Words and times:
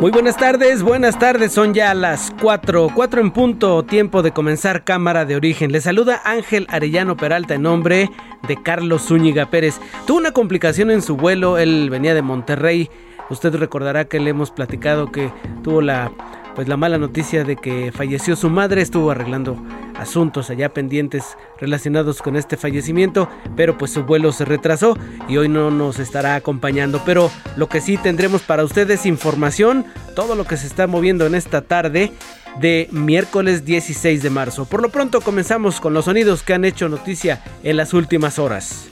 Muy 0.00 0.12
buenas 0.12 0.36
tardes, 0.36 0.84
buenas 0.84 1.18
tardes, 1.18 1.52
son 1.52 1.74
ya 1.74 1.92
las 1.92 2.32
4, 2.40 2.90
4 2.94 3.20
en 3.20 3.32
punto, 3.32 3.82
tiempo 3.82 4.22
de 4.22 4.30
comenzar 4.30 4.84
Cámara 4.84 5.24
de 5.24 5.34
Origen. 5.34 5.72
Le 5.72 5.80
saluda 5.80 6.22
Ángel 6.24 6.68
Arellano 6.70 7.16
Peralta 7.16 7.54
en 7.54 7.62
nombre 7.62 8.08
de 8.46 8.62
Carlos 8.62 9.08
Zúñiga 9.08 9.50
Pérez. 9.50 9.80
Tuvo 10.06 10.18
una 10.18 10.30
complicación 10.30 10.92
en 10.92 11.02
su 11.02 11.16
vuelo, 11.16 11.58
él 11.58 11.90
venía 11.90 12.14
de 12.14 12.22
Monterrey. 12.22 12.88
Usted 13.28 13.52
recordará 13.56 14.04
que 14.04 14.20
le 14.20 14.30
hemos 14.30 14.52
platicado 14.52 15.10
que 15.10 15.32
tuvo 15.64 15.80
la 15.80 16.12
pues 16.58 16.66
la 16.66 16.76
mala 16.76 16.98
noticia 16.98 17.44
de 17.44 17.54
que 17.54 17.92
falleció 17.92 18.34
su 18.34 18.50
madre, 18.50 18.82
estuvo 18.82 19.12
arreglando 19.12 19.56
asuntos 19.94 20.50
allá 20.50 20.68
pendientes 20.70 21.36
relacionados 21.60 22.20
con 22.20 22.34
este 22.34 22.56
fallecimiento, 22.56 23.28
pero 23.54 23.78
pues 23.78 23.92
su 23.92 24.02
vuelo 24.02 24.32
se 24.32 24.44
retrasó 24.44 24.98
y 25.28 25.36
hoy 25.36 25.48
no 25.48 25.70
nos 25.70 26.00
estará 26.00 26.34
acompañando, 26.34 27.00
pero 27.06 27.30
lo 27.54 27.68
que 27.68 27.80
sí 27.80 27.96
tendremos 27.96 28.42
para 28.42 28.64
ustedes 28.64 29.06
información, 29.06 29.86
todo 30.16 30.34
lo 30.34 30.46
que 30.46 30.56
se 30.56 30.66
está 30.66 30.88
moviendo 30.88 31.26
en 31.26 31.36
esta 31.36 31.62
tarde 31.62 32.12
de 32.58 32.88
miércoles 32.90 33.64
16 33.64 34.20
de 34.20 34.30
marzo. 34.30 34.64
Por 34.64 34.82
lo 34.82 34.88
pronto 34.88 35.20
comenzamos 35.20 35.80
con 35.80 35.94
los 35.94 36.06
sonidos 36.06 36.42
que 36.42 36.54
han 36.54 36.64
hecho 36.64 36.88
noticia 36.88 37.40
en 37.62 37.76
las 37.76 37.94
últimas 37.94 38.40
horas. 38.40 38.90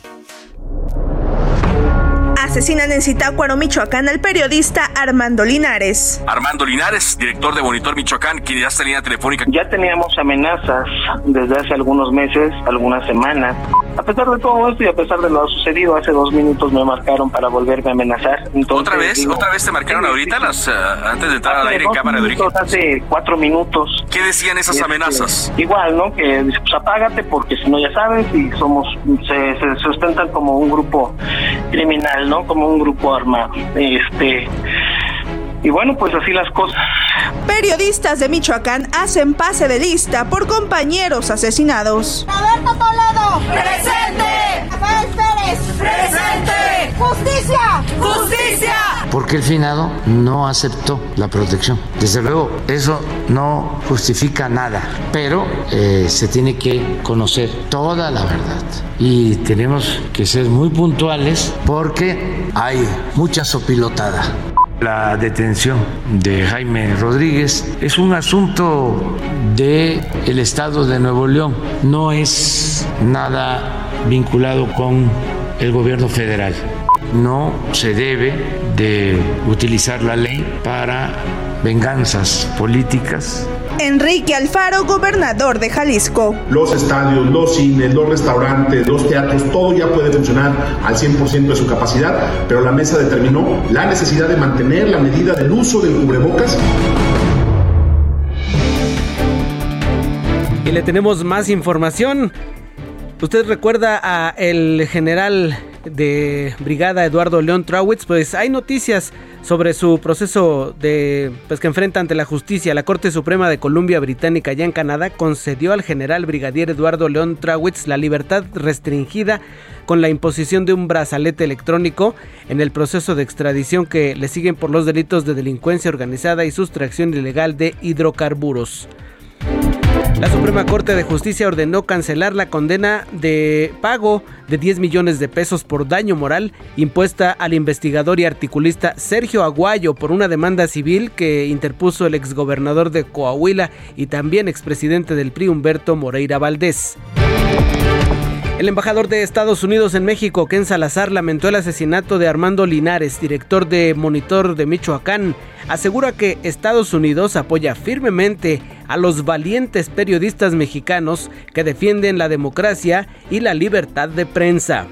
Asesinan 2.57 2.91
en 2.91 3.03
Zitácuaro, 3.03 3.55
Michoacán, 3.55 4.09
al 4.09 4.19
periodista 4.19 4.87
Armando 4.97 5.45
Linares. 5.45 6.23
Armando 6.27 6.65
Linares, 6.65 7.19
director 7.19 7.55
de 7.55 7.61
Monitor 7.61 7.95
Michoacán, 7.95 8.39
quien 8.39 8.61
ya 8.61 8.69
está 8.69 8.83
en 8.83 8.87
línea 8.87 9.03
telefónica. 9.03 9.45
Ya 9.49 9.69
teníamos 9.69 10.17
amenazas 10.17 10.87
desde 11.27 11.55
hace 11.55 11.75
algunos 11.75 12.11
meses, 12.13 12.55
algunas 12.65 13.07
semanas. 13.07 13.55
A 13.99 14.03
pesar 14.03 14.29
de 14.31 14.39
todo 14.39 14.69
esto 14.69 14.83
y 14.85 14.87
a 14.89 14.93
pesar 14.93 15.19
de 15.21 15.31
lo 15.31 15.47
sucedido, 15.49 15.97
hace 15.97 16.13
dos 16.13 16.33
minutos 16.33 16.71
me 16.73 16.85
marcaron 16.85 17.31
para 17.31 17.49
volverme 17.49 17.91
a 17.91 17.93
amenazar. 17.93 18.49
¿Otra 18.71 18.97
vez? 18.97 19.27
¿Otra 19.27 19.51
vez 19.51 19.65
te 19.65 19.73
marcaron 19.73 20.05
ahorita 20.05 20.39
las, 20.39 20.69
uh, 20.69 20.71
antes 21.07 21.31
de 21.31 21.37
entrar 21.37 21.57
al 21.57 21.69
aire 21.69 21.85
en 21.85 21.93
cámara 21.93 22.21
de 22.21 22.27
origen? 22.27 22.47
Hace 22.61 23.03
cuatro 23.09 23.37
minutos. 23.37 24.05
¿Qué 24.11 24.23
decían 24.23 24.59
esas 24.59 24.77
Este, 24.77 24.85
amenazas? 24.85 25.53
Igual, 25.57 25.97
¿no? 25.97 26.13
Que 26.15 26.43
dice, 26.45 26.59
pues 26.61 26.75
apágate 26.75 27.25
porque 27.25 27.57
si 27.57 27.71
no 27.71 27.79
ya 27.79 27.91
sabes 27.93 28.27
y 28.35 28.51
somos, 28.59 28.87
se, 29.27 29.59
se 29.59 29.77
sustentan 29.83 30.29
como 30.29 30.59
un 30.59 30.71
grupo 30.71 31.15
criminal, 31.71 32.29
¿no? 32.29 32.47
Como 32.47 32.69
un 32.69 32.79
grupo 32.79 33.15
armado. 33.15 33.53
Este, 33.75 34.47
y 35.63 35.71
bueno, 35.71 35.97
pues 35.97 36.15
así 36.15 36.33
las 36.33 36.51
cosas. 36.53 36.79
Periodistas 37.47 38.21
de 38.21 38.29
Michoacán 38.29 38.89
hacen 38.97 39.35
pase 39.35 39.69
de 39.69 39.79
lista 39.79 40.29
por 40.29 40.47
compañeros 40.47 41.31
asesinados. 41.31 42.27
Roberto 42.29 42.73
Toledo. 42.79 43.53
Presente. 43.53 44.69
Rafael 44.71 45.09
Pérez. 45.09 45.59
Presente. 45.79 46.95
Justicia. 46.99 47.85
Justicia. 48.01 48.75
porque 49.11 49.37
el 49.37 49.43
finado 49.43 49.91
no 50.07 50.47
aceptó 50.47 51.01
la 51.17 51.29
protección. 51.29 51.79
Desde 52.01 52.23
luego, 52.23 52.51
eso 52.69 53.01
no 53.29 53.81
justifica 53.89 54.49
nada, 54.49 54.83
pero 55.13 55.47
eh, 55.71 56.07
se 56.09 56.29
tiene 56.29 56.57
que 56.57 57.01
conocer 57.03 57.51
toda 57.71 58.11
la 58.11 58.25
verdad 58.25 58.63
y 58.99 59.37
tenemos 59.37 60.01
que 60.13 60.27
ser 60.27 60.47
muy 60.47 60.71
puntuales 60.71 61.53
porque 61.65 62.47
hay 62.55 62.87
mucha 63.15 63.45
sopilotada. 63.45 64.23
La 64.81 65.17
detención 65.17 65.79
de 66.21 66.45
Jaime 66.45 66.95
Rodríguez 66.97 67.77
es 67.81 67.97
un 67.97 68.13
asunto 68.13 69.17
del 69.55 70.05
el 70.27 70.39
estado 70.39 70.87
de 70.87 70.99
Nuevo 70.99 71.27
León, 71.27 71.57
no 71.83 72.13
es 72.13 72.87
nada 73.03 73.89
vinculado 74.07 74.71
con 74.75 75.11
el 75.61 75.73
gobierno 75.73 76.09
federal. 76.09 76.55
No 77.15 77.55
se 77.73 77.95
debe 77.95 78.35
de 78.77 79.19
utilizar 79.49 80.03
la 80.03 80.15
ley 80.15 80.45
para 80.63 81.11
venganzas 81.65 82.47
políticas 82.59 83.49
Enrique 83.79 84.35
Alfaro, 84.35 84.85
gobernador 84.85 85.59
de 85.59 85.69
Jalisco. 85.69 86.35
Los 86.51 86.73
estadios, 86.73 87.27
los 87.27 87.57
cines, 87.57 87.93
los 87.93 88.09
restaurantes, 88.09 88.87
los 88.87 89.07
teatros, 89.07 89.45
todo 89.51 89.77
ya 89.77 89.87
puede 89.89 90.11
funcionar 90.11 90.79
al 90.83 90.95
100% 90.95 91.49
de 91.49 91.57
su 91.57 91.67
capacidad, 91.67 92.31
pero 92.49 92.63
la 92.63 92.73
mesa 92.73 92.97
determinó 92.97 93.63
la 93.71 93.85
necesidad 93.85 94.29
de 94.29 94.37
mantener 94.37 94.89
la 94.89 94.99
medida 94.99 95.35
del 95.35 95.53
uso 95.53 95.81
del 95.81 95.95
cubrebocas. 95.95 96.57
Y 100.65 100.73
le 100.73 100.83
tenemos 100.83 101.23
más 101.23 101.51
información. 101.51 102.33
¿Usted 103.21 103.47
recuerda 103.47 104.01
a 104.03 104.31
el 104.39 104.89
general 104.91 105.59
de 105.85 106.55
brigada 106.61 107.05
Eduardo 107.05 107.43
León 107.43 107.65
Trawitz? 107.65 108.07
Pues 108.07 108.35
hay 108.35 108.49
noticias 108.49 109.13
sobre 109.47 109.75
su 109.75 110.01
proceso 110.01 110.75
de 110.81 111.31
pues 111.47 111.61
que 111.61 111.69
enfrenta 111.69 112.01
ante 112.01 112.17
la 112.17 112.25
justicia. 112.25 112.75
La 112.75 112.83
Corte 112.83 113.13
Suprema 113.13 113.49
de 113.49 113.59
Columbia 113.59 114.01
Británica 114.01 114.51
allá 114.51 114.65
en 114.65 114.73
Canadá 114.73 115.11
concedió 115.11 115.73
al 115.73 115.83
general 115.83 116.27
brigadier 116.27 116.71
Eduardo 116.71 117.09
León 117.09 117.37
Trawitz 117.37 117.87
la 117.87 117.97
libertad 117.97 118.45
restringida 118.55 119.41
con 119.87 120.01
la 120.01 120.09
imposición 120.09 120.65
de 120.65 120.73
un 120.73 120.89
brazalete 120.89 121.45
electrónico 121.45 122.17
en 122.49 122.61
el 122.61 122.73
proceso 122.73 123.15
de 123.15 123.23
extradición 123.23 123.87
que 123.87 124.17
le 124.17 124.27
siguen 124.27 124.57
por 124.57 124.71
los 124.71 124.85
delitos 124.85 125.25
de 125.25 125.35
delincuencia 125.35 125.91
organizada 125.91 126.45
y 126.45 126.51
sustracción 126.51 127.15
ilegal 127.15 127.57
de 127.57 127.77
hidrocarburos. 127.83 128.89
La 130.21 130.31
Suprema 130.31 130.65
Corte 130.65 130.95
de 130.95 131.03
Justicia 131.03 131.47
ordenó 131.47 131.83
cancelar 131.83 132.35
la 132.35 132.49
condena 132.49 133.07
de 133.13 133.75
pago 133.83 134.23
de 134.49 134.57
10 134.57 134.79
millones 134.79 135.19
de 135.19 135.29
pesos 135.29 135.63
por 135.63 135.87
daño 135.87 136.17
moral 136.17 136.53
impuesta 136.77 137.33
al 137.33 137.53
investigador 137.53 138.19
y 138.19 138.25
articulista 138.25 138.95
Sergio 138.97 139.43
Aguayo 139.43 139.95
por 139.95 140.13
una 140.13 140.29
demanda 140.29 140.69
civil 140.69 141.11
que 141.11 141.47
interpuso 141.47 142.07
el 142.07 142.15
exgobernador 142.15 142.91
de 142.91 143.05
Coahuila 143.05 143.71
y 143.97 144.07
también 144.07 144.49
expresidente 144.49 145.15
del 145.15 145.33
PRI 145.33 145.49
Humberto 145.49 145.97
Moreira 145.97 146.39
Valdés. 146.39 146.97
El 148.59 148.69
embajador 148.69 149.09
de 149.09 149.23
Estados 149.23 149.63
Unidos 149.65 149.95
en 149.95 150.07
México, 150.07 150.47
Ken 150.47 150.65
Salazar, 150.65 151.13
lamentó 151.13 151.49
el 151.49 151.57
asesinato 151.57 152.19
de 152.19 152.27
Armando 152.27 152.65
Linares, 152.65 153.21
director 153.21 153.69
de 153.69 153.93
Monitor 153.93 154.57
de 154.57 154.65
Michoacán. 154.65 155.37
Asegura 155.69 156.13
que 156.13 156.39
Estados 156.43 156.95
Unidos 156.95 157.37
apoya 157.37 157.75
firmemente 157.75 158.63
a 158.89 158.97
los 158.97 159.27
valientes 159.27 159.91
periodistas 159.91 160.55
mexicanos 160.55 161.31
que 161.53 161.65
defienden 161.65 162.17
la 162.17 162.31
democracia 162.31 163.09
y 163.31 163.41
la 163.41 163.53
libertad 163.53 164.09
de 164.09 164.25
prensa. 164.25 164.87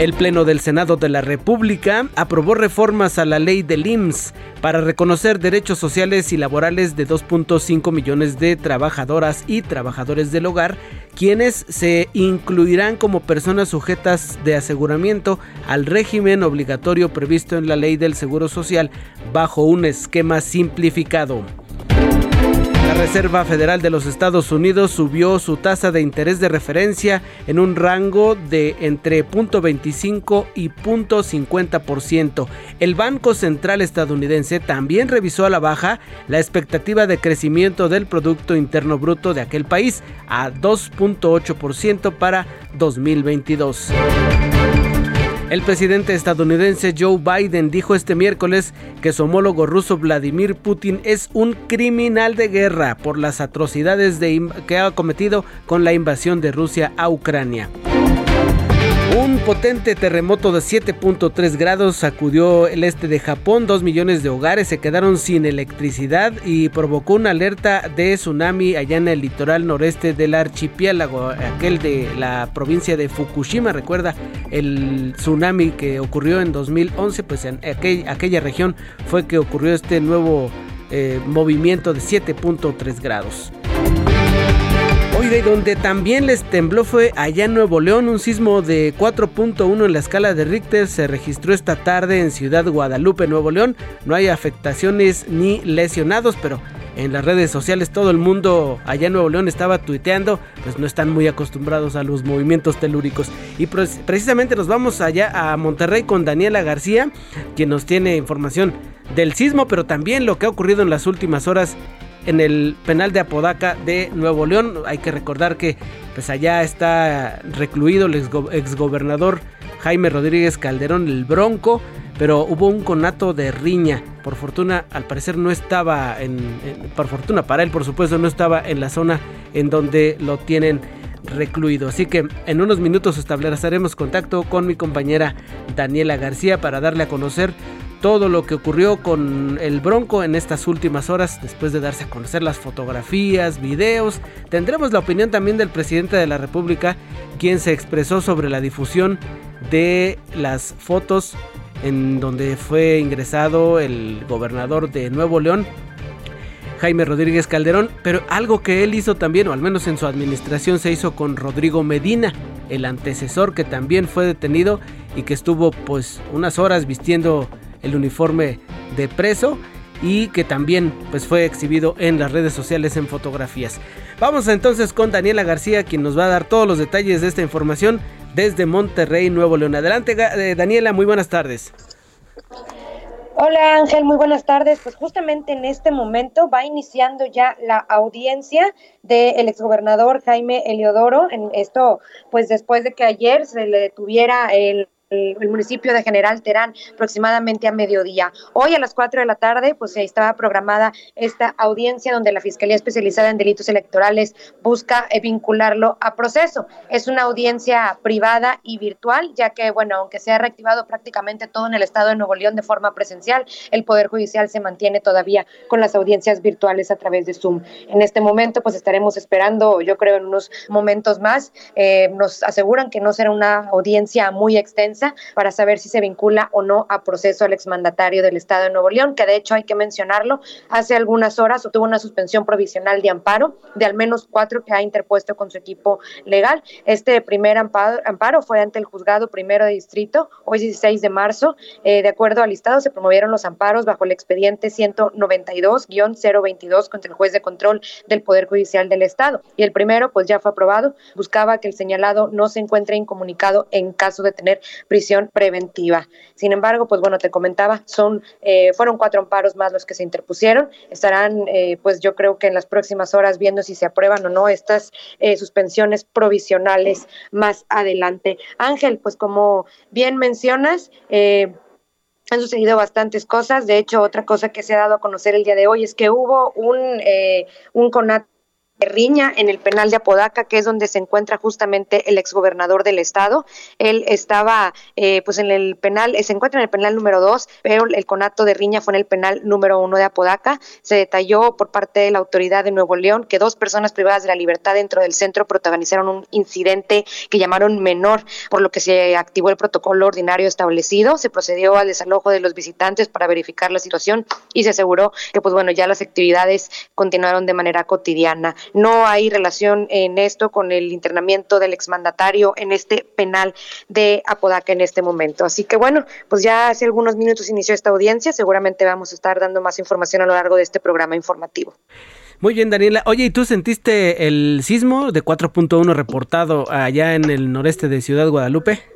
El 0.00 0.12
Pleno 0.12 0.44
del 0.44 0.58
Senado 0.58 0.96
de 0.96 1.08
la 1.08 1.20
República 1.20 2.08
aprobó 2.16 2.56
reformas 2.56 3.16
a 3.20 3.24
la 3.24 3.38
ley 3.38 3.62
del 3.62 3.86
IMSS 3.86 4.34
para 4.60 4.80
reconocer 4.80 5.38
derechos 5.38 5.78
sociales 5.78 6.32
y 6.32 6.36
laborales 6.36 6.96
de 6.96 7.06
2.5 7.06 7.92
millones 7.92 8.40
de 8.40 8.56
trabajadoras 8.56 9.44
y 9.46 9.62
trabajadores 9.62 10.32
del 10.32 10.46
hogar, 10.46 10.76
quienes 11.14 11.64
se 11.68 12.08
incluirán 12.12 12.96
como 12.96 13.20
personas 13.20 13.68
sujetas 13.68 14.36
de 14.44 14.56
aseguramiento 14.56 15.38
al 15.68 15.86
régimen 15.86 16.42
obligatorio 16.42 17.10
previsto 17.10 17.56
en 17.56 17.68
la 17.68 17.76
ley 17.76 17.96
del 17.96 18.14
Seguro 18.14 18.48
Social 18.48 18.90
bajo 19.32 19.62
un 19.62 19.84
esquema 19.84 20.40
simplificado. 20.40 21.44
La 22.86 22.92
Reserva 22.92 23.44
Federal 23.46 23.80
de 23.80 23.88
los 23.88 24.04
Estados 24.04 24.52
Unidos 24.52 24.90
subió 24.90 25.38
su 25.38 25.56
tasa 25.56 25.90
de 25.90 26.02
interés 26.02 26.38
de 26.38 26.50
referencia 26.50 27.22
en 27.46 27.58
un 27.58 27.76
rango 27.76 28.34
de 28.34 28.76
entre 28.80 29.26
0.25 29.26 30.46
y 30.54 30.68
0.50%. 30.68 32.46
El 32.80 32.94
Banco 32.94 33.32
Central 33.32 33.80
estadounidense 33.80 34.60
también 34.60 35.08
revisó 35.08 35.46
a 35.46 35.50
la 35.50 35.60
baja 35.60 35.98
la 36.28 36.38
expectativa 36.38 37.06
de 37.06 37.16
crecimiento 37.16 37.88
del 37.88 38.06
Producto 38.06 38.54
Interno 38.54 38.98
Bruto 38.98 39.32
de 39.32 39.40
aquel 39.40 39.64
país 39.64 40.02
a 40.28 40.50
2.8% 40.50 42.12
para 42.12 42.46
2022. 42.76 43.92
El 45.50 45.60
presidente 45.60 46.14
estadounidense 46.14 46.94
Joe 46.98 47.18
Biden 47.18 47.70
dijo 47.70 47.94
este 47.94 48.14
miércoles 48.14 48.72
que 49.02 49.12
su 49.12 49.24
homólogo 49.24 49.66
ruso 49.66 49.98
Vladimir 49.98 50.54
Putin 50.54 51.00
es 51.04 51.28
un 51.34 51.52
criminal 51.52 52.34
de 52.34 52.48
guerra 52.48 52.96
por 52.96 53.18
las 53.18 53.42
atrocidades 53.42 54.18
que 54.66 54.78
ha 54.78 54.90
cometido 54.92 55.44
con 55.66 55.84
la 55.84 55.92
invasión 55.92 56.40
de 56.40 56.50
Rusia 56.50 56.94
a 56.96 57.10
Ucrania. 57.10 57.68
Un 59.16 59.38
potente 59.38 59.94
terremoto 59.94 60.50
de 60.50 60.58
7.3 60.58 61.56
grados 61.56 61.94
sacudió 61.94 62.66
el 62.66 62.82
este 62.82 63.06
de 63.06 63.20
Japón. 63.20 63.68
Dos 63.68 63.84
millones 63.84 64.24
de 64.24 64.28
hogares 64.28 64.66
se 64.66 64.78
quedaron 64.78 65.18
sin 65.18 65.46
electricidad 65.46 66.32
y 66.44 66.68
provocó 66.68 67.14
una 67.14 67.30
alerta 67.30 67.88
de 67.94 68.16
tsunami 68.16 68.74
allá 68.74 68.96
en 68.96 69.06
el 69.06 69.20
litoral 69.20 69.68
noreste 69.68 70.14
del 70.14 70.34
archipiélago, 70.34 71.28
aquel 71.28 71.78
de 71.78 72.08
la 72.18 72.50
provincia 72.52 72.96
de 72.96 73.08
Fukushima. 73.08 73.72
Recuerda 73.72 74.16
el 74.50 75.14
tsunami 75.16 75.70
que 75.70 76.00
ocurrió 76.00 76.40
en 76.40 76.50
2011, 76.50 77.22
pues 77.22 77.44
en 77.44 77.60
aquella 77.62 78.40
región 78.40 78.74
fue 79.06 79.28
que 79.28 79.38
ocurrió 79.38 79.74
este 79.74 80.00
nuevo 80.00 80.50
eh, 80.90 81.20
movimiento 81.24 81.94
de 81.94 82.00
7.3 82.00 83.00
grados. 83.00 83.52
Y 85.24 85.40
donde 85.40 85.74
también 85.74 86.26
les 86.26 86.42
tembló 86.44 86.84
fue 86.84 87.10
allá 87.16 87.46
en 87.46 87.54
Nuevo 87.54 87.80
León, 87.80 88.10
un 88.10 88.18
sismo 88.18 88.60
de 88.60 88.92
4.1 88.94 89.86
en 89.86 89.92
la 89.94 89.98
escala 89.98 90.34
de 90.34 90.44
Richter 90.44 90.86
se 90.86 91.06
registró 91.06 91.54
esta 91.54 91.76
tarde 91.76 92.20
en 92.20 92.30
Ciudad 92.30 92.66
Guadalupe, 92.66 93.26
Nuevo 93.26 93.50
León. 93.50 93.74
No 94.04 94.14
hay 94.14 94.28
afectaciones 94.28 95.26
ni 95.28 95.62
lesionados, 95.64 96.36
pero 96.42 96.60
en 96.96 97.14
las 97.14 97.24
redes 97.24 97.50
sociales 97.50 97.88
todo 97.88 98.10
el 98.10 98.18
mundo 98.18 98.78
allá 98.84 99.06
en 99.06 99.14
Nuevo 99.14 99.30
León 99.30 99.48
estaba 99.48 99.78
tuiteando, 99.78 100.40
pues 100.62 100.78
no 100.78 100.86
están 100.86 101.08
muy 101.08 101.26
acostumbrados 101.26 101.96
a 101.96 102.04
los 102.04 102.22
movimientos 102.22 102.76
telúricos. 102.76 103.28
Y 103.58 103.66
pues, 103.66 103.98
precisamente 104.04 104.56
nos 104.56 104.68
vamos 104.68 105.00
allá 105.00 105.52
a 105.52 105.56
Monterrey 105.56 106.02
con 106.02 106.26
Daniela 106.26 106.62
García, 106.62 107.10
quien 107.56 107.70
nos 107.70 107.86
tiene 107.86 108.16
información 108.16 108.74
del 109.16 109.32
sismo, 109.32 109.66
pero 109.68 109.86
también 109.86 110.26
lo 110.26 110.38
que 110.38 110.44
ha 110.44 110.50
ocurrido 110.50 110.82
en 110.82 110.90
las 110.90 111.06
últimas 111.06 111.48
horas 111.48 111.76
en 112.26 112.40
el 112.40 112.76
penal 112.86 113.12
de 113.12 113.20
Apodaca 113.20 113.76
de 113.84 114.10
Nuevo 114.14 114.46
León. 114.46 114.78
Hay 114.86 114.98
que 114.98 115.10
recordar 115.10 115.56
que 115.56 115.76
pues 116.14 116.30
allá 116.30 116.62
está 116.62 117.40
recluido 117.56 118.06
el 118.06 118.14
exgobernador 118.14 119.40
Jaime 119.80 120.08
Rodríguez 120.08 120.56
Calderón 120.56 121.08
el 121.08 121.24
Bronco, 121.24 121.82
pero 122.18 122.40
hubo 122.40 122.68
un 122.68 122.82
conato 122.82 123.34
de 123.34 123.50
riña. 123.50 124.02
Por 124.22 124.36
fortuna, 124.36 124.86
al 124.90 125.04
parecer 125.04 125.36
no 125.36 125.50
estaba 125.50 126.20
en, 126.20 126.38
por 126.96 127.08
fortuna 127.08 127.42
para 127.42 127.62
él, 127.62 127.70
por 127.70 127.84
supuesto, 127.84 128.16
no 128.16 128.28
estaba 128.28 128.66
en 128.66 128.80
la 128.80 128.88
zona 128.88 129.20
en 129.52 129.68
donde 129.68 130.16
lo 130.20 130.38
tienen 130.38 130.80
recluido. 131.24 131.88
Así 131.88 132.06
que 132.06 132.26
en 132.46 132.60
unos 132.60 132.80
minutos 132.80 133.18
estableceremos 133.18 133.96
contacto 133.96 134.42
con 134.44 134.66
mi 134.66 134.76
compañera 134.76 135.34
Daniela 135.74 136.16
García 136.16 136.60
para 136.60 136.80
darle 136.80 137.04
a 137.04 137.08
conocer 137.08 137.52
todo 138.04 138.28
lo 138.28 138.44
que 138.44 138.52
ocurrió 138.52 138.98
con 138.98 139.56
el 139.62 139.80
Bronco 139.80 140.22
en 140.22 140.34
estas 140.34 140.66
últimas 140.66 141.08
horas, 141.08 141.40
después 141.40 141.72
de 141.72 141.80
darse 141.80 142.04
a 142.04 142.10
conocer 142.10 142.42
las 142.42 142.58
fotografías, 142.58 143.62
videos. 143.62 144.20
Tendremos 144.50 144.92
la 144.92 144.98
opinión 144.98 145.30
también 145.30 145.56
del 145.56 145.70
presidente 145.70 146.14
de 146.18 146.26
la 146.26 146.36
República, 146.36 146.98
quien 147.38 147.60
se 147.60 147.72
expresó 147.72 148.20
sobre 148.20 148.50
la 148.50 148.60
difusión 148.60 149.18
de 149.70 150.18
las 150.36 150.74
fotos 150.78 151.34
en 151.82 152.20
donde 152.20 152.58
fue 152.58 152.98
ingresado 152.98 153.80
el 153.80 154.22
gobernador 154.28 154.92
de 154.92 155.08
Nuevo 155.08 155.40
León, 155.40 155.64
Jaime 156.80 157.06
Rodríguez 157.06 157.46
Calderón, 157.46 157.88
pero 158.02 158.20
algo 158.28 158.62
que 158.62 158.84
él 158.84 158.94
hizo 158.94 159.14
también, 159.14 159.48
o 159.48 159.54
al 159.54 159.62
menos 159.62 159.86
en 159.86 159.96
su 159.96 160.06
administración, 160.06 160.78
se 160.78 160.92
hizo 160.92 161.16
con 161.16 161.36
Rodrigo 161.36 161.82
Medina, 161.82 162.34
el 162.68 162.84
antecesor 162.84 163.54
que 163.54 163.64
también 163.64 164.08
fue 164.08 164.26
detenido 164.26 164.78
y 165.16 165.22
que 165.22 165.32
estuvo 165.32 165.70
pues 165.70 166.20
unas 166.34 166.58
horas 166.58 166.86
vistiendo 166.86 167.48
el 167.84 167.94
uniforme 167.94 168.58
de 168.96 169.08
preso 169.08 169.58
y 170.02 170.28
que 170.28 170.44
también 170.44 170.92
pues 171.10 171.26
fue 171.26 171.44
exhibido 171.44 171.94
en 171.98 172.18
las 172.18 172.32
redes 172.32 172.52
sociales 172.52 172.96
en 172.96 173.06
fotografías. 173.06 173.80
Vamos 174.20 174.48
entonces 174.48 174.92
con 174.92 175.10
Daniela 175.10 175.44
García 175.44 175.84
quien 175.84 176.02
nos 176.02 176.18
va 176.18 176.26
a 176.26 176.28
dar 176.28 176.44
todos 176.44 176.66
los 176.66 176.78
detalles 176.78 177.20
de 177.20 177.28
esta 177.28 177.42
información 177.42 178.00
desde 178.34 178.66
Monterrey, 178.66 179.30
Nuevo 179.30 179.56
León. 179.56 179.74
Adelante 179.74 180.16
eh, 180.18 180.54
Daniela, 180.54 180.92
muy 180.92 181.06
buenas 181.06 181.28
tardes. 181.28 181.72
Hola 183.36 183.78
Ángel, 183.78 184.04
muy 184.04 184.16
buenas 184.16 184.44
tardes. 184.44 184.78
Pues 184.82 184.94
justamente 184.94 185.52
en 185.52 185.64
este 185.64 185.90
momento 185.90 186.48
va 186.48 186.64
iniciando 186.64 187.26
ya 187.26 187.56
la 187.60 187.78
audiencia 187.78 188.72
del 189.02 189.48
exgobernador 189.48 190.22
Jaime 190.22 190.62
Eliodoro. 190.66 191.28
En 191.30 191.50
esto, 191.52 191.98
pues 192.30 192.48
después 192.48 192.84
de 192.84 192.92
que 192.92 193.02
ayer 193.02 193.46
se 193.46 193.66
le 193.66 193.78
detuviera 193.80 194.54
el 194.54 194.88
el, 195.14 195.48
municipio 195.48 195.92
de 195.92 196.02
General 196.02 196.42
Terán 196.42 196.74
aproximadamente 196.92 197.68
a 197.68 197.72
mediodía. 197.72 198.32
Hoy 198.52 198.74
a 198.74 198.78
las 198.78 198.94
4 198.94 199.20
de 199.20 199.26
la 199.26 199.36
tarde, 199.36 199.74
pues 199.74 199.96
ahí 199.96 200.04
estaba 200.04 200.34
programada 200.34 200.92
esta 201.14 201.54
audiencia 201.58 202.12
donde 202.12 202.32
la 202.32 202.40
Fiscalía 202.40 202.76
Especializada 202.76 203.30
en 203.30 203.38
Delitos 203.38 203.68
Electorales 203.68 204.34
busca 204.62 205.06
eh, 205.10 205.20
vincularlo 205.20 205.96
a 206.00 206.16
proceso. 206.16 206.66
Es 206.88 207.06
una 207.06 207.22
audiencia 207.22 207.98
privada 208.02 208.60
y 208.62 208.78
virtual, 208.78 209.32
ya 209.34 209.50
que, 209.50 209.70
bueno, 209.70 209.96
aunque 209.96 210.18
se 210.18 210.32
ha 210.32 210.38
reactivado 210.38 210.86
prácticamente 210.86 211.46
todo 211.46 211.66
en 211.66 211.74
el 211.74 211.82
estado 211.82 212.08
de 212.08 212.16
Nuevo 212.16 212.34
León 212.34 212.56
de 212.56 212.62
forma 212.62 212.94
presencial, 212.94 213.44
el 213.70 213.84
Poder 213.84 214.08
Judicial 214.08 214.48
se 214.48 214.60
mantiene 214.60 215.00
todavía 215.00 215.46
con 215.68 215.80
las 215.80 215.94
audiencias 215.94 216.42
virtuales 216.42 216.90
a 216.90 216.96
través 216.96 217.26
de 217.26 217.34
Zoom. 217.34 217.62
En 217.88 218.02
este 218.02 218.20
momento, 218.20 218.62
pues 218.62 218.74
estaremos 218.74 219.16
esperando, 219.16 219.80
yo 219.80 219.96
creo, 219.96 220.16
en 220.16 220.26
unos 220.26 220.50
momentos 220.68 221.20
más. 221.20 221.52
Eh, 221.74 222.08
nos 222.14 222.42
aseguran 222.42 222.90
que 222.90 223.00
no 223.00 223.12
será 223.12 223.30
una 223.30 223.68
audiencia 223.68 224.30
muy 224.30 224.56
extensa 224.56 225.03
para 225.34 225.50
saber 225.50 225.78
si 225.78 225.88
se 225.88 226.00
vincula 226.00 226.48
o 226.52 226.62
no 226.62 226.86
a 226.88 227.04
proceso 227.04 227.44
al 227.44 227.52
exmandatario 227.52 228.22
del 228.22 228.36
Estado 228.36 228.64
de 228.64 228.70
Nuevo 228.70 228.90
León, 228.90 229.14
que 229.14 229.26
de 229.26 229.36
hecho 229.36 229.54
hay 229.54 229.64
que 229.64 229.74
mencionarlo, 229.74 230.40
hace 230.68 230.96
algunas 230.96 231.38
horas 231.38 231.66
obtuvo 231.66 231.84
una 231.84 231.98
suspensión 231.98 232.46
provisional 232.46 233.02
de 233.02 233.10
amparo 233.10 233.56
de 233.74 233.84
al 233.84 233.94
menos 233.94 234.26
cuatro 234.30 234.64
que 234.64 234.72
ha 234.72 234.82
interpuesto 234.82 235.36
con 235.36 235.50
su 235.50 235.58
equipo 235.58 235.98
legal. 236.24 236.62
Este 236.84 237.20
primer 237.20 237.58
amparo, 237.58 238.42
fue 238.42 238.60
ante 238.60 238.78
el 238.78 238.84
juzgado 238.84 239.28
primero 239.28 239.64
de 239.64 239.72
distrito, 239.72 240.30
hoy 240.44 240.58
16 240.58 241.00
de 241.00 241.08
marzo. 241.08 241.56
Eh, 241.82 242.02
de 242.02 242.08
acuerdo 242.08 242.42
al 242.42 242.50
listado, 242.50 242.80
se 242.80 242.90
promovieron 242.90 243.30
los 243.30 243.44
amparos 243.44 243.84
bajo 243.84 244.04
el 244.04 244.10
expediente 244.12 244.68
192-022 244.68 246.88
contra 246.88 247.08
el 247.08 247.14
juez 247.14 247.32
de 247.32 247.40
control 247.40 247.80
del 248.06 248.22
Poder 248.22 248.46
Judicial 248.46 248.88
del 248.88 249.02
Estado. 249.02 249.42
Y 249.56 249.62
el 249.62 249.72
primero, 249.72 250.12
pues 250.12 250.26
ya 250.26 250.40
fue 250.40 250.52
aprobado, 250.52 250.94
buscaba 251.14 251.58
que 251.58 251.68
el 251.68 251.74
señalado 251.74 252.28
no 252.32 252.48
se 252.48 252.60
encuentre 252.60 252.96
incomunicado 252.96 253.66
en 253.70 253.92
caso 253.92 254.22
de 254.22 254.32
tener 254.32 254.60
prisión 254.88 255.30
preventiva. 255.32 256.08
Sin 256.34 256.52
embargo, 256.52 256.86
pues 256.86 257.00
bueno, 257.00 257.18
te 257.18 257.30
comentaba, 257.30 257.82
son 257.84 258.22
eh, 258.40 258.72
fueron 258.74 258.98
cuatro 258.98 259.20
amparos 259.20 259.56
más 259.56 259.72
los 259.72 259.86
que 259.86 259.94
se 259.94 260.02
interpusieron. 260.02 260.70
Estarán, 260.90 261.48
eh, 261.48 261.78
pues 261.82 262.00
yo 262.00 262.14
creo 262.14 262.38
que 262.38 262.46
en 262.46 262.54
las 262.54 262.66
próximas 262.66 263.14
horas 263.14 263.38
viendo 263.38 263.62
si 263.62 263.74
se 263.74 263.86
aprueban 263.86 264.24
o 264.26 264.28
no 264.28 264.48
estas 264.48 264.92
eh, 265.18 265.36
suspensiones 265.36 266.04
provisionales 266.04 267.08
más 267.30 267.66
adelante. 267.68 268.38
Ángel, 268.58 268.98
pues 268.98 269.16
como 269.16 269.66
bien 269.90 270.16
mencionas, 270.16 270.90
han 271.10 272.40
sucedido 272.40 272.76
bastantes 272.76 273.26
cosas. 273.26 273.66
De 273.66 273.78
hecho, 273.78 274.00
otra 274.00 274.24
cosa 274.24 274.48
que 274.50 274.62
se 274.62 274.74
ha 274.74 274.78
dado 274.78 274.94
a 274.94 275.00
conocer 275.00 275.34
el 275.34 275.44
día 275.44 275.54
de 275.54 275.66
hoy 275.66 275.84
es 275.84 275.94
que 275.94 276.10
hubo 276.10 276.52
un, 276.56 277.00
un 277.72 277.90
CONAT 277.90 278.26
riña 278.84 279.32
en 279.36 279.48
el 279.48 279.58
penal 279.58 279.90
de 279.90 279.96
Apodaca, 279.96 280.44
que 280.44 280.58
es 280.58 280.64
donde 280.64 280.88
se 280.88 280.98
encuentra 280.98 281.38
justamente 281.38 282.08
el 282.08 282.18
exgobernador 282.18 282.84
del 282.84 282.98
estado. 282.98 283.44
Él 283.78 284.04
estaba 284.06 284.74
eh, 284.96 285.22
pues 285.24 285.38
en 285.38 285.50
el 285.50 285.76
penal, 285.76 286.16
se 286.22 286.32
encuentra 286.32 286.60
en 286.60 286.64
el 286.64 286.70
penal 286.70 286.94
número 286.94 287.20
dos, 287.20 287.48
pero 287.62 287.84
el 287.86 288.06
conato 288.06 288.44
de 288.44 288.54
riña 288.54 288.80
fue 288.80 288.92
en 288.92 289.00
el 289.00 289.06
penal 289.06 289.40
número 289.44 289.78
uno 289.78 289.96
de 289.96 290.04
Apodaca. 290.04 290.60
Se 290.82 290.94
detalló 290.96 291.56
por 291.56 291.70
parte 291.70 292.00
de 292.00 292.10
la 292.10 292.18
autoridad 292.18 292.64
de 292.64 292.70
Nuevo 292.70 292.96
León 292.96 293.24
que 293.24 293.38
dos 293.38 293.56
personas 293.56 293.92
privadas 293.92 294.22
de 294.22 294.28
la 294.28 294.34
libertad 294.34 294.74
dentro 294.74 295.02
del 295.02 295.12
centro 295.12 295.46
protagonizaron 295.46 296.08
un 296.08 296.26
incidente 296.30 297.04
que 297.30 297.38
llamaron 297.38 297.82
menor, 297.82 298.24
por 298.50 298.60
lo 298.60 298.70
que 298.70 298.80
se 298.80 299.16
activó 299.16 299.50
el 299.50 299.56
protocolo 299.56 300.06
ordinario 300.06 300.48
establecido, 300.48 301.18
se 301.18 301.30
procedió 301.30 301.76
al 301.76 301.86
desalojo 301.86 302.30
de 302.30 302.40
los 302.40 302.54
visitantes 302.54 303.08
para 303.08 303.26
verificar 303.26 303.70
la 303.70 303.78
situación 303.78 304.26
y 304.52 304.64
se 304.64 304.70
aseguró 304.70 305.12
que 305.32 305.40
pues 305.40 305.54
bueno, 305.54 305.70
ya 305.70 305.86
las 305.86 306.00
actividades 306.00 306.70
continuaron 306.94 307.46
de 307.46 307.54
manera 307.54 307.84
cotidiana. 307.84 308.54
No 308.74 309.06
hay 309.06 309.30
relación 309.30 309.86
en 309.88 310.18
esto 310.18 310.50
con 310.50 310.72
el 310.72 310.92
internamiento 310.92 311.60
del 311.60 311.72
exmandatario 311.72 312.52
en 312.56 312.72
este 312.72 313.06
penal 313.16 313.54
de 313.88 314.22
Apodaca 314.26 314.72
en 314.72 314.80
este 314.80 315.00
momento. 315.00 315.44
Así 315.44 315.64
que 315.64 315.76
bueno, 315.76 316.04
pues 316.28 316.42
ya 316.42 316.68
hace 316.68 316.84
algunos 316.84 317.16
minutos 317.16 317.48
inició 317.48 317.74
esta 317.74 317.90
audiencia. 317.90 318.32
Seguramente 318.32 318.84
vamos 318.84 319.12
a 319.12 319.14
estar 319.14 319.40
dando 319.40 319.62
más 319.62 319.78
información 319.78 320.22
a 320.22 320.26
lo 320.26 320.34
largo 320.34 320.56
de 320.56 320.64
este 320.64 320.80
programa 320.80 321.16
informativo. 321.16 321.74
Muy 322.40 322.52
bien, 322.52 322.68
Daniela. 322.68 323.02
Oye, 323.06 323.26
¿y 323.26 323.30
tú 323.30 323.44
sentiste 323.44 324.26
el 324.26 324.60
sismo 324.62 325.12
de 325.12 325.24
4.1 325.24 325.94
reportado 325.94 326.70
allá 326.70 327.14
en 327.14 327.30
el 327.30 327.52
noreste 327.52 327.88
de 327.88 328.02
Ciudad 328.02 328.28
Guadalupe? 328.28 328.93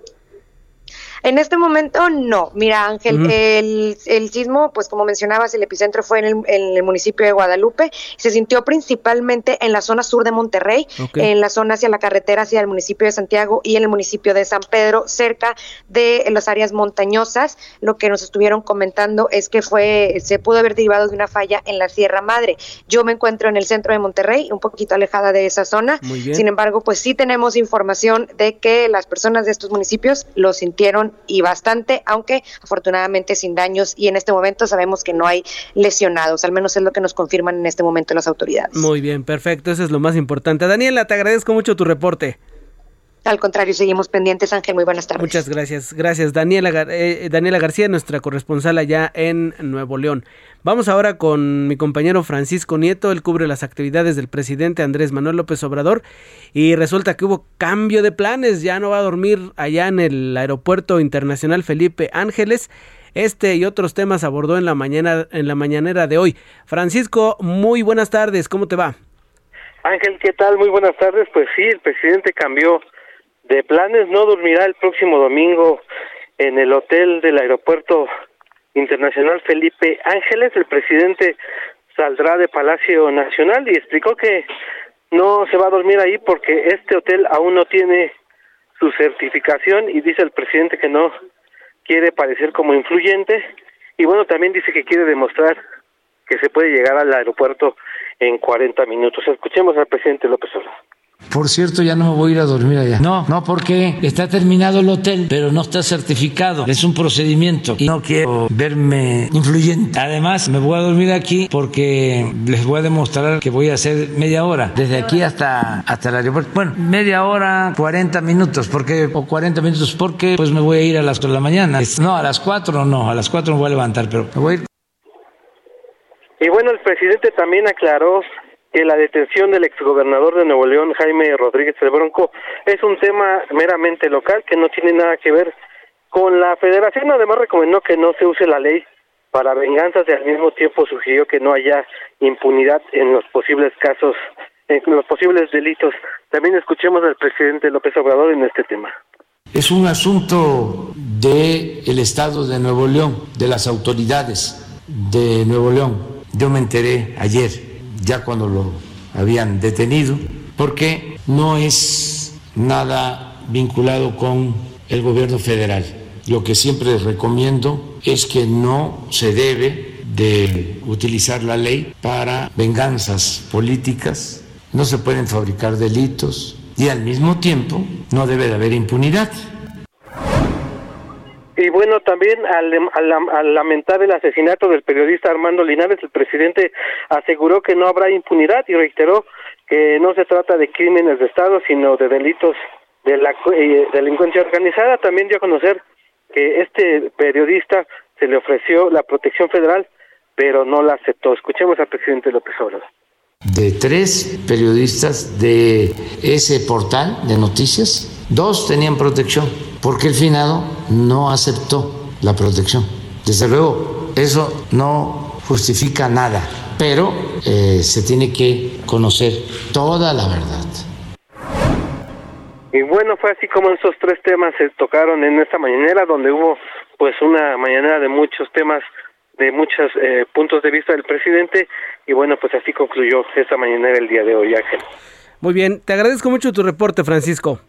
En 1.23 1.39
este 1.39 1.57
momento 1.57 2.11
no. 2.11 2.51
Mira, 2.55 2.87
Ángel, 2.87 3.31
el, 3.31 3.99
el, 4.07 4.31
sismo, 4.31 4.73
pues 4.73 4.89
como 4.89 5.05
mencionabas, 5.05 5.55
el 5.55 5.63
epicentro 5.63 6.03
fue 6.03 6.21
en 6.21 6.25
el, 6.25 6.35
en 6.47 6.77
el, 6.77 6.83
municipio 6.83 7.27
de 7.27 7.33
Guadalupe. 7.33 7.91
Se 8.17 8.31
sintió 8.31 8.65
principalmente 8.65 9.59
en 9.65 9.73
la 9.73 9.81
zona 9.81 10.03
sur 10.03 10.25
de 10.25 10.33
Monterrey, 10.33 10.87
en 11.15 11.41
la 11.41 11.49
zona 11.49 11.75
hacia 11.75 11.89
la 11.89 11.99
carretera 11.99 12.43
hacia 12.43 12.61
el 12.61 12.67
municipio 12.67 13.07
de 13.07 13.13
Santiago 13.13 13.61
y 13.63 13.77
en 13.77 13.83
el 13.83 13.89
municipio 13.89 14.35
de 14.35 14.45
San 14.45 14.61
Pedro, 14.71 15.05
cerca 15.07 15.55
de 15.89 16.25
las 16.31 16.49
áreas 16.49 16.73
montañosas. 16.73 17.59
Lo 17.81 17.97
que 17.97 18.09
nos 18.09 18.23
estuvieron 18.23 18.63
comentando 18.63 19.29
es 19.31 19.49
que 19.49 19.63
fue, 19.63 20.19
se 20.23 20.39
pudo 20.39 20.59
haber 20.59 20.75
derivado 20.75 21.09
de 21.09 21.15
una 21.15 21.29
falla 21.29 21.63
en 21.67 21.79
la 21.79 21.89
Sierra 21.89 22.23
Madre. 22.23 22.57
Yo 22.89 23.05
me 23.05 23.13
encuentro 23.13 23.49
en 23.49 23.57
el 23.57 23.67
centro 23.67 23.93
de 23.93 23.99
Monterrey, 23.99 24.49
un 24.53 24.61
poquito 24.61 24.95
alejada 24.95 25.33
de 25.33 25.47
esa 25.47 25.65
zona. 25.65 26.01
Sin 26.33 26.49
embargo, 26.49 26.81
pues 26.81 26.99
sí 26.99 27.15
tenemos 27.15 27.57
información 27.57 28.29
de 28.37 28.59
que 28.59 28.89
las 28.89 29.07
personas 29.07 29.45
de 29.47 29.53
estos 29.53 29.71
municipios 29.71 30.27
lo 30.35 30.53
sintieron 30.53 31.08
y 31.27 31.41
bastante, 31.41 32.03
aunque 32.07 32.43
afortunadamente 32.63 33.35
sin 33.35 33.55
daños 33.55 33.95
y 33.97 34.09
en 34.09 34.17
este 34.17 34.33
momento 34.33 34.67
sabemos 34.67 35.05
que 35.05 35.13
no 35.13 35.27
hay 35.27 35.45
lesionados, 35.75 36.45
al 36.45 36.53
menos 36.53 36.77
es 36.77 36.83
lo 36.83 36.93
que 36.93 37.01
nos 37.01 37.15
confirman 37.15 37.57
en 37.57 37.67
este 37.67 37.83
momento 37.83 38.15
las 38.15 38.27
autoridades. 38.27 38.75
Muy 38.77 39.01
bien, 39.01 39.25
perfecto, 39.25 39.71
eso 39.71 39.85
es 39.85 39.91
lo 39.91 40.01
más 40.01 40.17
importante. 40.17 40.67
Daniela, 40.67 41.07
te 41.07 41.15
agradezco 41.15 41.55
mucho 41.55 41.77
tu 41.77 41.85
reporte. 41.85 42.39
Al 43.25 43.39
contrario, 43.39 43.75
seguimos 43.75 44.09
pendientes, 44.09 44.53
Ángel. 44.53 44.75
Muy 44.75 44.85
buenas 44.85 45.07
tardes. 45.07 45.23
Muchas 45.23 45.49
gracias. 45.49 45.93
Gracias, 45.93 46.33
Daniela, 46.33 46.87
eh, 46.89 47.29
Daniela 47.31 47.59
García, 47.59 47.89
nuestra 47.89 48.21
corresponsal 48.21 48.79
allá 48.79 49.11
en 49.15 49.55
Nuevo 49.59 49.99
León. 49.99 50.25
Vamos 50.63 50.89
ahora 50.89 51.19
con 51.19 51.69
mi 51.69 51.77
compañero 51.77 52.23
Francisco 52.23 52.79
Nieto. 52.79 53.13
Él 53.13 53.23
cubre 53.23 53.47
las 53.47 53.63
actividades 53.63 54.17
del 54.17 54.29
presidente 54.29 54.83
Andrés 54.83 55.13
Manuel 55.13 55.37
López 55.37 55.63
Obrador. 55.63 56.03
Y 56.53 56.75
resulta 56.75 57.17
que 57.17 57.25
hubo 57.25 57.45
cambio 57.59 58.03
de 58.03 58.13
planes. 58.13 58.63
Ya 58.63 58.81
no 58.81 58.91
va 58.91 58.99
a 58.99 59.03
dormir 59.03 59.39
allá 59.57 59.89
en 59.89 60.01
el 60.01 60.37
Aeropuerto 60.37 60.99
Internacional 61.01 61.63
Felipe 61.63 62.11
Ángeles. 62.13 62.71
Este 63.15 63.57
y 63.57 63.65
otros 63.65 63.95
temas 63.95 64.25
abordó 64.25 64.59
en 64.59 64.65
la 64.65 64.75
mañana, 64.75 65.27
en 65.33 65.49
la 65.49 65.55
mañanera 65.55 66.07
de 66.07 66.19
hoy. 66.19 66.37
Francisco, 66.67 67.37
muy 67.41 67.83
buenas 67.83 68.11
tardes. 68.11 68.49
¿Cómo 68.49 68.69
te 68.69 68.77
va? 68.77 68.95
Ángel, 69.83 70.19
¿qué 70.21 70.33
tal? 70.33 70.59
Muy 70.59 70.69
buenas 70.69 70.97
tardes. 70.99 71.29
Pues 71.33 71.47
sí, 71.57 71.63
el 71.63 71.81
presidente 71.81 72.33
cambió 72.33 72.81
de 73.49 73.63
planes 73.65 74.09
no 74.09 74.27
dormirá 74.27 74.65
el 74.65 74.75
próximo 74.75 75.19
domingo 75.19 75.81
en 76.37 76.59
el 76.59 76.73
hotel 76.73 77.21
del 77.21 77.39
aeropuerto 77.39 78.07
internacional 78.75 79.41
Felipe 79.41 79.99
Ángeles. 80.05 80.53
El 80.55 80.67
presidente 80.67 81.37
saldrá 81.97 82.37
de 82.37 82.49
Palacio 82.49 83.11
Nacional 83.11 83.67
y 83.67 83.73
explicó 83.73 84.15
que 84.17 84.45
no 85.11 85.47
se 85.51 85.57
va 85.57 85.69
a 85.69 85.71
dormir 85.71 85.99
ahí 85.99 86.19
porque 86.19 86.69
este 86.69 86.97
hotel 86.97 87.27
aún 87.31 87.55
no 87.55 87.65
tiene 87.65 88.13
su 88.79 88.93
certificación 88.93 89.89
y 89.89 90.03
dice 90.03 90.23
el 90.23 90.31
presidente 90.31 90.79
que 90.79 90.89
no 90.89 91.13
quiere 91.85 92.13
parecer 92.13 92.53
como 92.53 92.75
influyente 92.75 93.43
y 93.97 94.05
bueno, 94.05 94.27
también 94.27 94.53
dice 94.53 94.73
que 94.73 94.85
quiere 94.85 95.05
demostrar 95.07 95.57
que 96.29 96.39
se 96.39 96.51
puede 96.51 96.71
llegar 96.71 96.99
al 96.99 97.13
aeropuerto 97.13 97.77
en 98.21 98.37
40 98.39 98.85
minutos. 98.87 99.27
Escuchemos 99.27 99.77
al 99.77 99.87
presidente 99.87 100.29
López 100.29 100.55
Obrador. 100.55 100.98
Por 101.31 101.49
cierto, 101.49 101.83
ya 101.83 101.95
no 101.95 102.13
me 102.13 102.17
voy 102.17 102.33
a 102.33 102.35
ir 102.37 102.41
a 102.41 102.45
dormir 102.45 102.79
allá. 102.79 103.01
No, 103.01 103.27
no, 103.29 103.45
porque 103.45 103.99
está 104.03 104.29
terminado 104.29 104.81
el 104.81 104.89
hotel, 104.89 105.27
pero 105.29 105.53
no 105.53 105.61
está 105.63 105.83
certificado. 105.83 106.65
Es 106.67 106.85
un 106.85 106.95
procedimiento 106.95 107.77
y 107.79 107.87
no 107.87 108.01
quiero 108.01 108.47
verme 108.51 109.29
influyente. 109.33 109.99
Además, 109.99 110.49
me 110.49 110.59
voy 110.59 110.79
a 110.79 110.83
dormir 110.83 111.13
aquí 111.13 111.49
porque 111.51 112.33
les 112.47 112.65
voy 112.65 112.81
a 112.81 112.83
demostrar 112.83 113.41
que 113.41 113.51
voy 113.51 113.71
a 113.71 113.75
hacer 113.75 114.09
media 114.17 114.45
hora, 114.45 114.73
desde 114.75 114.99
aquí 114.99 115.23
hasta, 115.23 115.81
hasta 115.81 116.09
el 116.09 116.17
aeropuerto. 116.17 116.51
Bueno, 116.55 116.75
media 116.77 117.25
hora, 117.25 117.73
40 117.77 118.21
minutos, 118.21 118.69
porque, 118.69 119.11
o 119.13 119.27
40 119.27 119.61
minutos, 119.61 119.95
porque 119.95 120.35
pues 120.37 120.51
me 120.51 120.61
voy 120.61 120.79
a 120.79 120.83
ir 120.83 120.99
a 120.99 121.03
las 121.03 121.19
4 121.19 121.31
de 121.31 121.35
la 121.35 121.41
mañana. 121.41 121.81
No, 122.01 122.17
a 122.17 122.23
las 122.23 122.41
4 122.41 122.85
no, 122.85 123.11
a 123.11 123.15
las 123.15 123.29
4 123.29 123.55
me 123.55 123.59
voy 123.59 123.67
a 123.67 123.71
levantar, 123.71 124.09
pero 124.09 124.29
me 124.35 124.41
voy 124.41 124.53
a 124.53 124.59
ir. 124.59 124.67
Y 126.41 126.49
bueno, 126.49 126.71
el 126.71 126.79
presidente 126.81 127.33
también 127.33 127.67
aclaró 127.67 128.21
que 128.73 128.85
la 128.85 128.97
detención 128.97 129.51
del 129.51 129.65
exgobernador 129.65 130.37
de 130.37 130.45
Nuevo 130.45 130.67
León, 130.67 130.93
Jaime 130.95 131.37
Rodríguez 131.37 131.77
el 131.81 131.91
Bronco, 131.91 132.31
es 132.67 132.83
un 132.83 132.99
tema 132.99 133.43
meramente 133.51 134.09
local 134.11 134.45
que 134.47 134.57
no 134.57 134.69
tiene 134.69 134.93
nada 134.93 135.17
que 135.17 135.33
ver 135.33 135.55
con 136.11 136.41
la 136.41 136.57
federación. 136.57 137.11
Además, 137.11 137.39
recomendó 137.39 137.81
que 137.81 137.97
no 137.97 138.13
se 138.19 138.27
use 138.27 138.47
la 138.47 138.59
ley 138.59 138.85
para 139.31 139.55
venganzas 139.55 140.05
y 140.09 140.13
al 140.13 140.25
mismo 140.25 140.51
tiempo 140.53 140.87
sugirió 140.87 141.27
que 141.27 141.41
no 141.41 141.53
haya 141.53 141.87
impunidad 142.21 142.83
en 142.93 143.13
los 143.13 143.25
posibles 143.33 143.73
casos, 143.79 144.17
en 144.69 144.83
los 144.87 145.05
posibles 145.07 145.51
delitos. 145.51 145.95
También 146.31 146.57
escuchemos 146.57 147.03
al 147.05 147.17
presidente 147.17 147.71
López 147.71 147.97
Obrador 147.97 148.33
en 148.33 148.45
este 148.45 148.65
tema. 148.65 148.93
Es 149.55 149.71
un 149.71 149.87
asunto 149.87 150.93
del 150.95 151.83
el 151.87 151.99
Estado 151.99 152.47
de 152.47 152.59
Nuevo 152.59 152.87
León, 152.87 153.17
de 153.39 153.49
las 153.49 153.67
autoridades 153.67 154.65
de 154.87 155.45
Nuevo 155.47 155.71
León. 155.71 156.23
Yo 156.37 156.51
me 156.51 156.59
enteré 156.59 157.15
ayer 157.19 157.68
ya 158.09 158.25
cuando 158.25 158.49
lo 158.49 158.73
habían 159.15 159.61
detenido, 159.61 160.19
porque 160.57 161.19
no 161.27 161.57
es 161.57 162.35
nada 162.57 163.43
vinculado 163.51 164.17
con 164.17 164.55
el 164.89 165.03
gobierno 165.03 165.39
federal. 165.39 165.85
Lo 166.27 166.43
que 166.43 166.55
siempre 166.55 166.99
recomiendo 166.99 167.99
es 168.03 168.27
que 168.27 168.47
no 168.47 169.07
se 169.11 169.33
debe 169.33 170.03
de 170.15 170.81
utilizar 170.87 171.43
la 171.43 171.57
ley 171.57 171.93
para 172.01 172.51
venganzas 172.57 173.43
políticas, 173.53 174.41
no 174.73 174.85
se 174.85 174.99
pueden 174.99 175.27
fabricar 175.27 175.77
delitos 175.77 176.57
y 176.77 176.89
al 176.89 177.03
mismo 177.03 177.39
tiempo 177.39 177.85
no 178.11 178.27
debe 178.27 178.49
de 178.49 178.55
haber 178.55 178.73
impunidad. 178.73 179.31
Y 181.61 181.71
bueno, 181.71 181.99
también 181.99 182.47
al, 182.47 183.53
lamentar 183.53 184.01
el 184.01 184.13
asesinato 184.13 184.69
del 184.69 184.83
periodista 184.83 185.29
Armando 185.29 185.65
Linares, 185.65 185.99
el 186.01 186.11
presidente 186.11 186.71
aseguró 187.09 187.61
que 187.63 187.75
no 187.75 187.89
habrá 187.89 188.09
impunidad 188.11 188.65
y 188.69 188.75
reiteró 188.75 189.25
que 189.67 189.99
no 189.99 190.15
se 190.15 190.25
trata 190.25 190.57
de 190.57 190.71
crímenes 190.71 191.19
de 191.19 191.27
Estado, 191.27 191.61
sino 191.67 191.97
de 191.97 192.09
delitos 192.09 192.57
de 193.05 193.17
la 193.17 193.35
eh, 193.53 193.89
delincuencia 193.93 194.43
organizada. 194.43 194.99
También 194.99 195.27
dio 195.27 195.39
a 195.39 195.41
conocer 195.41 195.83
que 196.33 196.61
este 196.61 197.11
periodista 197.17 197.85
se 198.21 198.29
le 198.29 198.37
ofreció 198.37 198.89
la 198.89 199.03
protección 199.03 199.49
federal, 199.49 199.85
pero 200.37 200.65
no 200.65 200.81
la 200.81 200.95
aceptó. 200.95 201.33
Escuchemos 201.33 201.77
al 201.81 201.89
presidente 201.89 202.31
López 202.31 202.55
Obrador 202.61 202.87
de 203.45 203.71
tres 203.71 204.41
periodistas 204.49 205.39
de 205.41 205.93
ese 206.23 206.61
portal 206.67 207.19
de 207.29 207.39
noticias, 207.39 208.27
dos 208.29 208.67
tenían 208.67 208.99
protección, 208.99 209.47
porque 209.81 210.09
el 210.09 210.15
finado 210.15 210.65
no 210.91 211.31
aceptó 211.31 212.11
la 212.23 212.35
protección. 212.35 212.85
Desde 213.25 213.49
luego, 213.49 214.13
eso 214.17 214.67
no 214.73 215.39
justifica 215.47 216.09
nada, 216.09 216.43
pero 216.79 217.13
eh, 217.47 217.81
se 217.83 218.03
tiene 218.03 218.33
que 218.33 218.81
conocer 218.87 219.33
toda 219.73 220.13
la 220.13 220.29
verdad. 220.29 220.67
Y 222.73 222.83
bueno, 222.83 223.17
fue 223.17 223.31
así 223.31 223.47
como 223.49 223.71
esos 223.71 223.95
tres 224.01 224.21
temas 224.23 224.53
se 224.59 224.69
tocaron 224.71 225.23
en 225.25 225.41
esta 225.41 225.59
mañanera, 225.59 226.05
donde 226.07 226.31
hubo 226.31 226.59
pues 226.99 227.15
una 227.23 227.57
mañanera 227.57 228.01
de 228.01 228.09
muchos 228.09 228.51
temas 228.53 228.83
de 229.39 229.53
muchos 229.53 229.91
eh, 230.03 230.27
puntos 230.35 230.63
de 230.63 230.71
vista 230.71 230.93
del 230.93 231.05
presidente 231.05 231.69
y 232.07 232.13
bueno, 232.13 232.37
pues 232.41 232.55
así 232.55 232.73
concluyó 232.73 233.25
esta 233.37 233.57
mañana 233.57 233.91
el 233.93 234.09
día 234.09 234.25
de 234.25 234.35
hoy, 234.35 234.55
Ángel. 234.55 234.81
Muy 235.41 235.55
bien, 235.55 235.81
te 235.81 235.93
agradezco 235.93 236.31
mucho 236.31 236.53
tu 236.53 236.63
reporte, 236.63 237.05
Francisco. 237.05 237.61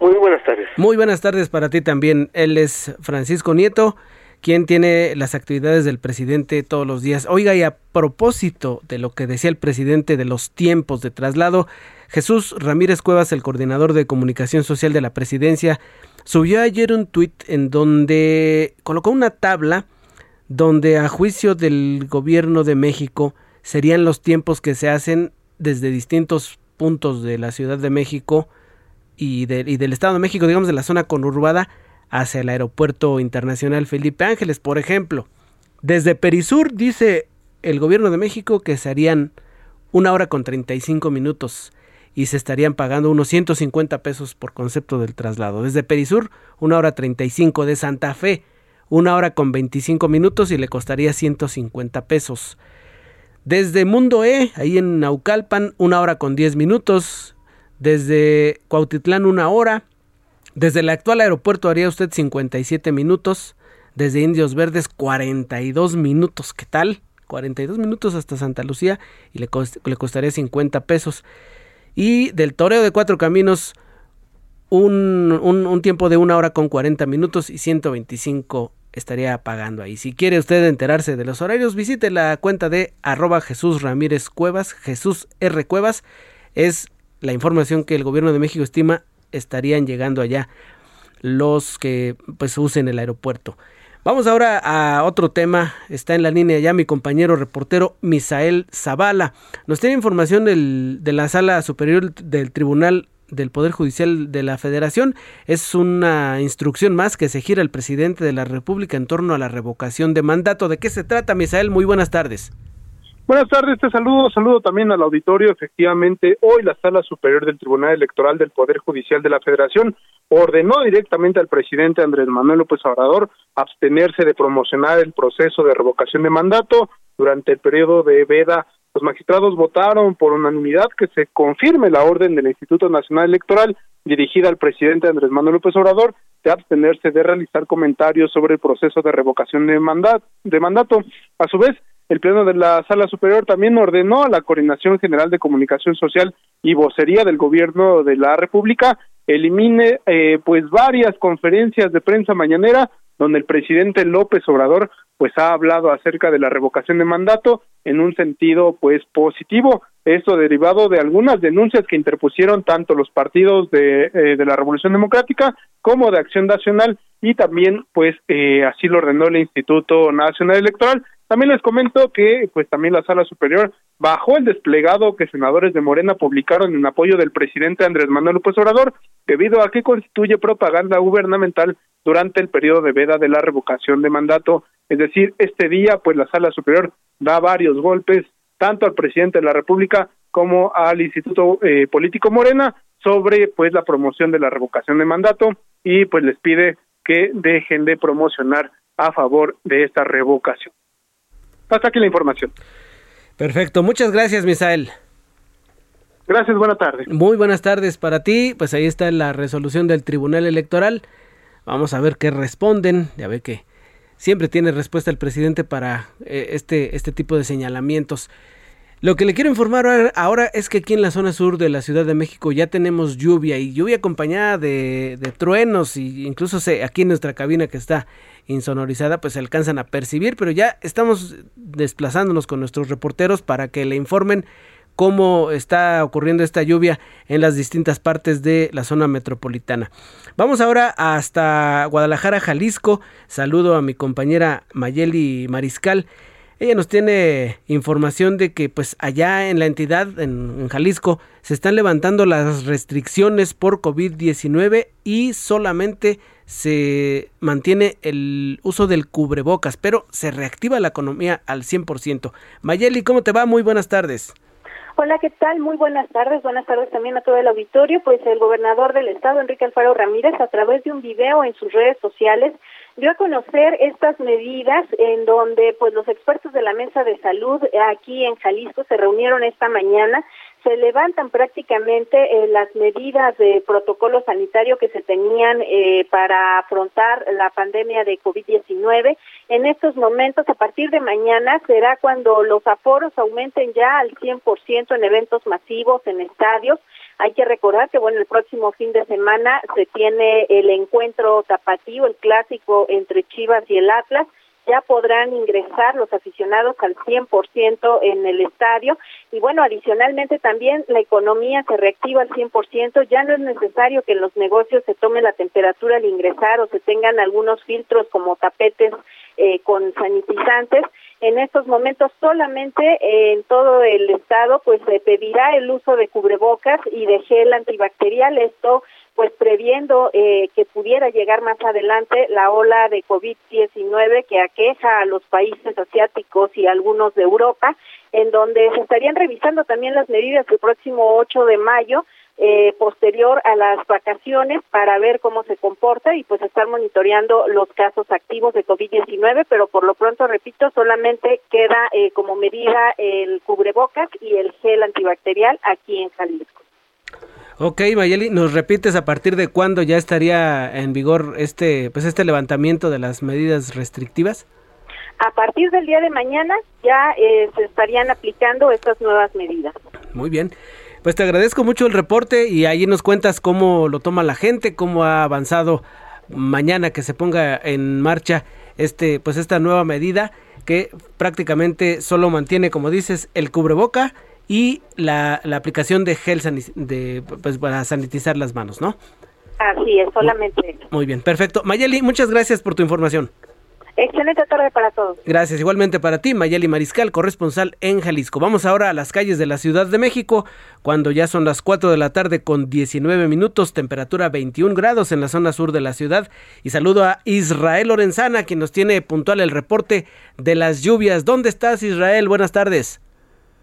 Muy 0.00 0.14
buenas 0.14 0.44
tardes. 0.44 0.68
Muy 0.76 0.96
buenas 0.96 1.20
tardes 1.20 1.48
para 1.48 1.70
ti 1.70 1.80
también. 1.80 2.30
Él 2.32 2.58
es 2.58 2.94
Francisco 3.00 3.54
Nieto, 3.54 3.96
quien 4.40 4.66
tiene 4.66 5.14
las 5.16 5.34
actividades 5.34 5.84
del 5.84 5.98
presidente 5.98 6.62
todos 6.62 6.86
los 6.86 7.02
días. 7.02 7.26
Oiga, 7.28 7.54
y 7.54 7.62
a 7.62 7.76
propósito 7.92 8.80
de 8.88 8.98
lo 8.98 9.10
que 9.10 9.26
decía 9.26 9.50
el 9.50 9.56
presidente 9.56 10.16
de 10.16 10.24
los 10.24 10.52
tiempos 10.52 11.00
de 11.00 11.10
traslado, 11.10 11.66
Jesús 12.08 12.54
Ramírez 12.58 13.02
Cuevas, 13.02 13.32
el 13.32 13.42
coordinador 13.42 13.92
de 13.92 14.06
comunicación 14.06 14.62
social 14.62 14.92
de 14.92 15.00
la 15.00 15.14
presidencia, 15.14 15.80
subió 16.24 16.60
ayer 16.60 16.92
un 16.92 17.06
tuit 17.06 17.32
en 17.48 17.70
donde 17.70 18.74
colocó 18.82 19.10
una 19.10 19.30
tabla 19.30 19.86
donde 20.48 20.98
a 20.98 21.08
juicio 21.08 21.54
del 21.54 22.06
gobierno 22.08 22.64
de 22.64 22.74
México 22.74 23.34
serían 23.62 24.04
los 24.04 24.22
tiempos 24.22 24.60
que 24.60 24.74
se 24.74 24.88
hacen 24.88 25.32
desde 25.58 25.90
distintos 25.90 26.58
puntos 26.76 27.22
de 27.22 27.38
la 27.38 27.52
Ciudad 27.52 27.78
de 27.78 27.90
México 27.90 28.48
y, 29.16 29.46
del 29.46 29.92
Estado 29.92 30.14
de 30.14 30.20
México, 30.20 30.46
digamos 30.46 30.68
de 30.68 30.72
la 30.72 30.82
zona 30.82 31.04
conurbada, 31.04 31.68
hacia 32.08 32.40
el 32.40 32.48
aeropuerto 32.48 33.20
internacional 33.20 33.86
Felipe 33.86 34.24
Ángeles, 34.24 34.60
por 34.60 34.78
ejemplo. 34.78 35.28
Desde 35.82 36.14
Perisur 36.14 36.72
dice 36.72 37.28
el 37.62 37.80
gobierno 37.80 38.10
de 38.10 38.16
México 38.16 38.60
que 38.60 38.76
se 38.76 38.88
harían 38.88 39.32
una 39.92 40.12
hora 40.12 40.28
con 40.28 40.44
35 40.44 41.10
minutos 41.10 41.72
y 42.14 42.26
se 42.26 42.36
estarían 42.36 42.74
pagando 42.74 43.10
unos 43.10 43.28
150 43.28 44.02
pesos 44.02 44.34
por 44.34 44.52
concepto 44.52 44.98
del 44.98 45.14
traslado. 45.14 45.62
Desde 45.62 45.82
Perisur, 45.82 46.30
una 46.58 46.78
hora 46.78 46.94
35 46.94 47.66
de 47.66 47.76
Santa 47.76 48.14
Fe, 48.14 48.44
una 48.88 49.14
hora 49.14 49.34
con 49.34 49.52
25 49.52 50.08
minutos 50.08 50.50
y 50.50 50.58
le 50.58 50.68
costaría 50.68 51.12
150 51.12 52.06
pesos. 52.06 52.58
Desde 53.44 53.84
Mundo 53.84 54.24
E, 54.24 54.52
ahí 54.56 54.78
en 54.78 55.00
Naucalpan, 55.00 55.74
una 55.78 56.00
hora 56.00 56.18
con 56.18 56.36
10 56.36 56.56
minutos. 56.56 57.34
Desde 57.78 58.60
Cuautitlán, 58.68 59.24
una 59.24 59.48
hora. 59.48 59.84
Desde 60.54 60.80
el 60.80 60.88
actual 60.88 61.20
aeropuerto 61.20 61.68
haría 61.68 61.88
usted 61.88 62.12
57 62.12 62.92
minutos. 62.92 63.56
Desde 63.94 64.20
Indios 64.20 64.54
Verdes, 64.54 64.88
42 64.88 65.96
minutos. 65.96 66.52
¿Qué 66.52 66.66
tal? 66.66 67.00
42 67.26 67.78
minutos 67.78 68.14
hasta 68.14 68.36
Santa 68.36 68.62
Lucía 68.64 68.98
y 69.32 69.38
le, 69.38 69.48
le 69.84 69.96
costaría 69.96 70.30
50 70.30 70.80
pesos. 70.84 71.24
Y 71.94 72.30
del 72.32 72.54
Toreo 72.54 72.82
de 72.82 72.90
Cuatro 72.90 73.18
Caminos, 73.18 73.74
un, 74.70 75.32
un, 75.40 75.82
tiempo 75.82 76.08
de 76.08 76.16
una 76.16 76.36
hora 76.36 76.50
con 76.50 76.68
40 76.68 77.06
minutos 77.06 77.50
y 77.50 77.58
125 77.58 78.72
estaría 78.98 79.38
pagando 79.38 79.82
ahí. 79.82 79.96
Si 79.96 80.12
quiere 80.12 80.38
usted 80.38 80.66
enterarse 80.66 81.16
de 81.16 81.24
los 81.24 81.40
horarios, 81.40 81.74
visite 81.74 82.10
la 82.10 82.36
cuenta 82.36 82.68
de 82.68 82.92
arroba 83.02 83.40
Jesús 83.40 83.82
Ramírez 83.82 84.28
Cuevas, 84.28 84.72
Jesús 84.74 85.28
R. 85.40 85.66
Cuevas. 85.66 86.04
Es 86.54 86.88
la 87.20 87.32
información 87.32 87.84
que 87.84 87.94
el 87.94 88.04
gobierno 88.04 88.32
de 88.32 88.38
México 88.38 88.62
estima 88.62 89.04
estarían 89.32 89.86
llegando 89.86 90.22
allá 90.22 90.48
los 91.20 91.78
que 91.78 92.16
pues 92.36 92.56
usen 92.58 92.88
el 92.88 92.98
aeropuerto. 92.98 93.56
Vamos 94.04 94.26
ahora 94.26 94.58
a 94.58 95.04
otro 95.04 95.30
tema. 95.30 95.74
Está 95.88 96.14
en 96.14 96.22
la 96.22 96.30
línea 96.30 96.58
ya 96.60 96.72
mi 96.72 96.84
compañero 96.84 97.36
reportero 97.36 97.96
Misael 98.00 98.66
Zavala. 98.72 99.34
Nos 99.66 99.80
tiene 99.80 99.94
información 99.94 100.44
del, 100.44 100.98
de 101.02 101.12
la 101.12 101.28
sala 101.28 101.60
superior 101.62 102.14
del 102.14 102.52
Tribunal 102.52 103.08
del 103.30 103.50
Poder 103.50 103.72
Judicial 103.72 104.32
de 104.32 104.42
la 104.42 104.58
Federación. 104.58 105.14
Es 105.46 105.74
una 105.74 106.40
instrucción 106.40 106.94
más 106.94 107.16
que 107.16 107.28
se 107.28 107.40
gira 107.40 107.62
el 107.62 107.70
presidente 107.70 108.24
de 108.24 108.32
la 108.32 108.44
República 108.44 108.96
en 108.96 109.06
torno 109.06 109.34
a 109.34 109.38
la 109.38 109.48
revocación 109.48 110.14
de 110.14 110.22
mandato. 110.22 110.68
¿De 110.68 110.78
qué 110.78 110.90
se 110.90 111.04
trata, 111.04 111.34
Misael? 111.34 111.70
Muy 111.70 111.84
buenas 111.84 112.10
tardes. 112.10 112.52
Buenas 113.28 113.50
tardes, 113.50 113.78
te 113.78 113.90
saludo, 113.90 114.30
saludo 114.30 114.62
también 114.62 114.90
al 114.90 115.02
auditorio. 115.02 115.52
Efectivamente, 115.52 116.38
hoy 116.40 116.62
la 116.62 116.74
Sala 116.80 117.02
Superior 117.02 117.44
del 117.44 117.58
Tribunal 117.58 117.92
Electoral 117.92 118.38
del 118.38 118.48
Poder 118.48 118.78
Judicial 118.78 119.20
de 119.20 119.28
la 119.28 119.38
Federación 119.40 119.94
ordenó 120.30 120.82
directamente 120.82 121.38
al 121.38 121.46
presidente 121.46 122.02
Andrés 122.02 122.26
Manuel 122.26 122.60
López 122.60 122.80
Obrador 122.86 123.28
abstenerse 123.54 124.24
de 124.24 124.32
promocionar 124.32 125.00
el 125.00 125.12
proceso 125.12 125.62
de 125.62 125.74
revocación 125.74 126.22
de 126.22 126.30
mandato 126.30 126.88
durante 127.18 127.52
el 127.52 127.58
periodo 127.58 128.02
de 128.02 128.24
veda. 128.24 128.66
Los 128.98 129.04
magistrados 129.04 129.54
votaron 129.54 130.16
por 130.16 130.32
unanimidad 130.32 130.88
que 130.98 131.06
se 131.14 131.28
confirme 131.32 131.88
la 131.88 132.02
orden 132.02 132.34
del 132.34 132.48
Instituto 132.48 132.88
Nacional 132.88 133.26
Electoral 133.26 133.76
dirigida 134.04 134.48
al 134.48 134.56
presidente 134.56 135.06
Andrés 135.06 135.30
Manuel 135.30 135.54
López 135.54 135.76
Obrador 135.76 136.16
de 136.42 136.50
abstenerse 136.50 137.12
de 137.12 137.22
realizar 137.22 137.68
comentarios 137.68 138.32
sobre 138.32 138.54
el 138.54 138.58
proceso 138.58 139.00
de 139.00 139.12
revocación 139.12 139.68
de, 139.68 139.78
mandato. 139.78 140.26
de 140.42 140.58
mandato. 140.58 141.04
A 141.38 141.46
su 141.46 141.58
vez, 141.58 141.76
el 142.08 142.18
Pleno 142.18 142.44
de 142.44 142.54
la 142.54 142.84
Sala 142.88 143.06
Superior 143.06 143.46
también 143.46 143.78
ordenó 143.78 144.24
a 144.24 144.28
la 144.28 144.40
Coordinación 144.40 144.98
General 144.98 145.30
de 145.30 145.38
Comunicación 145.38 145.94
Social 145.94 146.34
y 146.60 146.74
Vocería 146.74 147.22
del 147.22 147.36
Gobierno 147.36 148.02
de 148.02 148.16
la 148.16 148.34
República 148.34 148.98
elimine 149.28 150.00
eh, 150.06 150.40
pues 150.44 150.68
varias 150.70 151.16
conferencias 151.20 151.92
de 151.92 152.00
prensa 152.00 152.34
mañanera 152.34 152.90
donde 153.18 153.38
el 153.38 153.44
presidente 153.44 154.04
López 154.04 154.42
Obrador 154.48 154.90
pues 155.16 155.32
ha 155.36 155.52
hablado 155.52 155.90
acerca 155.90 156.30
de 156.30 156.38
la 156.38 156.48
revocación 156.48 156.98
de 156.98 157.04
mandato 157.04 157.62
en 157.84 158.00
un 158.00 158.14
sentido 158.14 158.76
pues 158.80 159.02
positivo. 159.12 159.82
Esto 160.04 160.36
derivado 160.36 160.88
de 160.88 161.00
algunas 161.00 161.40
denuncias 161.40 161.84
que 161.86 161.96
interpusieron 161.96 162.62
tanto 162.62 162.94
los 162.94 163.10
partidos 163.10 163.70
de, 163.70 164.04
eh, 164.04 164.36
de 164.36 164.44
la 164.46 164.56
Revolución 164.56 164.92
Democrática 164.92 165.54
como 165.82 166.10
de 166.10 166.18
Acción 166.18 166.46
Nacional 166.46 166.98
y 167.20 167.34
también 167.34 167.84
pues 167.92 168.16
eh, 168.28 168.64
así 168.64 168.86
lo 168.86 168.98
ordenó 168.98 169.26
el 169.26 169.36
Instituto 169.36 170.12
Nacional 170.12 170.58
Electoral. 170.58 171.04
También 171.26 171.50
les 171.50 171.60
comento 171.60 172.10
que 172.12 172.48
pues 172.54 172.68
también 172.70 172.94
la 172.94 173.02
Sala 173.02 173.24
Superior 173.24 173.72
bajó 173.98 174.38
el 174.38 174.44
desplegado 174.44 175.16
que 175.16 175.26
senadores 175.26 175.74
de 175.74 175.80
Morena 175.80 176.14
publicaron 176.14 176.74
en 176.74 176.86
apoyo 176.86 177.16
del 177.16 177.32
presidente 177.32 177.84
Andrés 177.84 178.08
Manuel 178.08 178.36
López 178.36 178.56
Obrador, 178.56 178.94
debido 179.26 179.60
a 179.62 179.70
que 179.70 179.82
constituye 179.82 180.38
propaganda 180.38 180.98
gubernamental 180.98 181.76
durante 182.08 182.40
el 182.40 182.48
periodo 182.48 182.80
de 182.80 182.92
veda 182.92 183.18
de 183.18 183.28
la 183.28 183.42
revocación 183.42 184.00
de 184.00 184.08
mandato. 184.08 184.64
Es 184.88 184.96
decir, 184.96 185.34
este 185.36 185.68
día 185.68 185.98
pues 186.02 186.16
la 186.16 186.26
Sala 186.28 186.50
Superior 186.52 186.90
da 187.18 187.38
varios 187.38 187.78
golpes 187.78 188.24
tanto 188.56 188.86
al 188.86 188.94
presidente 188.94 189.40
de 189.40 189.44
la 189.44 189.52
República 189.52 190.08
como 190.30 190.72
al 190.74 191.02
Instituto 191.02 191.58
eh, 191.62 191.86
Político 191.86 192.30
Morena 192.30 192.74
sobre 193.04 193.48
pues 193.48 193.74
la 193.74 193.82
promoción 193.82 194.30
de 194.30 194.38
la 194.38 194.48
revocación 194.48 194.96
de 194.96 195.04
mandato 195.04 195.50
y 195.84 196.06
pues 196.06 196.24
les 196.24 196.38
pide 196.38 196.78
que 197.04 197.30
dejen 197.34 197.84
de 197.84 197.98
promocionar 197.98 198.70
a 198.96 199.12
favor 199.12 199.58
de 199.64 199.84
esta 199.84 200.02
revocación. 200.02 200.72
Hasta 201.68 201.88
aquí 201.88 201.98
la 201.98 202.06
información. 202.06 202.52
Perfecto, 203.36 203.82
muchas 203.82 204.12
gracias, 204.12 204.46
Misael. 204.46 204.88
Gracias, 206.26 206.56
buenas 206.56 206.78
tardes. 206.78 207.06
Muy 207.08 207.36
buenas 207.36 207.60
tardes 207.60 207.98
para 207.98 208.22
ti. 208.22 208.54
Pues 208.56 208.72
ahí 208.72 208.86
está 208.86 209.10
la 209.10 209.34
resolución 209.34 209.86
del 209.86 210.04
Tribunal 210.04 210.46
Electoral. 210.46 211.02
Vamos 211.68 211.92
a 211.92 212.00
ver 212.00 212.16
qué 212.16 212.30
responden. 212.30 213.10
Ya 213.18 213.28
ve 213.28 213.42
que 213.42 213.66
siempre 214.16 214.48
tiene 214.48 214.72
respuesta 214.72 215.10
el 215.10 215.18
presidente 215.18 215.64
para 215.64 216.08
eh, 216.24 216.48
este, 216.52 216.96
este 216.96 217.12
tipo 217.12 217.36
de 217.36 217.44
señalamientos. 217.44 218.30
Lo 219.02 219.16
que 219.16 219.26
le 219.26 219.34
quiero 219.34 219.50
informar 219.50 220.12
ahora 220.16 220.46
es 220.46 220.70
que 220.70 220.78
aquí 220.78 220.94
en 220.94 221.02
la 221.02 221.10
zona 221.10 221.34
sur 221.34 221.58
de 221.58 221.68
la 221.68 221.82
Ciudad 221.82 222.06
de 222.06 222.14
México 222.14 222.52
ya 222.52 222.68
tenemos 222.68 223.18
lluvia 223.18 223.58
y 223.58 223.74
lluvia 223.74 223.96
acompañada 223.96 224.56
de, 224.56 225.18
de 225.20 225.30
truenos 225.30 225.98
y 225.98 226.26
incluso 226.26 226.58
se, 226.58 226.82
aquí 226.82 227.02
en 227.02 227.08
nuestra 227.08 227.34
cabina 227.34 227.66
que 227.66 227.76
está 227.76 228.06
insonorizada 228.46 229.20
pues 229.20 229.34
se 229.34 229.38
alcanzan 229.38 229.78
a 229.78 229.84
percibir, 229.84 230.36
pero 230.36 230.50
ya 230.50 230.78
estamos 230.80 231.36
desplazándonos 231.54 232.46
con 232.46 232.60
nuestros 232.60 232.88
reporteros 232.88 233.42
para 233.42 233.68
que 233.68 233.84
le 233.84 233.94
informen 233.94 234.46
cómo 234.98 235.52
está 235.52 236.02
ocurriendo 236.02 236.42
esta 236.42 236.64
lluvia 236.64 236.98
en 237.28 237.40
las 237.40 237.54
distintas 237.54 238.00
partes 238.00 238.42
de 238.42 238.68
la 238.72 238.82
zona 238.82 239.06
metropolitana. 239.06 239.92
Vamos 240.36 240.60
ahora 240.60 240.88
hasta 240.88 241.86
Guadalajara, 241.88 242.40
Jalisco. 242.40 243.00
Saludo 243.28 243.76
a 243.76 243.80
mi 243.80 243.94
compañera 243.94 244.64
Mayeli 244.72 245.46
Mariscal. 245.48 246.06
Ella 246.58 246.74
nos 246.74 246.88
tiene 246.88 247.58
información 247.68 248.38
de 248.38 248.52
que 248.52 248.68
pues 248.68 248.96
allá 248.98 249.50
en 249.50 249.60
la 249.60 249.66
entidad, 249.66 250.18
en, 250.18 250.68
Jalisco, 250.68 251.20
se 251.42 251.54
están 251.54 251.76
levantando 251.76 252.26
las 252.26 252.64
restricciones 252.64 253.54
por 253.54 253.80
COVID-19 253.80 254.88
y 255.04 255.32
solamente 255.32 256.18
se 256.44 257.30
mantiene 257.38 257.98
el 258.02 258.58
uso 258.64 258.88
del 258.88 259.06
cubrebocas, 259.06 259.76
pero 259.76 260.08
se 260.10 260.32
reactiva 260.32 260.80
la 260.80 260.88
economía 260.88 261.40
al 261.46 261.62
100%. 261.62 262.32
Mayeli, 262.62 263.02
¿cómo 263.02 263.22
te 263.22 263.30
va? 263.30 263.46
Muy 263.46 263.62
buenas 263.62 263.86
tardes. 263.86 264.34
Hola, 265.00 265.20
¿qué 265.20 265.30
tal? 265.30 265.60
Muy 265.60 265.76
buenas 265.76 266.08
tardes. 266.08 266.42
Buenas 266.42 266.66
tardes 266.66 266.90
también 266.90 267.16
a 267.16 267.20
todo 267.20 267.36
el 267.36 267.46
auditorio. 267.46 268.02
Pues 268.02 268.20
el 268.26 268.40
gobernador 268.40 268.92
del 268.92 269.06
estado, 269.06 269.40
Enrique 269.40 269.64
Alfaro 269.64 269.94
Ramírez, 269.94 270.34
a 270.40 270.48
través 270.48 270.82
de 270.82 270.90
un 270.90 271.02
video 271.02 271.44
en 271.44 271.54
sus 271.54 271.72
redes 271.72 271.96
sociales, 272.00 272.52
dio 272.96 273.12
a 273.12 273.14
conocer 273.14 273.76
estas 273.78 274.18
medidas 274.18 274.86
en 274.98 275.24
donde 275.24 275.76
pues 275.78 275.94
los 275.94 276.08
expertos 276.08 276.52
de 276.52 276.62
la 276.62 276.72
mesa 276.72 277.04
de 277.04 277.16
salud 277.18 277.62
aquí 277.90 278.24
en 278.24 278.34
Jalisco 278.34 278.82
se 278.88 278.96
reunieron 278.96 279.44
esta 279.44 279.68
mañana 279.68 280.24
se 280.62 280.76
levantan 280.76 281.30
prácticamente 281.30 282.16
eh, 282.16 282.48
las 282.48 282.74
medidas 282.74 283.36
de 283.38 283.62
protocolo 283.66 284.22
sanitario 284.22 284.76
que 284.76 284.88
se 284.88 285.02
tenían 285.02 285.62
eh, 285.62 286.06
para 286.10 286.58
afrontar 286.58 287.24
la 287.32 287.50
pandemia 287.50 288.04
de 288.04 288.18
COVID-19. 288.18 289.16
En 289.48 289.66
estos 289.66 289.96
momentos, 289.96 290.48
a 290.48 290.54
partir 290.54 290.90
de 290.90 291.00
mañana, 291.00 291.60
será 291.66 291.96
cuando 291.96 292.42
los 292.42 292.66
aforos 292.66 293.12
aumenten 293.16 293.72
ya 293.72 293.98
al 293.98 294.10
100% 294.10 294.94
en 294.94 295.04
eventos 295.04 295.46
masivos, 295.46 296.02
en 296.06 296.20
estadios. 296.20 296.78
Hay 297.18 297.32
que 297.32 297.44
recordar 297.44 297.90
que, 297.90 297.98
bueno, 297.98 298.18
el 298.18 298.26
próximo 298.26 298.72
fin 298.72 298.92
de 298.92 299.04
semana 299.06 299.60
se 299.74 299.86
tiene 299.86 300.46
el 300.48 300.70
encuentro 300.70 301.42
tapatío, 301.44 302.06
el 302.06 302.14
clásico 302.16 302.86
entre 302.88 303.22
Chivas 303.24 303.64
y 303.68 303.78
el 303.78 303.90
Atlas 303.90 304.26
ya 304.68 304.80
podrán 304.82 305.32
ingresar 305.32 305.94
los 305.96 306.12
aficionados 306.12 306.76
al 306.80 306.94
100% 306.94 307.98
en 308.02 308.26
el 308.26 308.40
estadio 308.42 308.98
y 309.32 309.40
bueno, 309.40 309.62
adicionalmente 309.62 310.38
también 310.38 310.84
la 310.88 311.00
economía 311.00 311.64
se 311.66 311.76
reactiva 311.76 312.22
al 312.22 312.28
100%, 312.28 313.08
ya 313.08 313.24
no 313.24 313.34
es 313.34 313.40
necesario 313.40 314.02
que 314.02 314.12
en 314.12 314.20
los 314.20 314.36
negocios 314.36 314.84
se 314.84 314.94
tome 314.94 315.22
la 315.22 315.32
temperatura 315.32 315.96
al 315.96 316.04
ingresar 316.04 316.60
o 316.60 316.66
se 316.68 316.80
tengan 316.80 317.18
algunos 317.18 317.62
filtros 317.64 318.06
como 318.08 318.36
tapetes 318.36 318.92
eh, 319.36 319.60
con 319.60 319.94
sanitizantes. 319.94 320.84
En 321.20 321.38
estos 321.38 321.66
momentos 321.66 322.10
solamente 322.20 322.82
eh, 323.00 323.32
en 323.32 323.42
todo 323.44 323.82
el 323.82 324.10
estado 324.10 324.60
pues 324.64 324.80
se 324.86 325.00
pedirá 325.00 325.56
el 325.56 325.70
uso 325.70 325.96
de 325.96 326.08
cubrebocas 326.08 326.80
y 326.90 327.06
de 327.06 327.20
gel 327.20 327.52
antibacterial. 327.52 328.38
Esto 328.38 328.82
pues 329.18 329.32
previendo 329.32 330.10
eh, 330.12 330.48
que 330.54 330.64
pudiera 330.64 331.10
llegar 331.10 331.42
más 331.42 331.60
adelante 331.60 332.28
la 332.30 332.52
ola 332.52 332.88
de 332.88 333.02
COVID-19 333.02 334.24
que 334.26 334.40
aqueja 334.40 335.00
a 335.00 335.06
los 335.06 335.24
países 335.24 335.76
asiáticos 335.76 336.56
y 336.56 336.68
algunos 336.68 337.16
de 337.16 337.24
Europa, 337.24 337.76
en 338.12 338.30
donde 338.30 338.70
se 338.76 338.80
estarían 338.80 339.16
revisando 339.16 339.64
también 339.64 339.96
las 339.96 340.08
medidas 340.08 340.46
del 340.46 340.60
próximo 340.60 341.16
8 341.16 341.46
de 341.46 341.58
mayo 341.58 342.04
eh, 342.36 342.72
posterior 342.78 343.42
a 343.42 343.56
las 343.56 343.84
vacaciones 343.88 344.62
para 344.70 345.00
ver 345.00 345.18
cómo 345.18 345.42
se 345.42 345.56
comporta 345.56 346.14
y 346.14 346.22
pues 346.22 346.40
estar 346.40 346.68
monitoreando 346.68 347.48
los 347.48 347.68
casos 347.70 348.08
activos 348.12 348.54
de 348.54 348.64
COVID-19, 348.64 349.46
pero 349.48 349.66
por 349.66 349.82
lo 349.82 349.94
pronto, 349.94 350.28
repito, 350.28 350.70
solamente 350.76 351.40
queda 351.50 351.88
eh, 351.90 352.12
como 352.12 352.36
medida 352.36 352.94
el 352.98 353.42
cubrebocas 353.44 354.10
y 354.20 354.36
el 354.36 354.52
gel 354.62 354.84
antibacterial 354.84 355.58
aquí 355.64 356.04
en 356.04 356.10
Jalisco. 356.10 356.67
Ok, 357.60 357.82
Mayeli, 357.96 358.30
¿nos 358.30 358.52
repites 358.52 358.94
a 358.94 359.04
partir 359.04 359.34
de 359.34 359.48
cuándo 359.48 359.82
ya 359.82 359.96
estaría 359.96 360.78
en 360.78 360.92
vigor 360.92 361.34
este, 361.38 361.90
pues 361.90 362.04
este 362.04 362.24
levantamiento 362.24 362.88
de 362.88 363.00
las 363.00 363.20
medidas 363.20 363.74
restrictivas? 363.74 364.46
A 365.18 365.32
partir 365.32 365.68
del 365.72 365.84
día 365.84 366.00
de 366.00 366.08
mañana 366.08 366.54
ya 366.84 367.10
eh, 367.18 367.50
se 367.56 367.64
estarían 367.64 368.12
aplicando 368.12 368.70
estas 368.70 369.00
nuevas 369.00 369.34
medidas. 369.34 369.74
Muy 370.14 370.30
bien. 370.30 370.52
Pues 371.02 371.16
te 371.16 371.24
agradezco 371.24 371.64
mucho 371.64 371.86
el 371.86 371.92
reporte 371.92 372.48
y 372.48 372.64
ahí 372.64 372.86
nos 372.86 373.02
cuentas 373.02 373.40
cómo 373.40 373.88
lo 373.88 373.98
toma 373.98 374.22
la 374.22 374.36
gente, 374.36 374.76
cómo 374.76 375.02
ha 375.02 375.24
avanzado 375.24 375.82
mañana 376.28 376.90
que 376.90 377.02
se 377.02 377.12
ponga 377.12 377.56
en 377.56 378.00
marcha 378.00 378.44
este, 378.76 379.18
pues 379.18 379.36
esta 379.36 379.58
nueva 379.58 379.84
medida 379.84 380.30
que 380.64 380.90
prácticamente 381.16 382.02
solo 382.02 382.30
mantiene, 382.30 382.70
como 382.70 382.90
dices, 382.90 383.30
el 383.34 383.50
cubreboca 383.50 384.14
y 384.48 384.82
la, 384.96 385.40
la 385.44 385.56
aplicación 385.56 386.04
de 386.04 386.16
gel 386.16 386.40
de, 386.74 387.22
pues, 387.42 387.58
para 387.58 387.84
sanitizar 387.84 388.36
las 388.36 388.54
manos, 388.54 388.80
¿no? 388.80 388.96
Así 389.58 390.00
es, 390.00 390.08
solamente. 390.14 390.78
Muy 390.90 391.04
bien, 391.04 391.20
perfecto. 391.20 391.62
Mayeli, 391.64 392.00
muchas 392.00 392.30
gracias 392.30 392.62
por 392.62 392.74
tu 392.74 392.82
información. 392.82 393.30
Excelente 394.00 394.44
tarde 394.48 394.70
para 394.70 394.92
todos. 394.92 395.18
Gracias, 395.26 395.58
igualmente 395.58 395.98
para 395.98 396.18
ti, 396.18 396.32
Mayeli 396.32 396.68
Mariscal, 396.68 397.10
corresponsal 397.10 397.76
en 397.80 398.00
Jalisco. 398.00 398.38
Vamos 398.38 398.64
ahora 398.64 398.90
a 398.90 398.92
las 398.92 399.10
calles 399.10 399.38
de 399.38 399.46
la 399.46 399.58
Ciudad 399.58 399.86
de 399.86 399.98
México, 399.98 400.46
cuando 400.82 401.10
ya 401.10 401.26
son 401.26 401.44
las 401.44 401.62
4 401.62 401.90
de 401.90 401.96
la 401.96 402.12
tarde 402.12 402.44
con 402.44 402.70
19 402.70 403.26
minutos, 403.26 403.72
temperatura 403.72 404.28
21 404.28 404.76
grados 404.76 405.10
en 405.10 405.20
la 405.20 405.26
zona 405.26 405.52
sur 405.52 405.72
de 405.72 405.80
la 405.80 405.94
ciudad. 405.94 406.30
Y 406.62 406.70
saludo 406.70 407.02
a 407.02 407.18
Israel 407.24 407.88
Lorenzana, 407.88 408.44
quien 408.44 408.60
nos 408.60 408.70
tiene 408.70 409.02
puntual 409.02 409.40
el 409.40 409.50
reporte 409.50 410.06
de 410.36 410.54
las 410.54 410.82
lluvias. 410.82 411.24
¿Dónde 411.24 411.48
estás, 411.48 411.82
Israel? 411.82 412.28
Buenas 412.28 412.52
tardes. 412.52 413.00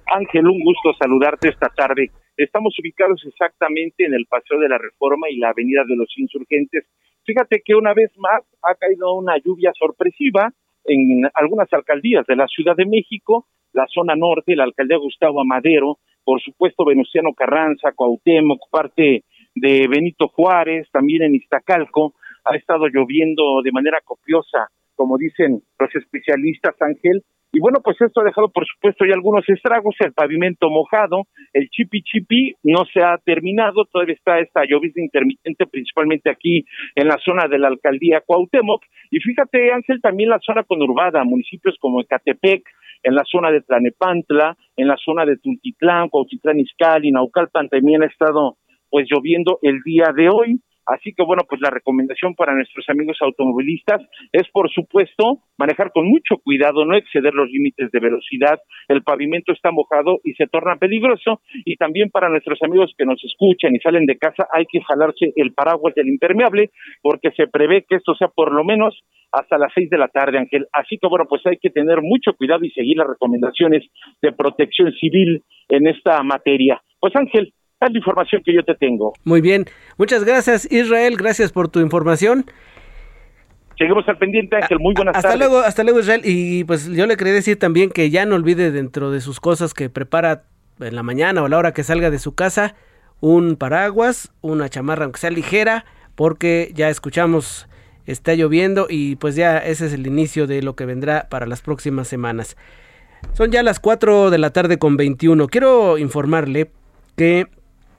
Ángel, 0.08 0.48
un 0.48 0.63
gusto 0.63 0.94
saludarte 1.00 1.50
esta 1.50 1.70
tarde. 1.70 2.12
Estamos 2.38 2.78
ubicados 2.80 3.24
exactamente 3.26 4.06
en 4.06 4.13
el 4.13 4.26
Paseo 4.26 4.60
de 4.60 4.70
la 4.70 4.78
Reforma 4.78 5.30
y 5.30 5.38
la 5.38 5.50
Avenida 5.50 5.84
de 5.88 5.96
los 5.96 6.10
Insurgentes. 6.18 6.86
Fíjate 7.24 7.62
que 7.63 7.76
una 7.76 7.94
vez 7.94 8.12
más 8.18 8.41
ha 8.62 8.76
caído 8.76 9.13
una 9.15 9.38
lluvia 9.38 9.72
sorpresiva 9.78 10.54
en 10.84 11.30
algunas 11.34 11.72
alcaldías 11.74 12.26
de 12.28 12.36
la 12.36 12.48
Ciudad 12.48 12.76
de 12.76 12.86
México, 12.86 13.48
la 13.74 13.88
zona 13.88 14.15
norte, 14.15 14.56
la 14.56 14.63
alcaldía 14.63 14.98
Gustavo 14.98 15.41
Amadero, 15.41 15.98
por 16.24 16.41
supuesto 16.41 16.86
Venustiano 16.86 17.34
Carranza, 17.34 17.91
Cuauhtémoc, 17.94 18.70
parte 18.70 19.24
de 19.56 19.88
Benito 19.88 20.28
Juárez, 20.28 20.88
también 20.91 21.24
en 21.24 21.36
Iztacalco, 21.36 22.13
ha 22.44 22.56
estado 22.56 22.88
lloviendo 22.88 23.62
de 23.63 23.72
manera 23.72 24.00
copiosa, 24.04 24.70
como 24.96 25.18
dicen 25.18 25.62
los 25.80 25.96
especialistas, 25.96 26.76
Ángel, 26.82 27.24
y 27.56 27.60
bueno, 27.62 27.80
pues 27.82 27.96
esto 28.02 28.20
ha 28.20 28.26
dejado, 28.26 28.50
por 28.50 28.65
supuesto, 28.68 29.06
ya 29.06 29.13
algunos 29.13 29.48
estragos, 29.48 29.96
el 30.00 30.12
pavimento 30.12 30.70
mojado, 30.70 31.24
el 31.54 31.70
chipi 31.70 32.02
chipi 32.02 32.54
no 32.63 32.84
se 32.94 33.02
ha 33.02 33.18
terminado, 33.24 33.86
todavía 33.86 34.15
está 34.15 34.39
esta 34.39 34.65
llovizna 34.65 35.02
intermitente, 35.02 35.65
principalmente 35.65 36.30
aquí 36.30 36.65
en 36.96 37.08
la 37.08 37.18
zona 37.24 37.48
de 37.48 37.58
la 37.58 37.70
alcaldía 37.70 38.22
Cuauhtémoc. 38.26 38.84
Y 39.10 39.22
fíjate, 39.22 39.72
Ángel, 39.72 40.02
también 40.02 40.32
la 40.32 40.39
zona 40.39 40.63
conurbada, 40.63 41.24
municipios 41.24 41.78
como 41.80 42.02
Ecatepec, 42.02 42.68
en 43.04 43.15
la 43.15 43.24
zona 43.24 43.52
de 43.52 43.62
Tlanepantla, 43.62 44.58
en 44.76 44.88
la 44.89 44.98
zona 44.98 45.26
de 45.26 45.38
Tultitlán, 45.38 46.10
Cuautitlán 46.10 46.60
Izcalli, 46.60 47.12
Naucalpan 47.12 47.70
también 47.70 48.04
ha 48.04 48.08
estado 48.08 48.58
pues 48.89 49.08
lloviendo 49.10 49.60
el 49.62 49.80
día 49.86 50.12
de 50.13 50.28
hoy. 50.28 50.60
Así 50.86 51.13
que 51.13 51.24
bueno, 51.24 51.43
pues 51.48 51.62
la 51.62 51.69
recomendación 51.69 52.36
para 52.36 52.54
nuestros 52.54 52.88
amigos 52.89 53.17
automovilistas 53.21 54.02
es 54.32 54.48
por 54.52 54.69
supuesto 54.71 55.39
manejar 55.58 55.91
con 55.91 56.08
mucho 56.08 56.38
cuidado, 56.38 56.86
no 56.86 56.95
exceder 56.95 57.34
los 57.34 57.50
límites 57.50 57.91
de 57.91 58.00
velocidad, 58.00 58.60
el 58.88 59.04
pavimento 59.04 59.52
está 59.52 59.71
mojado 59.71 60.19
y 60.24 60.34
se 60.34 60.48
torna 60.48 60.76
peligroso 60.76 61.41
y 61.65 61.76
también 61.78 62.10
para 62.10 62.30
nuestros 62.30 62.60
amigos 62.62 62.93
que 62.98 63.06
nos 63.06 63.24
escuchan 63.24 63.76
y 63.76 63.80
salen 63.80 64.06
de 64.06 64.17
casa 64.17 64.48
hay 64.54 64.65
que 64.65 64.82
jalarse 64.82 65.34
el 65.36 65.54
paraguas 65.54 65.95
del 65.95 66.08
impermeable 66.08 66.71
porque 67.02 67.32
se 67.32 67.48
prevé 67.48 67.86
que 67.88 67.95
esto 67.95 68.13
sea 68.15 68.28
por 68.28 68.54
lo 68.54 68.63
menos 68.63 69.04
hasta 69.32 69.58
las 69.58 69.71
seis 69.74 69.89
de 69.89 69.98
la 69.98 70.08
tarde, 70.08 70.38
Ángel. 70.38 70.67
Así 70.71 70.98
que 70.98 71.08
bueno, 71.08 71.26
pues 71.28 71.45
hay 71.45 71.58
que 71.58 71.69
tener 71.69 72.02
mucho 72.02 72.34
cuidado 72.34 72.63
y 72.63 72.71
seguir 72.71 72.98
las 72.98 73.08
recomendaciones 73.08 73.84
de 74.21 74.32
protección 74.32 74.93
civil 74.93 75.43
en 75.69 75.88
esta 75.88 76.24
materia. 76.24 76.82
Pues 77.00 77.15
Ángel, 77.15 77.54
es 77.81 77.91
la 77.91 77.97
información 77.97 78.41
que 78.45 78.53
yo 78.53 78.63
te 78.63 78.75
tengo. 78.75 79.13
Muy 79.23 79.41
bien. 79.41 79.65
Muchas 79.97 80.23
gracias, 80.23 80.71
Israel. 80.71 81.15
Gracias 81.17 81.51
por 81.51 81.69
tu 81.69 81.79
información. 81.79 82.45
Seguimos 83.77 84.07
al 84.07 84.17
pendiente, 84.17 84.55
Ángel. 84.55 84.79
Muy 84.79 84.93
buenas 84.95 85.15
hasta 85.15 85.29
tardes. 85.29 85.47
Luego, 85.47 85.65
hasta 85.65 85.83
luego, 85.83 85.99
Israel. 85.99 86.21
Y 86.23 86.63
pues 86.63 86.88
yo 86.88 87.05
le 87.05 87.17
quería 87.17 87.33
decir 87.33 87.59
también 87.59 87.89
que 87.89 88.09
ya 88.09 88.25
no 88.25 88.35
olvide 88.35 88.71
dentro 88.71 89.11
de 89.11 89.19
sus 89.19 89.39
cosas 89.39 89.73
que 89.73 89.89
prepara 89.89 90.43
en 90.79 90.95
la 90.95 91.03
mañana 91.03 91.41
o 91.41 91.45
a 91.45 91.49
la 91.49 91.57
hora 91.57 91.73
que 91.73 91.83
salga 91.83 92.09
de 92.09 92.19
su 92.19 92.35
casa 92.35 92.75
un 93.21 93.55
paraguas, 93.55 94.31
una 94.41 94.69
chamarra 94.69 95.05
aunque 95.05 95.19
sea 95.19 95.29
ligera, 95.29 95.85
porque 96.15 96.71
ya 96.73 96.89
escuchamos 96.89 97.67
está 98.05 98.35
lloviendo 98.35 98.85
y 98.88 99.15
pues 99.15 99.35
ya 99.35 99.57
ese 99.57 99.88
es 99.88 99.93
el 99.93 100.05
inicio 100.05 100.45
de 100.45 100.61
lo 100.61 100.75
que 100.75 100.85
vendrá 100.85 101.27
para 101.29 101.47
las 101.47 101.61
próximas 101.61 102.07
semanas. 102.07 102.55
Son 103.33 103.51
ya 103.51 103.63
las 103.63 103.79
4 103.79 104.29
de 104.29 104.38
la 104.38 104.51
tarde 104.51 104.77
con 104.77 104.95
21. 104.95 105.47
Quiero 105.47 105.97
informarle 105.97 106.69
que 107.15 107.47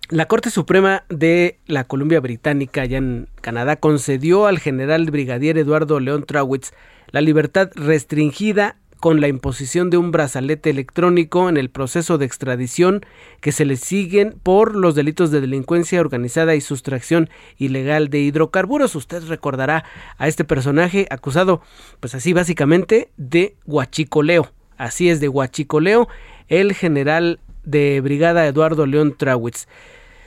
la 0.09 0.27
Corte 0.27 0.51
Suprema 0.51 1.05
de 1.09 1.59
la 1.66 1.85
Columbia 1.85 2.21
Británica, 2.21 2.83
allá 2.83 2.99
en 2.99 3.29
Canadá, 3.40 3.77
concedió 3.77 4.47
al 4.47 4.59
general 4.61 5.11
brigadier 5.11 5.59
Eduardo 5.59 5.99
León 5.99 6.25
Trawitz 6.25 6.73
la 7.11 7.21
libertad 7.21 7.71
restringida 7.75 8.77
con 9.01 9.21
la 9.21 9.29
imposición 9.29 9.90
de 9.90 9.97
un 9.97 10.12
brazalete 10.12 10.71
electrónico 10.71 11.49
en 11.49 11.57
el 11.57 11.71
proceso 11.71 12.19
de 12.19 12.27
extradición 12.27 13.05
que 13.40 13.53
se 13.53 13.64
le 13.64 13.77
siguen 13.77 14.38
por 14.42 14.75
los 14.75 14.95
delitos 14.95 15.31
de 15.31 15.40
delincuencia 15.40 16.01
organizada 16.01 16.55
y 16.55 16.61
sustracción 16.61 17.29
ilegal 17.59 18.09
de 18.09 18.21
hidrocarburos. 18.21 18.95
Usted 18.95 19.25
recordará 19.25 19.85
a 20.19 20.29
este 20.29 20.45
personaje 20.45 21.07
acusado, 21.11 21.61
pues 22.01 22.14
así 22.14 22.33
básicamente, 22.33 23.11
de 23.16 23.57
huachicoleo. 23.66 24.51
Así 24.79 25.09
es, 25.11 25.21
de 25.21 25.29
huachicoleo, 25.29 26.09
el 26.49 26.75
general 26.75 27.40
de 27.66 28.00
brigada 28.00 28.46
Eduardo 28.46 28.87
León 28.87 29.14
Trawitz. 29.18 29.66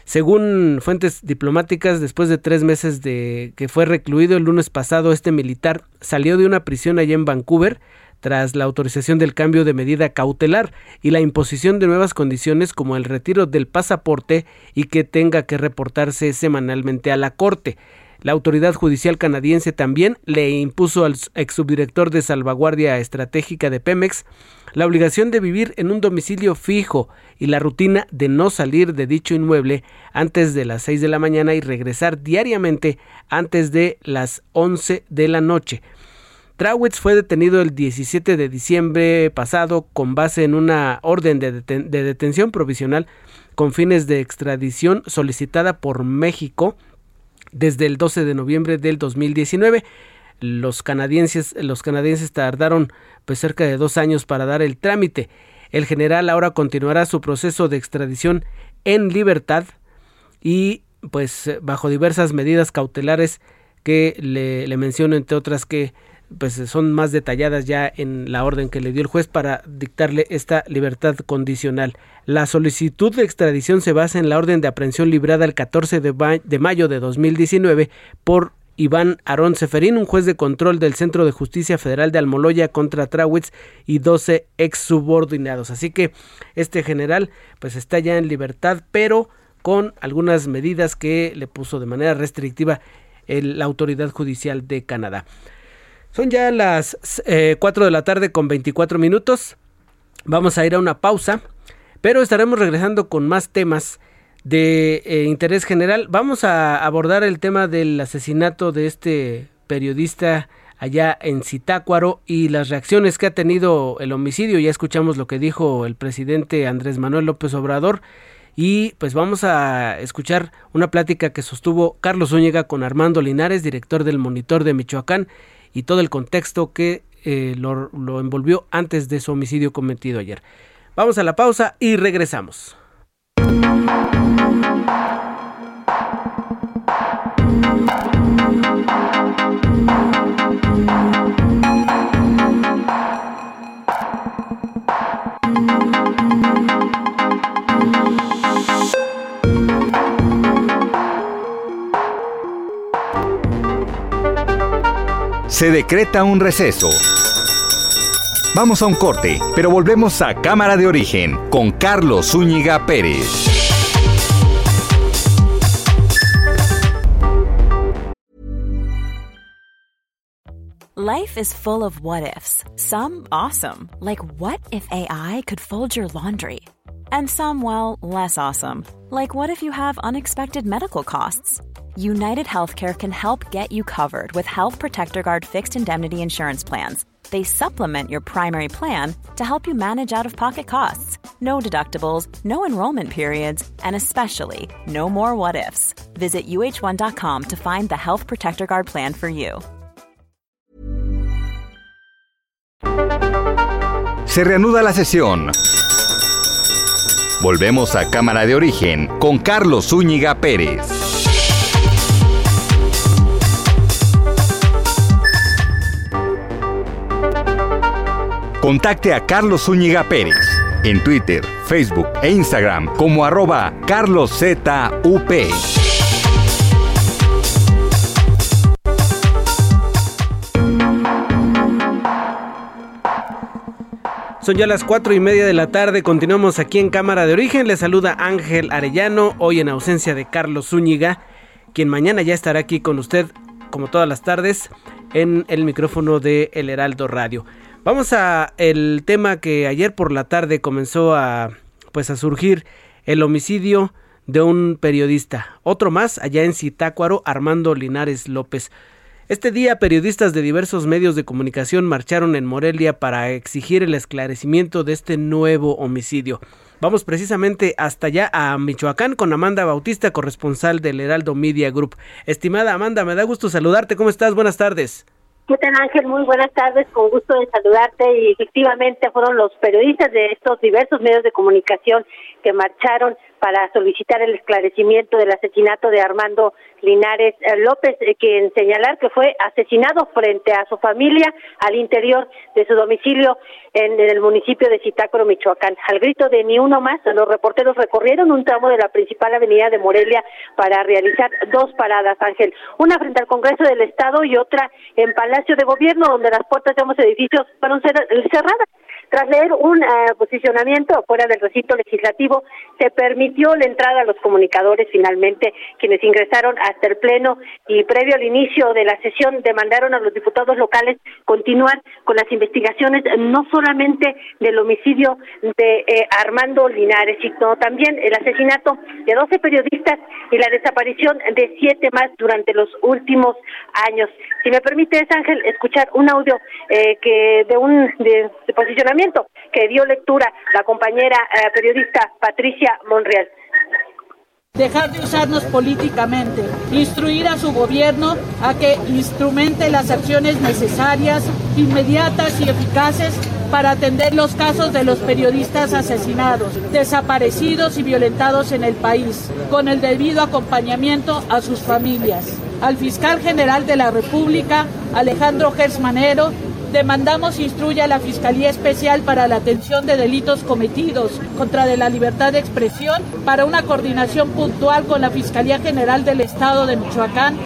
Según 0.06 0.80
fuentes 0.82 1.20
diplomáticas, 1.24 2.02
después 2.02 2.30
de 2.30 2.38
tres 2.40 2.64
meses 2.64 3.02
de 3.02 3.54
que 3.56 3.68
fue 3.68 3.86
recluido 3.86 4.38
el 4.38 4.44
lunes 4.44 4.70
pasado, 4.70 5.12
este 5.12 5.32
militar 5.32 5.84
salió 6.02 6.38
de 6.38 6.46
una 6.46 6.66
prisión 6.66 7.00
allá 7.00 7.14
en 7.14 7.26
Vancouver 7.26 7.80
tras 8.20 8.56
la 8.56 8.66
autorización 8.66 9.20
del 9.20 9.34
cambio 9.34 9.66
de 9.66 9.74
medida 9.74 10.10
cautelar 10.10 10.74
y 11.02 11.12
la 11.12 11.20
imposición 11.20 11.80
de 11.80 11.88
nuevas 11.88 12.14
condiciones 12.14 12.74
como 12.74 12.98
el 12.98 13.04
retiro 13.04 13.46
del 13.46 13.68
pasaporte 13.68 14.46
y 14.74 14.86
que 14.86 15.04
tenga 15.04 15.44
que 15.44 15.58
reportarse 15.58 16.34
semanalmente 16.34 17.12
a 17.12 17.18
la 17.18 17.32
Corte. 17.32 17.78
La 18.22 18.34
autoridad 18.34 18.74
judicial 18.74 19.18
canadiense 19.18 19.72
también 19.72 20.18
le 20.26 20.50
impuso 20.50 21.06
al 21.06 21.16
exsubdirector 21.36 22.10
de 22.10 22.22
salvaguardia 22.22 22.98
estratégica 22.98 23.70
de 23.70 23.80
Pemex 23.80 24.26
la 24.74 24.86
obligación 24.86 25.32
de 25.32 25.40
vivir 25.40 25.74
en 25.78 25.90
un 25.90 26.02
domicilio 26.02 26.54
fijo 26.54 27.08
y 27.38 27.48
la 27.48 27.60
rutina 27.60 28.08
de 28.12 28.28
no 28.28 28.50
salir 28.50 28.94
de 28.94 29.08
dicho 29.08 29.34
inmueble 29.34 29.84
antes 30.12 30.54
de 30.54 30.66
las 30.66 30.84
6 30.84 31.00
de 31.00 31.08
la 31.08 31.18
mañana 31.18 31.54
y 31.54 31.62
regresar 31.62 32.22
diariamente 32.22 32.98
antes 33.30 33.72
de 33.72 33.98
las 34.04 34.44
11 34.52 35.06
de 35.10 35.28
la 35.30 35.40
noche. 35.40 35.82
Trawitz 36.58 37.00
fue 37.00 37.16
detenido 37.16 37.62
el 37.62 37.74
17 37.74 38.36
de 38.36 38.50
diciembre 38.50 39.32
pasado 39.34 39.88
con 39.94 40.14
base 40.14 40.44
en 40.44 40.56
una 40.56 41.00
orden 41.04 41.40
de, 41.40 41.62
de 41.62 42.04
detención 42.04 42.52
provisional 42.52 43.08
con 43.56 43.72
fines 43.72 44.08
de 44.08 44.20
extradición 44.20 45.04
solicitada 45.08 45.80
por 45.80 46.04
México 46.04 46.76
desde 47.52 47.86
el 47.86 47.98
12 47.98 48.26
de 48.26 48.34
noviembre 48.36 48.78
del 48.78 48.98
2019. 48.98 49.84
Los 50.40 50.84
canadienses, 50.84 51.56
los 51.62 51.84
canadienses 51.84 52.32
tardaron 52.32 52.92
pues 53.26 53.40
cerca 53.40 53.66
de 53.66 53.78
dos 53.78 53.98
años 53.98 54.26
para 54.26 54.46
dar 54.46 54.62
el 54.62 54.78
trámite. 54.78 55.30
El 55.72 55.86
general 55.86 56.30
ahora 56.30 56.52
continuará 56.52 57.06
su 57.06 57.22
proceso 57.22 57.68
de 57.68 57.78
extradición 57.78 58.46
en 58.86 59.10
libertad 59.10 59.66
y 60.42 60.84
pues 61.12 61.52
bajo 61.62 61.90
diversas 61.90 62.34
medidas 62.34 62.72
cautelares 62.72 63.42
que 63.84 64.16
le, 64.20 64.68
le 64.68 64.78
menciono 64.78 65.16
entre 65.16 65.38
otras 65.38 65.66
que 65.66 65.94
pues 66.38 66.54
son 66.54 66.92
más 66.92 67.12
detalladas 67.12 67.66
ya 67.66 67.92
en 67.96 68.32
la 68.32 68.44
orden 68.44 68.70
que 68.70 68.82
le 68.82 68.92
dio 68.92 69.02
el 69.02 69.08
juez 69.08 69.28
para 69.28 69.64
dictarle 69.68 70.26
esta 70.30 70.64
libertad 70.68 71.16
condicional. 71.26 71.98
La 72.26 72.46
solicitud 72.46 73.16
de 73.16 73.24
extradición 73.24 73.82
se 73.82 73.94
basa 73.94 74.20
en 74.20 74.30
la 74.30 74.38
orden 74.38 74.62
de 74.62 74.68
aprehensión 74.68 75.10
librada 75.10 75.46
el 75.46 75.54
14 75.54 76.00
de, 76.00 76.42
de 76.44 76.60
mayo 76.60 76.88
de 76.88 77.00
2019 77.00 77.90
por 78.24 78.54
Iván 78.80 79.18
Arón 79.26 79.56
Seferín, 79.56 79.98
un 79.98 80.06
juez 80.06 80.26
de 80.26 80.36
control 80.36 80.80
del 80.80 80.94
Centro 80.94 81.26
de 81.26 81.32
Justicia 81.32 81.78
Federal 81.78 82.14
de 82.14 82.20
Almoloya 82.20 82.70
contra 82.70 83.08
Trawitz 83.08 83.52
y 83.86 84.00
12 84.00 84.48
ex 84.58 84.80
subordinados. 84.80 85.70
Así 85.70 85.92
que 85.92 86.14
este 86.56 86.84
general 86.84 87.30
pues 87.60 87.76
está 87.76 88.00
ya 88.00 88.18
en 88.18 88.30
libertad, 88.30 88.84
pero 88.92 89.28
con 89.62 89.94
algunas 90.00 90.48
medidas 90.48 90.96
que 90.96 91.34
le 91.36 91.48
puso 91.48 91.82
de 91.82 91.88
manera 91.88 92.14
restrictiva 92.14 92.80
la 93.28 93.66
autoridad 93.66 94.12
judicial 94.12 94.68
de 94.68 94.86
Canadá. 94.86 95.26
Son 96.12 96.30
ya 96.30 96.52
las 96.52 96.98
4 97.60 97.84
eh, 97.84 97.86
de 97.86 97.92
la 97.92 98.04
tarde 98.04 98.32
con 98.32 98.48
24 98.48 98.98
minutos. 98.98 99.58
Vamos 100.26 100.58
a 100.58 100.66
ir 100.66 100.76
a 100.76 100.80
una 100.80 101.00
pausa, 101.00 101.42
pero 102.02 102.22
estaremos 102.22 102.58
regresando 102.58 103.10
con 103.10 103.28
más 103.28 103.50
temas 103.50 104.00
de 104.44 105.04
eh, 105.06 105.24
interés 105.26 105.66
general. 105.66 106.08
Vamos 106.10 106.44
a 106.44 106.84
abordar 106.84 107.24
el 107.24 107.40
tema 107.40 107.68
del 107.68 108.00
asesinato 108.02 108.72
de 108.72 108.88
este 108.88 109.50
periodista 109.68 110.50
allá 110.80 111.18
en 111.22 111.44
Zitácuaro 111.44 112.22
y 112.26 112.50
las 112.50 112.70
reacciones 112.70 113.18
que 113.18 113.28
ha 113.28 113.36
tenido 113.36 113.98
el 114.00 114.12
homicidio. 114.12 114.60
Ya 114.60 114.72
escuchamos 114.72 115.18
lo 115.18 115.28
que 115.28 115.38
dijo 115.38 115.86
el 115.86 115.96
presidente 115.96 116.68
Andrés 116.68 116.98
Manuel 116.98 117.26
López 117.26 117.54
Obrador 117.54 118.02
y 118.56 118.96
pues 118.98 119.14
vamos 119.14 119.44
a 119.44 120.00
escuchar 120.00 120.52
una 120.74 120.90
plática 120.90 121.32
que 121.32 121.44
sostuvo 121.44 121.98
Carlos 122.02 122.30
Zúñiga 122.30 122.64
con 122.64 122.82
Armando 122.82 123.22
Linares, 123.22 123.62
director 123.62 124.04
del 124.04 124.18
Monitor 124.18 124.64
de 124.64 124.74
Michoacán 124.74 125.28
y 125.74 125.84
todo 125.84 126.00
el 126.00 126.10
contexto 126.10 126.74
que 126.74 127.04
eh, 127.26 127.56
lo, 127.58 127.90
lo 127.90 128.20
envolvió 128.20 128.66
antes 128.72 129.10
de 129.10 129.20
su 129.20 129.32
homicidio 129.32 129.74
cometido 129.74 130.20
ayer. 130.20 130.42
Vamos 130.96 131.18
a 131.18 131.24
la 131.24 131.36
pausa 131.36 131.76
y 131.80 131.96
regresamos. 131.96 132.76
Se 155.60 155.72
decreta 155.72 156.24
un 156.24 156.40
receso. 156.40 156.90
Vamos 158.56 158.82
a 158.82 158.86
un 158.86 158.96
corte, 158.96 159.42
pero 159.58 159.70
volvemos 159.70 160.22
a 160.22 160.34
Cámara 160.34 160.78
de 160.78 160.88
Origen 160.88 161.38
con 161.50 161.72
Carlos 161.72 162.28
Zúñiga 162.28 162.86
Pérez. 162.86 163.28
Life 170.96 171.38
is 171.38 171.54
full 171.54 171.84
of 171.84 172.00
what 172.00 172.24
ifs. 172.38 172.64
Some 172.78 173.28
awesome, 173.30 173.90
like 174.00 174.22
what 174.38 174.62
if 174.72 174.88
AI 174.94 175.44
could 175.46 175.60
fold 175.60 175.94
your 175.94 176.08
laundry? 176.14 176.62
And 177.12 177.30
some, 177.30 177.62
well, 177.62 178.00
less 178.02 178.38
awesome, 178.38 178.86
like 179.10 179.36
what 179.36 179.50
if 179.50 179.62
you 179.62 179.74
have 179.74 179.98
unexpected 180.04 180.66
medical 180.66 181.04
costs? 181.04 181.60
United 182.00 182.46
Healthcare 182.46 182.98
can 182.98 183.12
help 183.12 183.52
get 183.52 183.74
you 183.74 183.84
covered 183.84 184.32
with 184.32 184.46
Health 184.46 184.80
Protector 184.80 185.22
Guard 185.22 185.44
fixed 185.46 185.76
indemnity 185.76 186.22
insurance 186.22 186.64
plans. 186.64 187.04
They 187.30 187.44
supplement 187.44 188.10
your 188.10 188.22
primary 188.22 188.70
plan 188.70 189.14
to 189.36 189.44
help 189.44 189.68
you 189.68 189.76
manage 189.76 190.14
out 190.14 190.26
of 190.26 190.38
pocket 190.38 190.66
costs. 190.66 191.18
No 191.42 191.60
deductibles, 191.60 192.30
no 192.46 192.66
enrollment 192.66 193.10
periods, 193.10 193.70
and 193.84 193.98
especially 193.98 194.70
no 194.88 195.10
more 195.10 195.36
what 195.36 195.58
ifs. 195.58 195.94
Visit 196.14 196.48
uh1.com 196.48 197.44
to 197.44 197.56
find 197.58 197.90
the 197.90 197.98
Health 197.98 198.28
Protector 198.28 198.66
Guard 198.66 198.88
plan 198.88 199.14
for 199.14 199.28
you. 199.28 199.60
Se 204.26 204.44
reanuda 204.46 204.82
la 204.84 204.94
sesión. 204.94 205.52
Volvemos 207.42 207.96
a 207.96 208.10
Cámara 208.10 208.46
de 208.46 208.56
Origen 208.56 209.10
con 209.20 209.40
Carlos 209.40 209.90
Zúñiga 209.90 210.36
Pérez. 210.40 210.99
Contacte 218.62 219.14
a 219.14 219.26
Carlos 219.26 219.64
Zúñiga 219.64 220.04
Pérez 220.04 220.36
en 220.84 221.02
Twitter, 221.02 221.42
Facebook 221.66 222.08
e 222.22 222.30
Instagram 222.30 222.94
como 222.98 223.24
arroba 223.24 223.74
carloszup. 223.88 224.68
Son 234.42 234.56
ya 234.58 234.68
las 234.68 234.84
cuatro 234.84 235.14
y 235.14 235.22
media 235.22 235.46
de 235.46 235.54
la 235.54 235.72
tarde, 235.72 236.04
continuamos 236.04 236.60
aquí 236.60 236.80
en 236.80 236.90
Cámara 236.90 237.26
de 237.26 237.32
Origen, 237.32 237.66
le 237.66 237.78
saluda 237.78 238.18
Ángel 238.20 238.72
Arellano, 238.72 239.36
hoy 239.38 239.62
en 239.62 239.70
ausencia 239.70 240.16
de 240.16 240.26
Carlos 240.26 240.68
Zúñiga, 240.68 241.22
quien 241.74 241.88
mañana 241.88 242.24
ya 242.24 242.34
estará 242.34 242.60
aquí 242.60 242.82
con 242.82 243.00
usted, 243.00 243.28
como 243.70 243.88
todas 243.88 244.10
las 244.10 244.22
tardes, 244.22 244.70
en 245.14 245.46
el 245.48 245.64
micrófono 245.64 246.20
de 246.20 246.50
El 246.54 246.70
Heraldo 246.70 247.08
Radio. 247.08 247.46
Vamos 247.90 248.14
a 248.14 248.54
el 248.60 249.02
tema 249.04 249.38
que 249.38 249.66
ayer 249.66 249.96
por 249.96 250.12
la 250.12 250.26
tarde 250.26 250.62
comenzó 250.62 251.16
a 251.16 251.50
pues 251.92 252.12
a 252.12 252.18
surgir 252.18 252.64
el 253.06 253.24
homicidio 253.24 253.96
de 254.28 254.44
un 254.44 254.78
periodista. 254.80 255.60
Otro 255.64 255.90
más 255.90 256.20
allá 256.20 256.44
en 256.44 256.54
Citácuaro, 256.54 257.24
Armando 257.26 257.74
Linares 257.74 258.28
López. 258.28 258.70
Este 259.28 259.50
día 259.50 259.80
periodistas 259.80 260.34
de 260.34 260.44
diversos 260.44 260.86
medios 260.86 261.16
de 261.16 261.26
comunicación 261.26 261.88
marcharon 261.88 262.36
en 262.36 262.46
Morelia 262.46 263.00
para 263.00 263.32
exigir 263.32 263.82
el 263.82 263.96
esclarecimiento 263.96 264.84
de 264.84 264.94
este 264.94 265.18
nuevo 265.18 265.74
homicidio. 265.78 266.42
Vamos 266.82 267.04
precisamente 267.04 267.74
hasta 267.80 268.06
allá 268.06 268.30
a 268.32 268.56
Michoacán 268.60 269.16
con 269.16 269.34
Amanda 269.34 269.66
Bautista, 269.66 270.12
corresponsal 270.12 270.80
del 270.82 271.00
Heraldo 271.00 271.34
Media 271.34 271.72
Group. 271.72 271.96
Estimada 272.28 272.76
Amanda, 272.76 273.04
me 273.04 273.16
da 273.16 273.24
gusto 273.24 273.50
saludarte. 273.50 273.96
¿Cómo 273.96 274.12
estás? 274.12 274.36
Buenas 274.36 274.58
tardes. 274.58 275.08
¿Qué 275.50 275.58
tal 275.58 275.74
Ángel? 275.82 276.06
Muy 276.06 276.22
buenas 276.26 276.54
tardes, 276.54 276.86
con 276.90 277.10
gusto 277.10 277.34
de 277.40 277.48
saludarte 277.48 278.06
y 278.20 278.34
efectivamente 278.34 279.10
fueron 279.10 279.36
los 279.36 279.52
periodistas 279.56 280.12
de 280.12 280.28
estos 280.28 280.62
diversos 280.62 281.02
medios 281.02 281.24
de 281.24 281.32
comunicación 281.32 282.06
que 282.44 282.54
marcharon 282.54 283.18
para 283.40 283.72
solicitar 283.74 284.22
el 284.22 284.36
esclarecimiento 284.36 285.18
del 285.18 285.32
asesinato 285.32 285.90
de 285.90 286.02
Armando 286.02 286.54
Linares 286.82 287.36
eh, 287.42 287.58
López, 287.58 287.98
eh, 288.00 288.16
quien 288.16 288.52
señalar 288.54 288.98
que 289.00 289.10
fue 289.10 289.36
asesinado 289.40 290.08
frente 290.14 290.52
a 290.52 290.66
su 290.66 290.78
familia 290.78 291.34
al 291.60 291.76
interior 291.76 292.30
de 292.56 292.66
su 292.66 292.74
domicilio 292.74 293.38
en, 293.74 294.00
el 294.00 294.22
municipio 294.22 294.70
de 294.70 294.80
Zitácuaro, 294.80 295.26
Michoacán. 295.26 295.76
Al 295.88 296.00
grito 296.00 296.30
de 296.30 296.44
ni 296.44 296.60
uno 296.60 296.82
más, 296.82 297.00
los 297.06 297.28
reporteros 297.28 297.76
recorrieron 297.76 298.32
un 298.32 298.44
tramo 298.44 298.70
de 298.70 298.78
la 298.78 298.90
principal 298.90 299.34
avenida 299.34 299.70
de 299.70 299.78
Morelia 299.78 300.24
para 300.56 300.84
realizar 300.84 301.30
dos 301.52 301.74
paradas, 301.74 302.18
Ángel, 302.20 302.54
una 302.78 302.98
frente 302.98 303.22
al 303.22 303.28
Congreso 303.28 303.64
del 303.64 303.82
Estado 303.82 304.24
y 304.24 304.38
otra 304.38 304.72
en 304.96 305.14
Palacio 305.14 305.56
de 305.56 305.66
Gobierno, 305.66 306.08
donde 306.08 306.30
las 306.30 306.46
puertas 306.50 306.76
de 306.76 306.82
ambos 306.82 307.00
edificios 307.00 307.46
fueron 307.60 307.82
cerradas. 307.82 308.68
Tras 309.10 309.28
leer 309.28 309.52
un 309.54 309.82
eh, 309.82 309.88
posicionamiento 310.18 311.04
fuera 311.08 311.26
del 311.26 311.40
recinto 311.40 311.76
legislativo, 311.76 312.44
se 312.80 312.92
permitió 312.92 313.56
la 313.56 313.66
entrada 313.66 314.02
a 314.02 314.06
los 314.06 314.16
comunicadores 314.18 314.88
finalmente, 314.92 315.54
quienes 315.80 316.04
ingresaron 316.04 316.56
hasta 316.60 316.88
el 316.88 316.98
Pleno 316.98 317.40
y 317.68 317.84
previo 317.86 318.16
al 318.16 318.24
inicio 318.24 318.72
de 318.74 318.86
la 318.86 319.00
sesión 319.02 319.42
demandaron 319.42 319.96
a 319.96 320.00
los 320.00 320.14
diputados 320.14 320.56
locales 320.58 320.98
continuar 321.26 321.82
con 322.04 322.18
las 322.18 322.32
investigaciones 322.32 323.04
no 323.18 323.48
solamente 323.52 324.16
del 324.40 324.60
homicidio 324.60 325.18
de 325.42 325.80
eh, 325.88 326.08
Armando 326.24 326.68
Linares, 326.70 327.18
sino 327.22 327.58
también 327.58 327.98
el 328.00 328.14
asesinato 328.14 328.78
de 329.06 329.16
12 329.16 329.40
periodistas 329.40 329.98
y 330.32 330.38
la 330.38 330.48
desaparición 330.52 331.18
de 331.18 331.56
siete 331.60 331.90
más 331.94 332.10
durante 332.18 332.54
los 332.54 332.70
últimos 332.82 333.36
años. 333.90 334.10
Si 334.44 334.52
me 334.52 334.62
permite, 334.62 335.06
Ángel, 335.10 335.42
escuchar 335.46 335.90
un 335.94 336.10
audio 336.12 336.40
eh, 336.70 336.98
que 337.02 337.46
de 337.50 337.58
un 337.58 337.88
de 337.98 338.30
posicionamiento 338.54 338.99
que 339.54 339.68
dio 339.68 339.86
lectura 339.86 340.32
la 340.54 340.64
compañera 340.64 341.18
eh, 341.34 341.50
periodista 341.54 342.12
Patricia 342.20 342.80
Monreal. 342.90 343.28
Dejar 344.54 344.92
de 344.92 345.00
usarnos 345.00 345.46
políticamente, 345.46 346.44
instruir 346.72 347.28
a 347.28 347.38
su 347.38 347.54
gobierno 347.54 348.18
a 348.44 348.56
que 348.56 348.74
instrumente 348.90 349.70
las 349.70 349.90
acciones 349.90 350.42
necesarias, 350.42 351.24
inmediatas 351.56 352.42
y 352.42 352.50
eficaces 352.50 353.18
para 353.50 353.72
atender 353.72 354.14
los 354.14 354.36
casos 354.36 354.74
de 354.74 354.84
los 354.84 355.00
periodistas 355.00 355.74
asesinados, 355.74 356.72
desaparecidos 356.72 357.78
y 357.78 357.84
violentados 357.84 358.52
en 358.52 358.64
el 358.66 358.76
país, 358.76 359.32
con 359.50 359.70
el 359.70 359.80
debido 359.80 360.22
acompañamiento 360.22 361.24
a 361.30 361.42
sus 361.42 361.62
familias. 361.62 362.38
Al 362.62 362.76
fiscal 362.76 363.22
general 363.22 363.66
de 363.66 363.78
la 363.78 363.92
República, 363.92 364.68
Alejandro 364.94 365.52
Gersmanero, 365.52 366.32
demandamos 366.72 367.40
instruya 367.40 367.86
a 367.86 367.88
la 367.88 368.00
Fiscalía 368.00 368.50
Especial 368.50 369.02
para 369.02 369.28
la 369.28 369.38
Atención 369.38 369.86
de 369.86 369.98
Delitos 369.98 370.44
Cometidos 370.44 371.20
contra 371.38 371.66
la 371.66 371.90
Libertad 371.90 372.34
de 372.34 372.40
Expresión 372.40 373.04
para 373.26 373.46
una 373.46 373.64
coordinación 373.64 374.32
puntual 374.32 374.86
con 374.86 375.02
la 375.02 375.10
Fiscalía 375.10 375.60
General 375.60 376.06
del 376.06 376.22
Estado 376.22 376.66
de 376.66 376.78
Michoacán. 376.78 377.40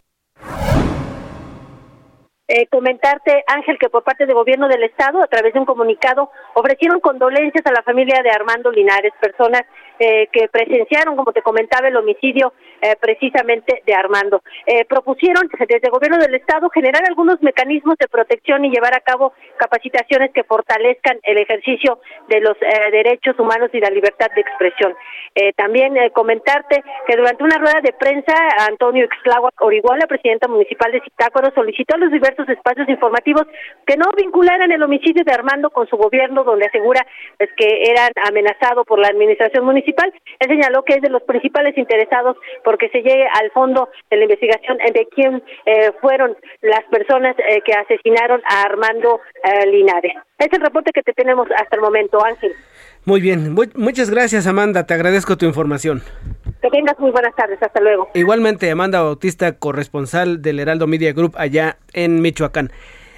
Eh, 2.46 2.68
comentarte, 2.68 3.44
Ángel, 3.48 3.78
que 3.80 3.90
por 3.90 4.04
parte 4.04 4.26
del 4.26 4.36
gobierno 4.36 4.68
del 4.68 4.84
Estado, 4.84 5.24
a 5.24 5.28
través 5.28 5.54
de 5.54 5.60
un 5.60 5.66
comunicado, 5.66 6.30
ofrecieron 6.54 7.00
condolencias 7.00 7.66
a 7.66 7.72
la 7.72 7.82
familia 7.84 8.22
de 8.22 8.30
Armando 8.30 8.70
Linares, 8.70 9.14
personas 9.20 9.64
eh, 10.00 10.28
que 10.32 10.48
presenciaron, 10.48 11.16
como 11.16 11.32
te 11.32 11.44
comentaba, 11.44 11.88
el 11.88 11.96
homicidio 11.96 12.54
eh, 12.82 12.96
precisamente 13.00 13.84
de 13.86 13.94
Armando. 13.94 14.42
Eh, 14.66 14.86
propusieron 14.86 15.48
desde 15.48 15.88
el 15.88 15.92
gobierno 15.92 16.18
del 16.18 16.34
estado 16.34 16.70
generar 16.72 17.04
algunos 17.08 17.42
mecanismos 17.44 17.96
de 18.00 18.08
protección 18.08 18.66
y 18.66 18.72
llevar 18.72 18.96
a 18.96 19.02
cabo 19.02 19.34
capacitaciones 19.58 20.32
que 20.32 20.44
fortalezcan 20.44 21.20
el 21.24 21.38
ejercicio 21.38 22.00
de 22.28 22.42
los 22.42 22.58
derechos 22.92 23.38
humanos 23.40 23.70
y 23.74 23.80
la 23.80 23.90
libertad 23.90 24.28
de 24.36 24.42
expresión. 24.42 24.96
también 25.56 25.96
comentarte 26.14 26.84
que 27.08 27.16
durante 27.16 27.44
una 27.44 27.58
rueda 27.58 27.82
de 27.82 27.94
prensa, 27.94 28.34
Antonio 28.68 29.06
Exlagua 29.06 29.52
Orihuela, 29.60 30.08
presidenta 30.08 30.48
municipal 30.48 30.92
de 30.92 31.02
Zitácuaro, 31.02 31.52
solicitó 31.54 31.96
a 31.96 32.00
los 32.00 32.12
diversos 32.12 32.48
espacios 32.50 32.90
informativos 32.90 33.46
que 33.86 33.98
no 33.98 34.12
vincularan 34.18 34.72
el 34.72 34.84
homicidio 34.84 35.24
de 35.24 35.32
Armando 35.32 35.70
con 35.70 35.88
su 35.88 35.98
gobierno, 35.98 36.44
donde 36.44 36.66
asegura 36.66 37.06
pues, 37.38 37.50
que 37.56 37.84
eran 37.90 38.12
amenazados 38.28 38.86
por 38.86 39.00
la 39.00 39.08
administración 39.08 39.66
municipal. 39.66 39.83
Él 39.86 40.48
señaló 40.48 40.84
que 40.84 40.96
es 40.96 41.02
de 41.02 41.10
los 41.10 41.24
principales 41.24 41.78
interesados 41.78 42.38
porque 42.64 42.90
se 42.90 43.00
llegue 43.00 43.26
al 43.42 43.52
fondo 43.52 43.90
de 44.10 44.18
la 44.18 44.24
investigación 44.24 44.78
de 44.78 45.08
quién 45.14 45.44
eh, 45.66 45.92
fueron 46.02 46.36
las 46.62 46.84
personas 46.92 47.36
eh, 47.40 47.62
que 47.66 47.74
asesinaron 47.74 48.42
a 48.50 48.64
Armando 48.64 49.22
eh, 49.44 49.66
Linares. 49.68 50.14
Es 50.38 50.50
el 50.52 50.62
reporte 50.62 50.92
que 50.94 51.04
te 51.04 51.14
tenemos 51.14 51.48
hasta 51.56 51.76
el 51.76 51.82
momento, 51.82 52.24
Ángel. 52.24 52.52
Muy 53.06 53.20
bien, 53.20 53.54
muchas 53.76 54.10
gracias 54.10 54.48
Amanda, 54.48 54.86
te 54.86 54.94
agradezco 54.94 55.38
tu 55.38 55.46
información. 55.46 56.02
Que 56.62 56.70
tengas 56.70 56.98
muy 57.00 57.12
buenas 57.12 57.36
tardes, 57.36 57.62
hasta 57.62 57.82
luego. 57.82 58.10
Igualmente, 58.14 58.72
Amanda 58.72 59.02
Bautista, 59.02 59.60
corresponsal 59.60 60.42
del 60.42 60.60
Heraldo 60.60 60.88
Media 60.88 61.12
Group 61.12 61.36
allá 61.38 61.78
en 61.94 62.22
Michoacán. 62.22 62.72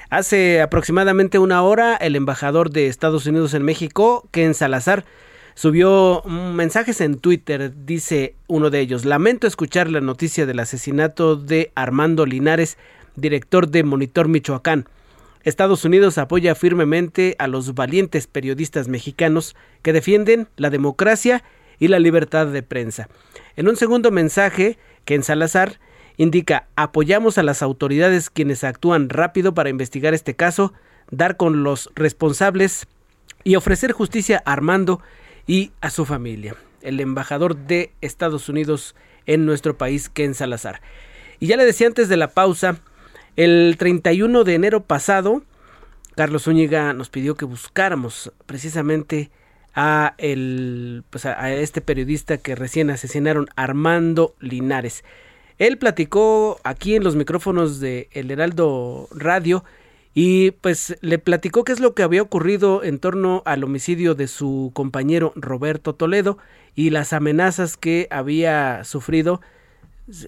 Hace 0.10 0.62
aproximadamente 0.62 1.39
una 1.39 1.62
hora, 1.62 1.95
el 1.95 2.15
embajador 2.15 2.71
de 2.71 2.88
Estados 2.88 3.28
Unidos 3.28 3.54
en 3.54 3.63
México, 3.63 4.28
Ken 4.32 4.54
Salazar, 4.54 5.04
subió 5.55 6.21
mensajes 6.23 7.01
en 7.01 7.17
Twitter. 7.17 7.73
Dice 7.85 8.35
uno 8.47 8.69
de 8.69 8.81
ellos, 8.81 9.05
lamento 9.05 9.47
escuchar 9.47 9.89
la 9.89 10.01
noticia 10.01 10.45
del 10.45 10.59
asesinato 10.59 11.35
de 11.35 11.71
Armando 11.73 12.25
Linares, 12.25 12.77
director 13.15 13.69
de 13.69 13.83
Monitor 13.83 14.27
Michoacán. 14.27 14.87
Estados 15.43 15.85
Unidos 15.85 16.17
apoya 16.17 16.55
firmemente 16.55 17.35
a 17.39 17.47
los 17.47 17.73
valientes 17.73 18.27
periodistas 18.27 18.87
mexicanos 18.87 19.55
que 19.81 19.93
defienden 19.93 20.47
la 20.57 20.69
democracia 20.69 21.43
y 21.79 21.87
la 21.87 21.99
libertad 21.99 22.47
de 22.47 22.63
prensa. 22.63 23.07
En 23.55 23.67
un 23.67 23.75
segundo 23.75 24.11
mensaje, 24.11 24.77
Ken 25.05 25.23
Salazar 25.23 25.79
indica 26.17 26.67
apoyamos 26.75 27.37
a 27.37 27.43
las 27.43 27.61
autoridades 27.61 28.29
quienes 28.29 28.63
actúan 28.63 29.09
rápido 29.09 29.53
para 29.53 29.69
investigar 29.69 30.13
este 30.13 30.35
caso, 30.35 30.73
dar 31.11 31.37
con 31.37 31.63
los 31.63 31.91
responsables 31.95 32.87
y 33.43 33.55
ofrecer 33.55 33.91
justicia 33.91 34.41
a 34.45 34.53
Armando 34.53 34.99
y 35.47 35.71
a 35.81 35.89
su 35.89 36.05
familia. 36.05 36.55
El 36.81 36.99
embajador 36.99 37.55
de 37.55 37.91
Estados 38.01 38.49
Unidos 38.49 38.95
en 39.25 39.45
nuestro 39.45 39.77
país, 39.77 40.10
Ken 40.10 40.34
Salazar. 40.34 40.81
Y 41.39 41.47
ya 41.47 41.58
le 41.58 41.65
decía 41.65 41.88
antes 41.88 42.10
de 42.10 42.17
la 42.17 42.29
pausa, 42.29 42.77
el 43.36 43.75
31 43.77 44.43
de 44.43 44.53
enero 44.53 44.84
pasado, 44.84 45.43
Carlos 46.15 46.43
Zúñiga 46.43 46.93
nos 46.93 47.10
pidió 47.10 47.36
que 47.36 47.45
buscáramos 47.45 48.31
precisamente 48.45 49.29
a, 49.73 50.15
el, 50.17 51.03
pues 51.10 51.25
a, 51.25 51.53
este 51.53 51.81
periodista 51.81 52.38
que 52.38 52.55
recién 52.55 52.89
asesinaron, 52.89 53.47
Armando 53.55 54.34
Linares. 54.39 55.03
Él 55.58 55.77
platicó 55.77 56.60
aquí 56.63 56.95
en 56.95 57.03
los 57.03 57.15
micrófonos 57.15 57.79
de 57.79 58.08
El 58.12 58.31
Heraldo 58.31 59.08
Radio 59.12 59.63
y 60.17 60.51
pues 60.51 60.97
le 61.01 61.19
platicó 61.19 61.65
qué 61.65 61.73
es 61.73 61.82
lo 61.82 61.93
que 61.93 62.01
había 62.01 62.21
ocurrido 62.21 62.84
en 62.84 62.99
torno 62.99 63.43
al 63.45 63.65
homicidio 63.65 64.15
de 64.15 64.30
su 64.30 64.71
compañero 64.73 65.34
Roberto 65.36 65.93
Toledo 65.93 66.38
y 66.73 66.89
las 66.89 67.12
amenazas 67.12 67.75
que 67.75 68.08
había 68.10 68.86
sufrido 68.86 69.41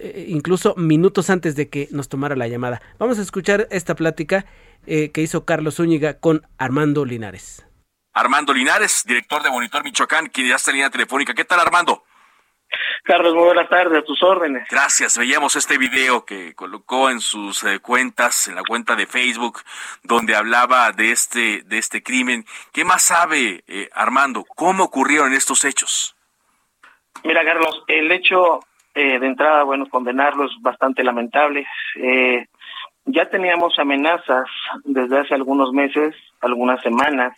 eh, 0.02 0.26
incluso 0.28 0.76
minutos 0.76 1.30
antes 1.30 1.56
de 1.56 1.70
que 1.70 1.88
nos 1.92 2.10
tomara 2.10 2.36
la 2.36 2.50
llamada. 2.50 2.82
Vamos 3.00 3.18
a 3.18 3.22
escuchar 3.22 3.66
esta 3.72 3.96
plática 3.96 4.46
eh, 4.86 5.12
que 5.12 5.22
hizo 5.22 5.46
Carlos 5.46 5.76
Zúñiga 5.76 6.20
con 6.20 6.46
Armando 6.58 7.06
Linares. 7.06 7.66
Armando 8.14 8.54
Linares, 8.54 9.06
director 9.08 9.42
de 9.42 9.50
Monitor 9.50 9.86
Michoacán, 9.86 10.28
quien 10.28 10.50
ya 10.50 10.56
está 10.56 10.72
en 10.72 10.78
línea 10.78 10.90
telefónica. 10.90 11.34
¿Qué 11.34 11.46
tal, 11.46 11.62
Armando? 11.62 12.04
Carlos, 13.04 13.34
muy 13.34 13.46
buenas 13.46 13.70
tardes, 13.70 14.00
a 14.00 14.04
tus 14.04 14.22
órdenes. 14.22 14.68
Gracias. 14.70 15.18
Veíamos 15.18 15.56
este 15.56 15.78
video 15.78 16.26
que 16.26 16.54
colocó 16.54 17.10
en 17.10 17.22
sus 17.22 17.64
eh, 17.64 17.80
cuentas, 17.80 18.48
en 18.48 18.56
la 18.56 18.64
cuenta 18.64 18.96
de 18.96 19.08
Facebook, 19.08 19.62
donde 20.04 20.36
hablaba 20.36 20.92
de 20.92 21.12
este, 21.12 21.62
de 21.64 21.78
este 21.78 22.04
crimen. 22.04 22.46
¿Qué 22.74 22.84
más 22.84 23.04
sabe, 23.04 23.64
eh, 23.68 23.90
Armando? 23.94 24.44
¿Cómo 24.44 24.84
ocurrieron 24.84 25.34
estos 25.34 25.64
hechos? 25.64 26.16
Mira, 27.24 27.46
Carlos, 27.46 27.84
el 27.88 28.12
hecho 28.12 28.60
eh, 28.94 29.20
de 29.20 29.28
entrada, 29.28 29.64
bueno, 29.64 29.88
condenarlo 29.90 30.46
es 30.46 30.52
bastante 30.62 31.04
lamentable. 31.04 31.66
ya 33.06 33.30
teníamos 33.30 33.80
amenazas 33.80 34.48
desde 34.84 35.20
hace 35.20 35.34
algunos 35.34 35.72
meses, 35.72 36.14
algunas 36.42 36.82
semanas, 36.82 37.34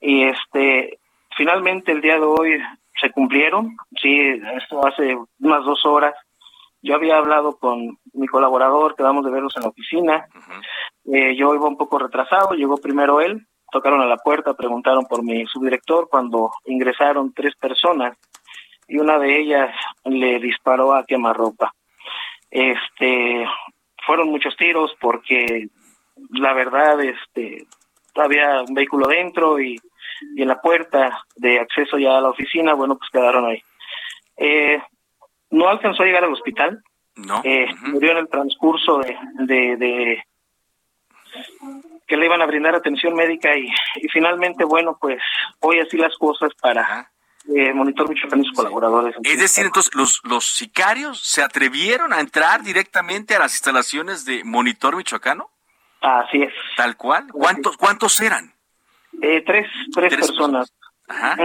y 0.00 0.24
este 0.24 0.98
finalmente 1.36 1.92
el 1.92 2.00
día 2.00 2.14
de 2.14 2.24
hoy 2.24 2.62
se 3.00 3.10
cumplieron, 3.10 3.76
sí, 4.00 4.40
esto 4.56 4.86
hace 4.86 5.16
unas 5.40 5.64
dos 5.64 5.84
horas. 5.84 6.14
Yo 6.82 6.94
había 6.94 7.18
hablado 7.18 7.58
con 7.58 7.98
mi 8.12 8.26
colaborador, 8.26 8.94
quedamos 8.94 9.24
de 9.24 9.30
verlos 9.30 9.56
en 9.56 9.62
la 9.62 9.68
oficina. 9.68 10.26
eh, 11.12 11.36
yo 11.36 11.54
iba 11.54 11.68
un 11.68 11.76
poco 11.76 11.98
retrasado, 11.98 12.54
llegó 12.54 12.76
primero 12.76 13.20
él, 13.20 13.46
tocaron 13.70 14.00
a 14.00 14.06
la 14.06 14.16
puerta, 14.16 14.54
preguntaron 14.54 15.06
por 15.06 15.22
mi 15.22 15.46
subdirector 15.46 16.08
cuando 16.08 16.52
ingresaron 16.64 17.32
tres 17.32 17.54
personas 17.56 18.16
y 18.88 18.98
una 18.98 19.18
de 19.18 19.38
ellas 19.38 19.74
le 20.04 20.38
disparó 20.38 20.94
a 20.94 21.04
quemarropa. 21.04 21.72
Este, 22.50 23.44
fueron 24.06 24.30
muchos 24.30 24.56
tiros 24.56 24.94
porque 25.00 25.68
la 26.30 26.52
verdad, 26.54 27.00
este, 27.02 27.66
había 28.14 28.62
un 28.62 28.74
vehículo 28.74 29.08
dentro 29.08 29.60
y 29.60 29.78
y 30.34 30.42
en 30.42 30.48
la 30.48 30.60
puerta 30.60 31.24
de 31.36 31.60
acceso 31.60 31.98
ya 31.98 32.18
a 32.18 32.20
la 32.20 32.30
oficina, 32.30 32.74
bueno, 32.74 32.96
pues 32.96 33.10
quedaron 33.10 33.46
ahí. 33.46 33.62
Eh, 34.36 34.80
no 35.50 35.68
alcanzó 35.68 36.02
a 36.02 36.06
llegar 36.06 36.24
al 36.24 36.32
hospital. 36.32 36.82
No. 37.16 37.40
Eh, 37.44 37.66
Murió 37.80 38.12
en 38.12 38.18
el 38.18 38.28
transcurso 38.28 38.98
de, 38.98 39.76
de, 39.76 40.24
que 42.06 42.16
le 42.16 42.26
iban 42.26 42.42
a 42.42 42.46
brindar 42.46 42.74
atención 42.74 43.14
médica 43.14 43.56
y, 43.56 43.68
y 43.96 44.08
finalmente, 44.12 44.64
bueno, 44.64 44.98
pues 45.00 45.20
hoy 45.60 45.80
así 45.80 45.96
las 45.96 46.14
cosas 46.18 46.52
para 46.60 47.10
eh, 47.54 47.72
Monitor 47.72 48.08
Michoacán 48.08 48.40
y 48.40 48.44
sus 48.44 48.54
colaboradores. 48.54 49.14
Es 49.22 49.38
decir, 49.38 49.64
entonces 49.64 49.94
los, 49.94 50.20
los 50.24 50.46
sicarios 50.46 51.22
se 51.22 51.42
atrevieron 51.42 52.12
a 52.12 52.20
entrar 52.20 52.62
directamente 52.62 53.34
a 53.34 53.38
las 53.38 53.54
instalaciones 53.54 54.24
de 54.24 54.44
Monitor 54.44 54.96
Michoacano. 54.96 55.50
Así 56.02 56.42
es. 56.42 56.52
Tal 56.76 56.96
cual. 56.96 57.26
¿Cuántos, 57.32 57.76
cuántos 57.76 58.20
eran? 58.20 58.52
Eh, 59.22 59.42
tres, 59.46 59.66
tres, 59.94 60.14
personas. 60.14 60.72
Ajá. 61.08 61.36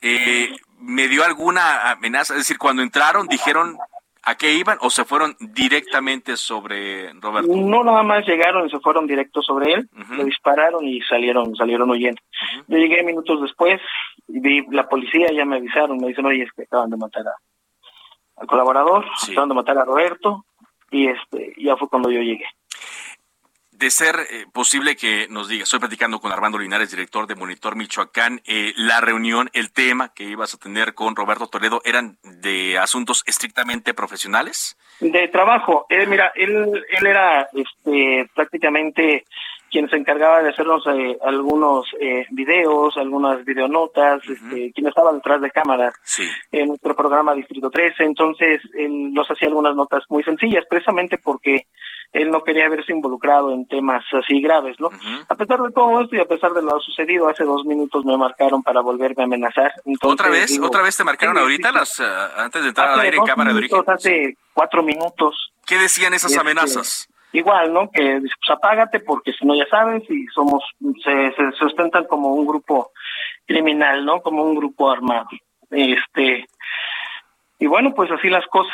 eh, 0.00 0.54
¿Me 0.78 1.08
dio 1.08 1.24
alguna 1.24 1.90
amenaza? 1.92 2.34
Es 2.34 2.40
decir, 2.40 2.58
cuando 2.58 2.82
entraron, 2.82 3.26
dijeron 3.26 3.78
a 4.22 4.36
qué 4.36 4.54
iban 4.54 4.78
o 4.80 4.90
se 4.90 5.04
fueron 5.04 5.36
directamente 5.38 6.36
sobre 6.36 7.12
Roberto? 7.14 7.54
No, 7.54 7.84
nada 7.84 8.02
más 8.02 8.26
llegaron 8.26 8.66
y 8.66 8.70
se 8.70 8.80
fueron 8.80 9.06
directo 9.06 9.42
sobre 9.42 9.74
él, 9.74 9.88
le 10.16 10.24
dispararon 10.24 10.86
y 10.86 11.00
salieron, 11.02 11.54
salieron 11.56 11.90
huyendo. 11.90 12.20
Yo 12.66 12.78
llegué 12.78 13.02
minutos 13.02 13.42
después 13.42 13.80
y 14.28 14.40
vi 14.40 14.66
la 14.70 14.88
policía, 14.88 15.28
ya 15.32 15.44
me 15.44 15.56
avisaron, 15.56 15.98
me 15.98 16.08
dicen, 16.08 16.24
oye, 16.24 16.42
es 16.42 16.52
que 16.52 16.62
acaban 16.62 16.90
de 16.90 16.96
matar 16.96 17.26
a, 17.28 17.34
al 18.36 18.46
colaborador, 18.46 19.04
acaban 19.30 19.50
de 19.50 19.54
matar 19.54 19.78
a 19.78 19.84
Roberto 19.84 20.46
y 20.90 21.08
este 21.08 21.54
ya 21.58 21.76
fue 21.76 21.88
cuando 21.88 22.10
yo 22.10 22.20
llegué 22.20 22.46
de 23.84 23.90
ser 23.90 24.16
eh, 24.30 24.46
posible 24.50 24.96
que 24.96 25.28
nos 25.28 25.46
diga, 25.46 25.64
estoy 25.64 25.78
platicando 25.78 26.18
con 26.18 26.32
Armando 26.32 26.56
Linares, 26.56 26.90
director 26.90 27.26
de 27.26 27.34
Monitor 27.34 27.76
Michoacán, 27.76 28.40
eh, 28.46 28.72
la 28.76 29.02
reunión, 29.02 29.50
el 29.52 29.72
tema 29.72 30.14
que 30.14 30.24
ibas 30.24 30.54
a 30.54 30.56
tener 30.56 30.94
con 30.94 31.14
Roberto 31.14 31.48
Toledo, 31.48 31.82
¿eran 31.84 32.16
de 32.22 32.78
asuntos 32.78 33.22
estrictamente 33.26 33.92
profesionales? 33.92 34.78
De 35.00 35.28
trabajo. 35.28 35.84
Eh, 35.90 36.06
mira, 36.06 36.32
él, 36.34 36.82
él 36.98 37.06
era 37.06 37.46
este, 37.52 38.26
prácticamente 38.34 39.26
quien 39.70 39.90
se 39.90 39.96
encargaba 39.96 40.40
de 40.40 40.48
hacernos 40.48 40.86
eh, 40.86 41.18
algunos 41.22 41.86
eh, 42.00 42.24
videos, 42.30 42.96
algunas 42.96 43.44
videonotas, 43.44 44.22
este, 44.26 44.72
quien 44.72 44.86
estaba 44.86 45.12
detrás 45.12 45.42
de 45.42 45.50
cámaras 45.50 45.92
en 46.52 46.68
nuestro 46.68 46.94
programa 46.94 47.34
Distrito 47.34 47.70
13. 47.70 48.04
Entonces, 48.04 48.62
él 48.78 49.12
nos 49.12 49.28
hacía 49.30 49.48
algunas 49.48 49.76
notas 49.76 50.04
muy 50.08 50.22
sencillas, 50.22 50.64
precisamente 50.70 51.18
porque 51.18 51.66
él 52.14 52.30
no 52.30 52.42
quería 52.42 52.68
verse 52.68 52.92
involucrado 52.92 53.52
en 53.52 53.66
temas 53.66 54.04
así 54.12 54.40
graves, 54.40 54.78
¿no? 54.78 54.88
A 55.28 55.34
pesar 55.34 55.60
de 55.60 55.72
todo 55.72 56.00
esto 56.00 56.16
y 56.16 56.20
a 56.20 56.24
pesar 56.24 56.52
de 56.52 56.62
lo 56.62 56.78
sucedido, 56.80 57.28
hace 57.28 57.44
dos 57.44 57.64
minutos 57.66 58.04
me 58.04 58.16
marcaron 58.16 58.62
para 58.62 58.80
volverme 58.80 59.24
a 59.24 59.26
amenazar. 59.26 59.72
¿Otra 60.02 60.30
vez? 60.30 60.58
¿Otra 60.62 60.80
vez 60.80 60.96
te 60.96 61.04
marcaron 61.04 61.36
ahorita, 61.36 61.72
las 61.72 61.98
eh, 62.00 62.04
antes 62.38 62.62
de 62.62 62.68
entrar 62.68 62.90
al 62.90 63.00
aire 63.00 63.16
en 63.18 63.24
cámara 63.24 63.52
de 63.52 63.58
origen? 63.58 63.82
Hace 63.86 64.36
cuatro 64.52 64.82
minutos. 64.82 65.52
¿Qué 65.66 65.76
decían 65.76 66.14
esas 66.14 66.30
Este, 66.30 66.40
amenazas? 66.40 67.08
igual, 67.32 67.72
¿no? 67.72 67.90
Que 67.90 68.20
pues 68.20 68.50
apágate 68.56 69.00
porque 69.00 69.32
si 69.32 69.44
no 69.44 69.56
ya 69.56 69.66
sabes 69.68 70.08
y 70.08 70.24
somos, 70.28 70.62
se, 71.02 71.32
se 71.34 71.50
sustentan 71.58 72.04
como 72.04 72.28
un 72.28 72.46
grupo 72.46 72.92
criminal, 73.44 74.04
¿no? 74.04 74.22
Como 74.22 74.44
un 74.44 74.54
grupo 74.54 74.88
armado. 74.90 75.26
Este, 75.70 76.46
y 77.58 77.66
bueno, 77.66 77.92
pues 77.92 78.08
así 78.12 78.28
las 78.28 78.46
cosas, 78.46 78.72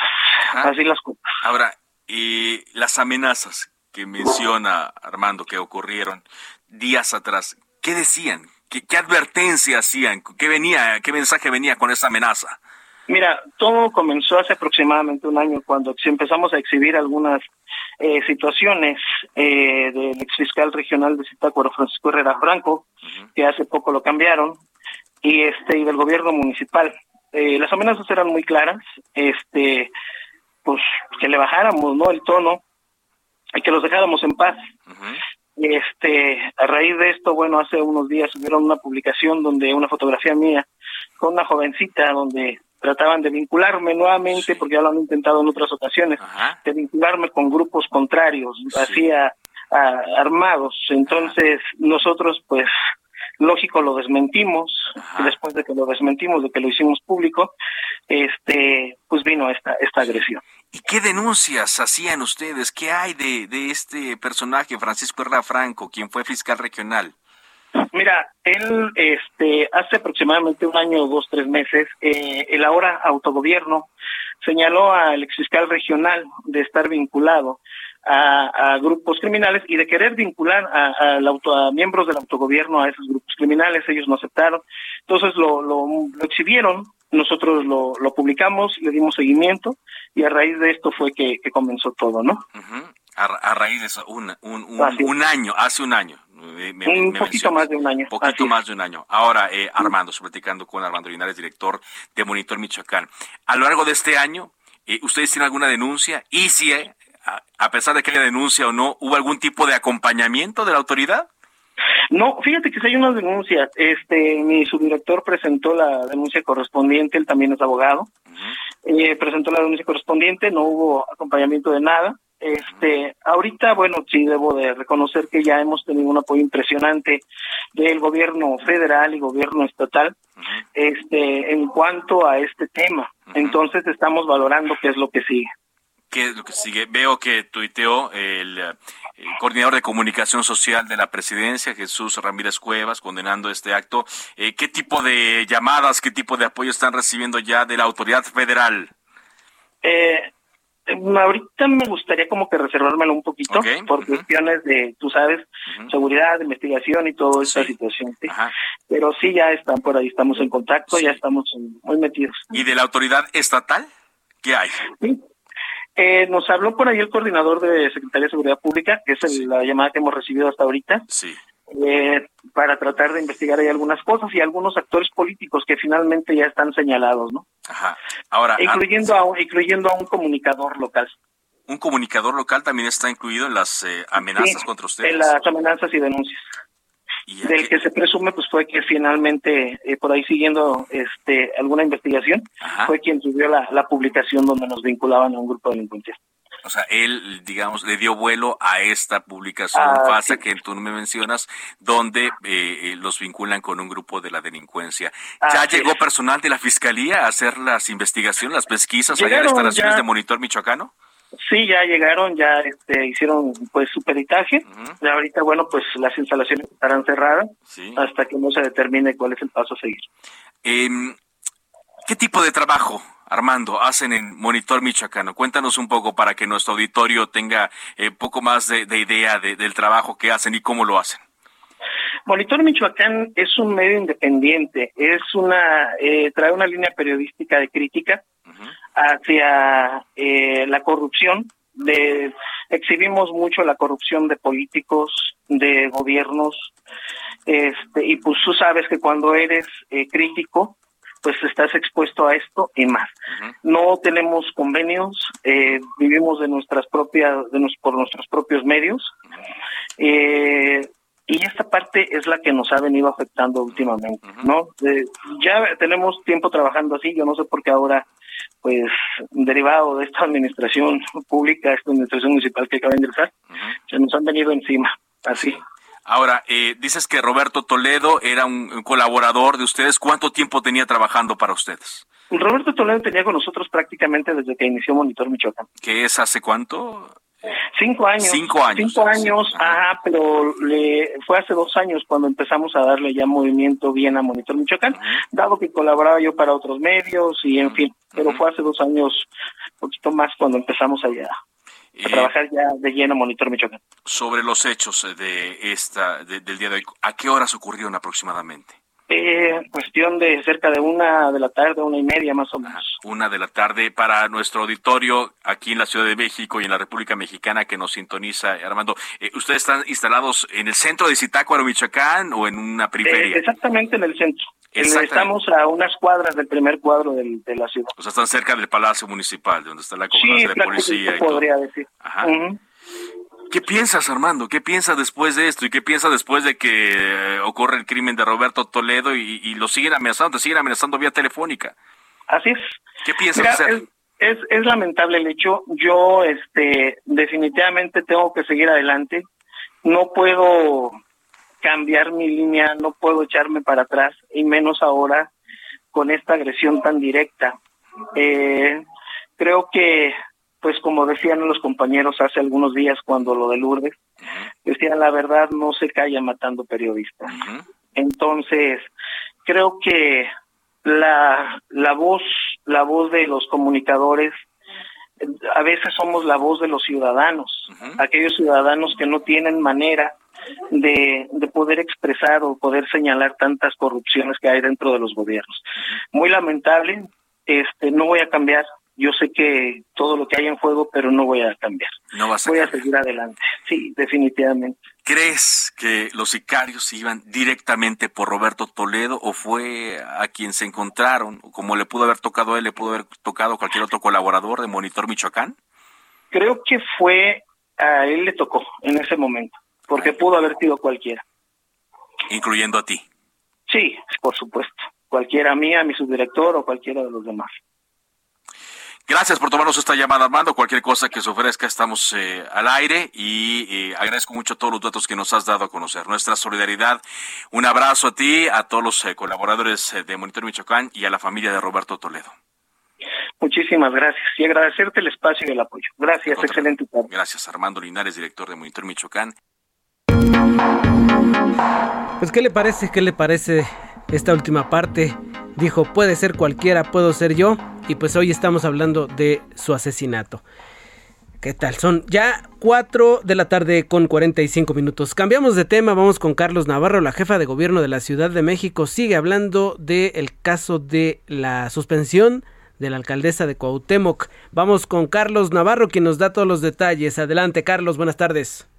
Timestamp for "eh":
17.99-18.21, 19.35-19.91, 27.33-27.59, 72.01-72.47, 99.53-99.71, 104.87-104.99, 106.73-106.95, 144.37-144.55, 149.83-150.33, 166.03-166.27, 171.87-172.27, 183.83-184.07, 189.85-189.97, 202.27-202.31, 202.45-202.97, 227.97-228.11, 236.01-236.33, 240.17-240.67, 255.45-255.81, 259.99-260.81, 276.49-276.75, 309.13-309.61, 319.19-319.31, 323.37-323.41, 324.73-324.83, 336.97-337.41, 358.15-358.85, 422.13-422.45, 423.91-423.95, 429.05-429.17, 429.95-430.05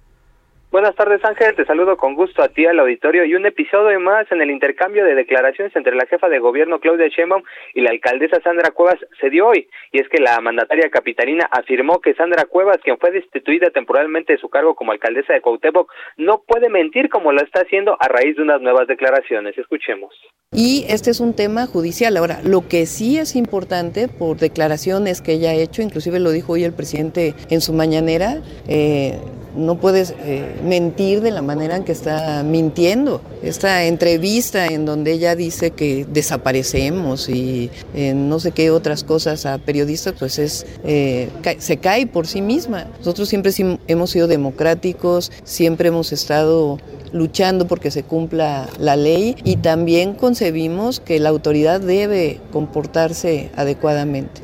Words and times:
Buenas 0.72 0.94
tardes 0.94 1.22
Ángel, 1.22 1.54
te 1.54 1.66
saludo 1.66 1.98
con 1.98 2.14
gusto 2.14 2.42
a 2.42 2.48
ti 2.48 2.64
al 2.64 2.80
auditorio 2.80 3.26
y 3.26 3.34
un 3.34 3.44
episodio 3.44 4.00
más 4.00 4.24
en 4.32 4.40
el 4.40 4.50
intercambio 4.50 5.04
de 5.04 5.14
declaraciones 5.14 5.76
entre 5.76 5.94
la 5.94 6.06
jefa 6.06 6.30
de 6.30 6.38
gobierno 6.38 6.80
Claudia 6.80 7.08
Sheinbaum 7.08 7.42
y 7.74 7.82
la 7.82 7.90
alcaldesa 7.90 8.40
Sandra 8.42 8.70
Cuevas 8.70 8.96
se 9.20 9.28
dio 9.28 9.48
hoy 9.48 9.68
y 9.92 10.00
es 10.00 10.08
que 10.08 10.18
la 10.18 10.40
mandataria 10.40 10.88
capitalina 10.88 11.46
afirmó 11.50 12.00
que 12.00 12.14
Sandra 12.14 12.46
Cuevas, 12.46 12.78
quien 12.82 12.96
fue 12.96 13.10
destituida 13.10 13.68
temporalmente 13.68 14.32
de 14.32 14.38
su 14.38 14.48
cargo 14.48 14.74
como 14.74 14.92
alcaldesa 14.92 15.34
de 15.34 15.42
Cuauhtémoc, 15.42 15.92
no 16.16 16.42
puede 16.46 16.70
mentir 16.70 17.10
como 17.10 17.32
lo 17.32 17.42
está 17.42 17.60
haciendo 17.60 17.98
a 18.00 18.08
raíz 18.08 18.36
de 18.36 18.42
unas 18.42 18.62
nuevas 18.62 18.88
declaraciones. 18.88 19.58
Escuchemos. 19.58 20.14
Y 20.52 20.86
este 20.88 21.10
es 21.10 21.20
un 21.20 21.36
tema 21.36 21.66
judicial. 21.66 22.16
Ahora, 22.16 22.40
lo 22.44 22.66
que 22.66 22.86
sí 22.86 23.18
es 23.18 23.36
importante 23.36 24.08
por 24.08 24.38
declaraciones 24.38 25.20
que 25.20 25.32
ella 25.32 25.50
ha 25.50 25.54
hecho, 25.54 25.82
inclusive 25.82 26.18
lo 26.18 26.30
dijo 26.30 26.54
hoy 26.54 26.64
el 26.64 26.72
presidente 26.72 27.34
en 27.50 27.60
su 27.60 27.74
mañanera, 27.74 28.40
eh, 28.66 29.18
no 29.56 29.78
puedes 29.78 30.14
eh, 30.18 30.60
mentir 30.64 31.20
de 31.20 31.30
la 31.30 31.42
manera 31.42 31.76
en 31.76 31.84
que 31.84 31.92
está 31.92 32.42
mintiendo. 32.42 33.20
Esta 33.42 33.84
entrevista 33.84 34.66
en 34.66 34.84
donde 34.84 35.12
ella 35.12 35.36
dice 35.36 35.72
que 35.72 36.06
desaparecemos 36.08 37.28
y 37.28 37.70
eh, 37.94 38.14
no 38.14 38.40
sé 38.40 38.52
qué 38.52 38.70
otras 38.70 39.04
cosas 39.04 39.46
a 39.46 39.58
periodistas, 39.58 40.14
pues 40.18 40.38
es 40.38 40.66
eh, 40.84 41.28
se 41.58 41.76
cae 41.78 42.06
por 42.06 42.26
sí 42.26 42.40
misma. 42.40 42.86
Nosotros 42.98 43.28
siempre 43.28 43.52
hemos 43.86 44.10
sido 44.10 44.26
democráticos, 44.26 45.32
siempre 45.44 45.88
hemos 45.88 46.12
estado 46.12 46.78
luchando 47.12 47.66
porque 47.66 47.90
se 47.90 48.02
cumpla 48.02 48.68
la 48.78 48.96
ley 48.96 49.36
y 49.44 49.56
también 49.56 50.14
concebimos 50.14 51.00
que 51.00 51.20
la 51.20 51.28
autoridad 51.28 51.80
debe 51.80 52.40
comportarse 52.52 53.50
adecuadamente. 53.54 54.42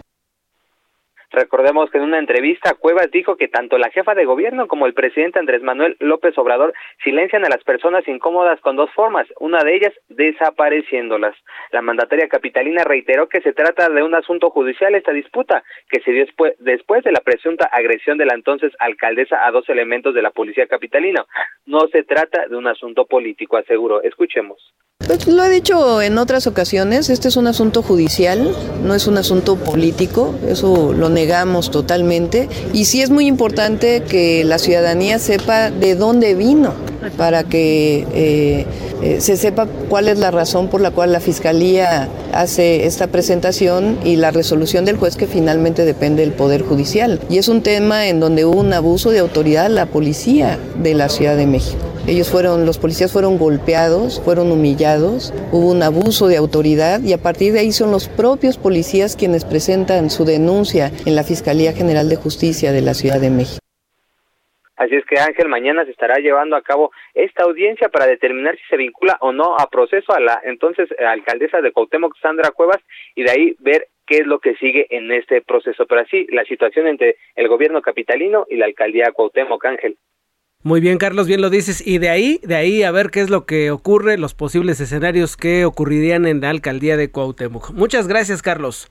Recordemos 1.30 1.90
que 1.90 1.98
en 1.98 2.04
una 2.04 2.18
entrevista 2.18 2.74
Cuevas 2.74 3.10
dijo 3.10 3.36
que 3.36 3.48
tanto 3.48 3.76
la 3.76 3.90
jefa 3.90 4.14
de 4.14 4.24
gobierno 4.24 4.66
como 4.66 4.86
el 4.86 4.94
presidente 4.94 5.38
Andrés 5.38 5.62
Manuel 5.62 5.96
López 6.00 6.36
Obrador 6.38 6.72
silencian 7.04 7.44
a 7.44 7.48
las 7.48 7.62
personas 7.64 8.06
incómodas 8.08 8.60
con 8.60 8.76
dos 8.76 8.90
formas, 8.94 9.26
una 9.38 9.62
de 9.62 9.76
ellas 9.76 9.92
desapareciéndolas. 10.08 11.34
La 11.72 11.82
mandataria 11.82 12.28
capitalina 12.28 12.84
reiteró 12.84 13.28
que 13.28 13.42
se 13.42 13.52
trata 13.52 13.88
de 13.88 14.02
un 14.02 14.14
asunto 14.14 14.50
judicial 14.50 14.94
esta 14.94 15.12
disputa 15.12 15.62
que 15.90 16.00
se 16.00 16.12
dio 16.12 16.24
después, 16.58 17.04
de 17.04 17.12
la 17.12 17.20
presunta 17.20 17.66
agresión 17.66 18.18
de 18.18 18.26
la 18.26 18.34
entonces 18.34 18.72
alcaldesa 18.78 19.46
a 19.46 19.50
dos 19.50 19.68
elementos 19.68 20.14
de 20.14 20.22
la 20.22 20.30
policía 20.30 20.66
capitalina. 20.66 21.24
No 21.66 21.80
se 21.92 22.02
trata 22.02 22.46
de 22.48 22.56
un 22.56 22.66
asunto 22.66 23.06
político, 23.06 23.56
aseguró. 23.56 24.02
Escuchemos. 24.02 24.74
Pues 25.06 25.26
lo 25.26 25.42
he 25.44 25.48
dicho 25.48 26.02
en 26.02 26.18
otras 26.18 26.46
ocasiones, 26.46 27.08
este 27.08 27.28
es 27.28 27.36
un 27.36 27.46
asunto 27.46 27.82
judicial, 27.82 28.54
no 28.82 28.94
es 28.94 29.06
un 29.06 29.16
asunto 29.16 29.56
político, 29.56 30.34
eso 30.46 30.92
lo 30.92 31.08
negamos 31.18 31.72
totalmente. 31.72 32.48
Y 32.72 32.84
sí 32.84 33.02
es 33.02 33.10
muy 33.10 33.26
importante 33.26 34.02
que 34.02 34.44
la 34.44 34.58
ciudadanía 34.58 35.18
sepa 35.18 35.70
de 35.70 35.96
dónde 35.96 36.36
vino, 36.36 36.74
para 37.16 37.42
que 37.42 38.06
eh, 38.14 38.66
eh, 39.02 39.20
se 39.20 39.36
sepa 39.36 39.66
cuál 39.88 40.06
es 40.06 40.18
la 40.18 40.30
razón 40.30 40.68
por 40.68 40.80
la 40.80 40.92
cual 40.92 41.10
la 41.10 41.18
Fiscalía 41.18 42.08
hace 42.32 42.86
esta 42.86 43.08
presentación 43.08 43.98
y 44.04 44.14
la 44.14 44.30
resolución 44.30 44.84
del 44.84 44.96
juez 44.96 45.16
que 45.16 45.26
finalmente 45.26 45.84
depende 45.84 46.22
del 46.22 46.32
Poder 46.32 46.62
Judicial. 46.62 47.18
Y 47.28 47.38
es 47.38 47.48
un 47.48 47.62
tema 47.62 48.06
en 48.06 48.20
donde 48.20 48.44
hubo 48.44 48.60
un 48.60 48.72
abuso 48.72 49.10
de 49.10 49.18
autoridad 49.18 49.68
la 49.70 49.86
policía 49.86 50.56
de 50.80 50.94
la 50.94 51.08
Ciudad 51.08 51.36
de 51.36 51.46
México. 51.46 51.97
Ellos 52.08 52.32
fueron, 52.32 52.64
los 52.64 52.78
policías 52.78 53.12
fueron 53.12 53.36
golpeados, 53.36 54.22
fueron 54.24 54.50
humillados, 54.50 55.34
hubo 55.52 55.70
un 55.70 55.82
abuso 55.82 56.26
de 56.26 56.38
autoridad 56.38 57.02
y 57.02 57.12
a 57.12 57.18
partir 57.18 57.52
de 57.52 57.60
ahí 57.60 57.70
son 57.70 57.90
los 57.90 58.08
propios 58.08 58.56
policías 58.56 59.14
quienes 59.14 59.44
presentan 59.44 60.08
su 60.08 60.24
denuncia 60.24 60.90
en 61.04 61.14
la 61.14 61.22
Fiscalía 61.22 61.74
General 61.74 62.08
de 62.08 62.16
Justicia 62.16 62.72
de 62.72 62.80
la 62.80 62.94
Ciudad 62.94 63.20
de 63.20 63.28
México. 63.28 63.60
Así 64.76 64.94
es 64.94 65.04
que 65.04 65.20
Ángel, 65.20 65.48
mañana 65.48 65.84
se 65.84 65.90
estará 65.90 66.16
llevando 66.16 66.56
a 66.56 66.62
cabo 66.62 66.92
esta 67.12 67.42
audiencia 67.44 67.90
para 67.90 68.06
determinar 68.06 68.56
si 68.56 68.62
se 68.70 68.78
vincula 68.78 69.18
o 69.20 69.32
no 69.32 69.58
a 69.58 69.68
proceso 69.68 70.14
a 70.14 70.20
la 70.20 70.40
entonces 70.44 70.88
alcaldesa 70.98 71.60
de 71.60 71.72
Cuauhtémoc, 71.72 72.16
Sandra 72.22 72.52
Cuevas, 72.52 72.80
y 73.16 73.24
de 73.24 73.30
ahí 73.32 73.56
ver 73.58 73.88
qué 74.06 74.20
es 74.20 74.26
lo 74.26 74.38
que 74.38 74.54
sigue 74.54 74.86
en 74.88 75.12
este 75.12 75.42
proceso. 75.42 75.84
Pero 75.84 76.00
así, 76.00 76.26
la 76.30 76.44
situación 76.44 76.86
entre 76.86 77.16
el 77.36 77.48
gobierno 77.48 77.82
capitalino 77.82 78.46
y 78.48 78.56
la 78.56 78.64
alcaldía 78.64 79.12
Cuauhtémoc, 79.12 79.62
Ángel. 79.66 79.98
Muy 80.64 80.80
bien, 80.80 80.98
Carlos, 80.98 81.28
bien 81.28 81.40
lo 81.40 81.50
dices. 81.50 81.86
Y 81.86 81.98
de 81.98 82.08
ahí, 82.08 82.40
de 82.42 82.56
ahí 82.56 82.82
a 82.82 82.90
ver 82.90 83.10
qué 83.10 83.20
es 83.20 83.30
lo 83.30 83.46
que 83.46 83.70
ocurre, 83.70 84.18
los 84.18 84.34
posibles 84.34 84.80
escenarios 84.80 85.36
que 85.36 85.64
ocurrirían 85.64 86.26
en 86.26 86.40
la 86.40 86.50
alcaldía 86.50 86.96
de 86.96 87.12
Cuauhtémoc. 87.12 87.70
Muchas 87.70 88.08
gracias, 88.08 88.42
Carlos. 88.42 88.90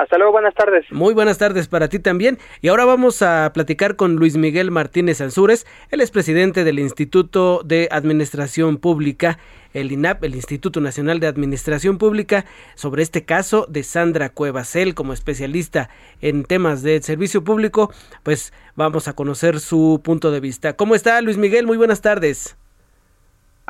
Hasta 0.00 0.16
luego, 0.16 0.32
buenas 0.32 0.54
tardes. 0.54 0.86
Muy 0.90 1.12
buenas 1.12 1.36
tardes 1.36 1.68
para 1.68 1.88
ti 1.88 1.98
también. 1.98 2.38
Y 2.62 2.68
ahora 2.68 2.86
vamos 2.86 3.20
a 3.20 3.52
platicar 3.52 3.96
con 3.96 4.16
Luis 4.16 4.34
Miguel 4.34 4.70
Martínez 4.70 5.20
Ansúrez, 5.20 5.66
él 5.90 6.00
es 6.00 6.10
presidente 6.10 6.64
del 6.64 6.78
Instituto 6.78 7.60
de 7.66 7.86
Administración 7.90 8.78
Pública, 8.78 9.38
el 9.74 9.92
INAP, 9.92 10.24
el 10.24 10.36
Instituto 10.36 10.80
Nacional 10.80 11.20
de 11.20 11.26
Administración 11.26 11.98
Pública, 11.98 12.46
sobre 12.76 13.02
este 13.02 13.26
caso 13.26 13.66
de 13.68 13.82
Sandra 13.82 14.30
Cuevas. 14.30 14.74
Él, 14.74 14.94
como 14.94 15.12
especialista 15.12 15.90
en 16.22 16.44
temas 16.44 16.82
de 16.82 17.02
servicio 17.02 17.44
público, 17.44 17.92
pues 18.22 18.54
vamos 18.76 19.06
a 19.06 19.12
conocer 19.12 19.60
su 19.60 20.00
punto 20.02 20.30
de 20.30 20.40
vista. 20.40 20.76
¿Cómo 20.76 20.94
está 20.94 21.20
Luis 21.20 21.36
Miguel? 21.36 21.66
Muy 21.66 21.76
buenas 21.76 22.00
tardes. 22.00 22.56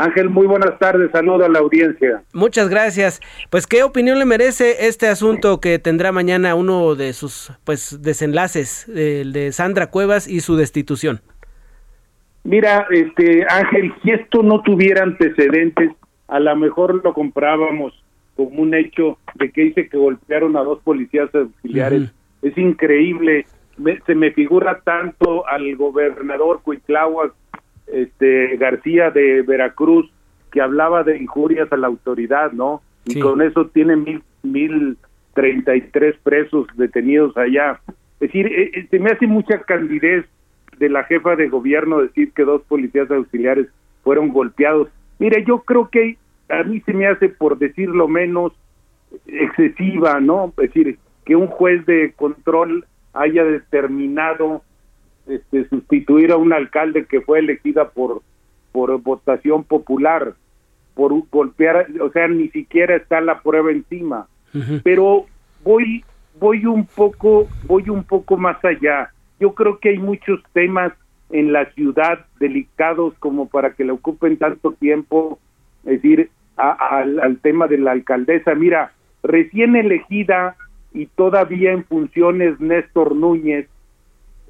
Ángel, 0.00 0.30
muy 0.30 0.46
buenas 0.46 0.78
tardes, 0.78 1.10
saludo 1.10 1.44
a 1.44 1.48
la 1.50 1.58
audiencia. 1.58 2.22
Muchas 2.32 2.70
gracias. 2.70 3.20
Pues, 3.50 3.66
¿qué 3.66 3.82
opinión 3.82 4.18
le 4.18 4.24
merece 4.24 4.86
este 4.86 5.08
asunto 5.08 5.60
que 5.60 5.78
tendrá 5.78 6.10
mañana 6.10 6.54
uno 6.54 6.94
de 6.94 7.12
sus 7.12 7.52
pues 7.64 8.00
desenlaces, 8.00 8.88
el 8.88 9.34
de 9.34 9.52
Sandra 9.52 9.88
Cuevas 9.88 10.26
y 10.26 10.40
su 10.40 10.56
destitución? 10.56 11.20
Mira, 12.44 12.86
este 12.90 13.44
Ángel, 13.46 13.92
si 14.02 14.12
esto 14.12 14.42
no 14.42 14.62
tuviera 14.62 15.02
antecedentes, 15.02 15.90
a 16.28 16.40
lo 16.40 16.56
mejor 16.56 17.04
lo 17.04 17.12
comprábamos 17.12 17.92
como 18.36 18.62
un 18.62 18.74
hecho 18.74 19.18
de 19.34 19.50
que 19.50 19.64
dice 19.64 19.88
que 19.90 19.98
golpearon 19.98 20.56
a 20.56 20.62
dos 20.62 20.80
policías 20.80 21.28
auxiliares. 21.34 22.10
Es 22.40 22.56
increíble, 22.56 23.44
se 24.06 24.14
me 24.14 24.30
figura 24.30 24.80
tanto 24.82 25.46
al 25.46 25.76
gobernador 25.76 26.62
Cuitláhuac 26.62 27.34
este 27.92 28.56
García 28.56 29.10
de 29.10 29.42
Veracruz 29.42 30.10
que 30.50 30.60
hablaba 30.60 31.04
de 31.04 31.18
injurias 31.18 31.72
a 31.72 31.76
la 31.76 31.86
autoridad, 31.86 32.52
¿no? 32.52 32.82
Y 33.04 33.20
con 33.20 33.40
eso 33.40 33.66
tiene 33.68 33.96
mil 33.96 34.22
mil 34.42 34.96
treinta 35.34 35.74
y 35.76 35.80
tres 35.82 36.16
presos 36.22 36.66
detenidos 36.76 37.36
allá. 37.36 37.80
Es 37.88 38.28
decir, 38.28 38.46
eh, 38.46 38.70
eh, 38.74 38.86
se 38.90 38.98
me 38.98 39.10
hace 39.10 39.26
mucha 39.26 39.60
candidez 39.62 40.26
de 40.78 40.88
la 40.88 41.04
jefa 41.04 41.36
de 41.36 41.48
gobierno 41.48 42.00
decir 42.00 42.32
que 42.32 42.44
dos 42.44 42.62
policías 42.62 43.10
auxiliares 43.10 43.68
fueron 44.02 44.28
golpeados. 44.28 44.88
Mire, 45.18 45.44
yo 45.46 45.60
creo 45.60 45.88
que 45.88 46.16
a 46.48 46.62
mí 46.64 46.80
se 46.80 46.92
me 46.92 47.06
hace, 47.06 47.28
por 47.28 47.58
decirlo 47.58 48.08
menos, 48.08 48.52
excesiva, 49.26 50.20
¿no? 50.20 50.52
Es 50.58 50.72
decir, 50.72 50.98
que 51.24 51.36
un 51.36 51.46
juez 51.46 51.84
de 51.86 52.12
control 52.16 52.84
haya 53.12 53.44
determinado 53.44 54.62
este, 55.30 55.68
sustituir 55.68 56.32
a 56.32 56.36
un 56.36 56.52
alcalde 56.52 57.06
que 57.06 57.20
fue 57.20 57.38
elegida 57.38 57.90
por 57.90 58.22
por 58.72 59.00
votación 59.00 59.64
popular, 59.64 60.34
por 60.94 61.12
golpear, 61.30 61.88
o 62.00 62.10
sea, 62.10 62.28
ni 62.28 62.48
siquiera 62.50 62.96
está 62.96 63.20
la 63.20 63.40
prueba 63.40 63.70
encima. 63.70 64.28
Pero 64.82 65.26
voy 65.64 66.04
voy 66.38 66.66
un 66.66 66.86
poco 66.86 67.48
voy 67.64 67.88
un 67.88 68.04
poco 68.04 68.36
más 68.36 68.64
allá. 68.64 69.12
Yo 69.38 69.54
creo 69.54 69.78
que 69.78 69.90
hay 69.90 69.98
muchos 69.98 70.40
temas 70.52 70.92
en 71.30 71.52
la 71.52 71.66
ciudad 71.72 72.26
delicados 72.38 73.14
como 73.18 73.48
para 73.48 73.74
que 73.74 73.84
le 73.84 73.92
ocupen 73.92 74.36
tanto 74.36 74.72
tiempo, 74.72 75.38
es 75.84 76.02
decir, 76.02 76.30
al 76.56 77.38
tema 77.40 77.68
de 77.68 77.78
la 77.78 77.92
alcaldesa. 77.92 78.54
Mira, 78.54 78.92
recién 79.22 79.76
elegida 79.76 80.56
y 80.92 81.06
todavía 81.06 81.72
en 81.72 81.84
funciones 81.84 82.58
Néstor 82.60 83.14
Núñez, 83.14 83.68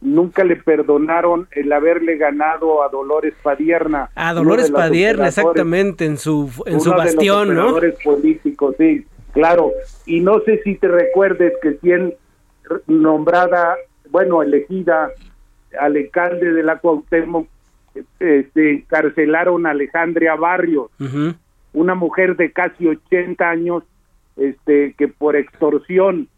nunca 0.01 0.45
le 0.45 0.57
perdonaron 0.57 1.49
el 1.53 1.73
haberle 1.73 2.17
ganado 2.17 2.83
a 2.83 2.89
Dolores 2.89 3.35
Padierna. 3.43 4.11
A 4.15 4.33
Dolores 4.33 4.71
Padierna, 4.71 5.29
exactamente, 5.29 6.07
en 6.07 6.17
su, 6.17 6.51
en 6.67 6.81
su 6.81 6.91
bastión, 6.91 7.49
de 7.49 7.55
los 7.55 7.73
¿no? 7.75 7.81
políticos, 8.03 8.75
sí, 8.79 9.05
claro. 9.33 9.73
Y 10.07 10.21
no 10.21 10.41
sé 10.41 10.61
si 10.65 10.77
te 10.77 10.89
recuerdes 10.89 11.53
que 11.63 11.77
quien 11.77 12.15
nombrada, 12.87 13.77
bueno, 14.11 14.43
elegida 14.43 15.11
al 15.79 15.97
alcalde 15.97 16.53
de 16.53 16.63
la 16.63 16.79
Cuauhtémoc, 16.79 17.47
este, 18.21 18.71
encarcelaron 18.71 19.67
a 19.67 19.71
Alejandra 19.71 20.37
Barrios, 20.37 20.91
una 21.73 21.95
mujer 21.95 22.37
de 22.37 22.53
casi 22.53 22.87
80 22.87 23.49
años, 23.49 23.83
este, 24.37 24.95
que 24.97 25.09
por 25.09 25.37
extorsión, 25.37 26.29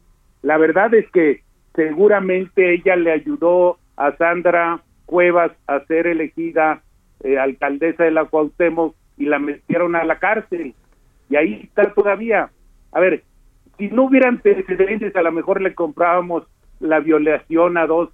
la 0.43 0.59
verdad 0.59 0.93
es 0.95 1.09
que 1.11 1.43
seguramente 1.75 2.75
ella 2.75 2.97
le 2.97 3.13
ayudó 3.13 3.79
a 3.97 4.17
Sandra 4.17 4.81
Cuevas 5.07 5.53
a 5.67 5.81
ser 5.87 6.07
elegida 6.07 6.83
eh, 7.23 7.39
alcaldesa 7.39 8.05
de 8.05 8.11
la 8.11 8.25
Cuauhtémoc 8.25 8.95
y 9.17 9.27
la 9.27 9.39
metieron 9.39 9.95
a 9.95 10.05
la 10.05 10.19
cárcel 10.19 10.75
y 11.33 11.37
ahí 11.37 11.61
está 11.65 11.95
todavía. 11.95 12.51
A 12.93 13.01
ver, 13.01 13.23
si 13.79 13.89
no 13.89 14.05
hubiera 14.05 14.29
antecedentes, 14.29 15.17
a 15.17 15.23
lo 15.23 15.33
mejor 15.33 15.63
le 15.63 15.75
comprábamos 15.75 16.45
la 16.79 17.01
violación 17.01 17.79
a 17.79 17.87
dos, 17.87 18.11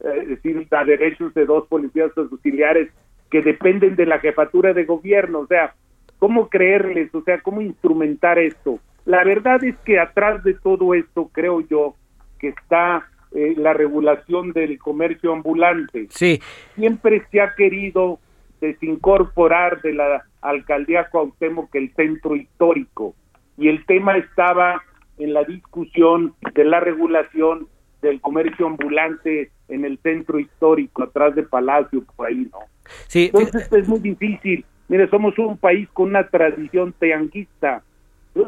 eh, 0.00 0.66
a 0.70 0.84
derechos 0.84 1.32
de 1.32 1.46
dos 1.46 1.66
policías 1.68 2.10
auxiliares 2.16 2.90
que 3.30 3.40
dependen 3.42 3.96
de 3.96 4.04
la 4.04 4.18
jefatura 4.18 4.74
de 4.74 4.84
gobierno. 4.84 5.40
O 5.40 5.46
sea, 5.46 5.74
¿cómo 6.18 6.48
creerles? 6.48 7.14
O 7.14 7.22
sea, 7.22 7.40
¿cómo 7.40 7.62
instrumentar 7.62 8.38
esto? 8.38 8.80
La 9.06 9.24
verdad 9.24 9.64
es 9.64 9.76
que 9.78 9.98
atrás 9.98 10.44
de 10.44 10.54
todo 10.54 10.92
esto, 10.92 11.30
creo 11.32 11.60
yo, 11.60 11.94
que 12.38 12.48
está 12.48 13.06
eh, 13.32 13.54
la 13.56 13.72
regulación 13.72 14.52
del 14.52 14.78
comercio 14.78 15.32
ambulante. 15.32 16.06
Sí. 16.10 16.40
Siempre 16.76 17.22
se 17.30 17.40
ha 17.40 17.54
querido 17.54 18.18
desincorporar 18.60 19.82
de 19.82 19.92
la 19.92 20.24
alcaldía 20.40 21.08
Cuauhtémoc 21.10 21.74
el 21.74 21.92
centro 21.94 22.36
histórico 22.36 23.14
y 23.56 23.68
el 23.68 23.84
tema 23.86 24.16
estaba 24.16 24.82
en 25.18 25.34
la 25.34 25.44
discusión 25.44 26.34
de 26.54 26.64
la 26.64 26.80
regulación 26.80 27.68
del 28.02 28.20
comercio 28.20 28.66
ambulante 28.66 29.50
en 29.68 29.84
el 29.84 29.98
centro 29.98 30.38
histórico, 30.38 31.02
atrás 31.02 31.34
de 31.34 31.42
Palacio, 31.42 32.04
por 32.16 32.28
ahí, 32.28 32.48
¿no? 32.52 32.60
Sí. 33.08 33.26
Entonces 33.26 33.70
es 33.72 33.88
muy 33.88 33.98
difícil. 33.98 34.64
Mire, 34.88 35.10
somos 35.10 35.38
un 35.38 35.58
país 35.58 35.88
con 35.92 36.08
una 36.08 36.28
tradición 36.28 36.94
teanguista, 36.98 37.82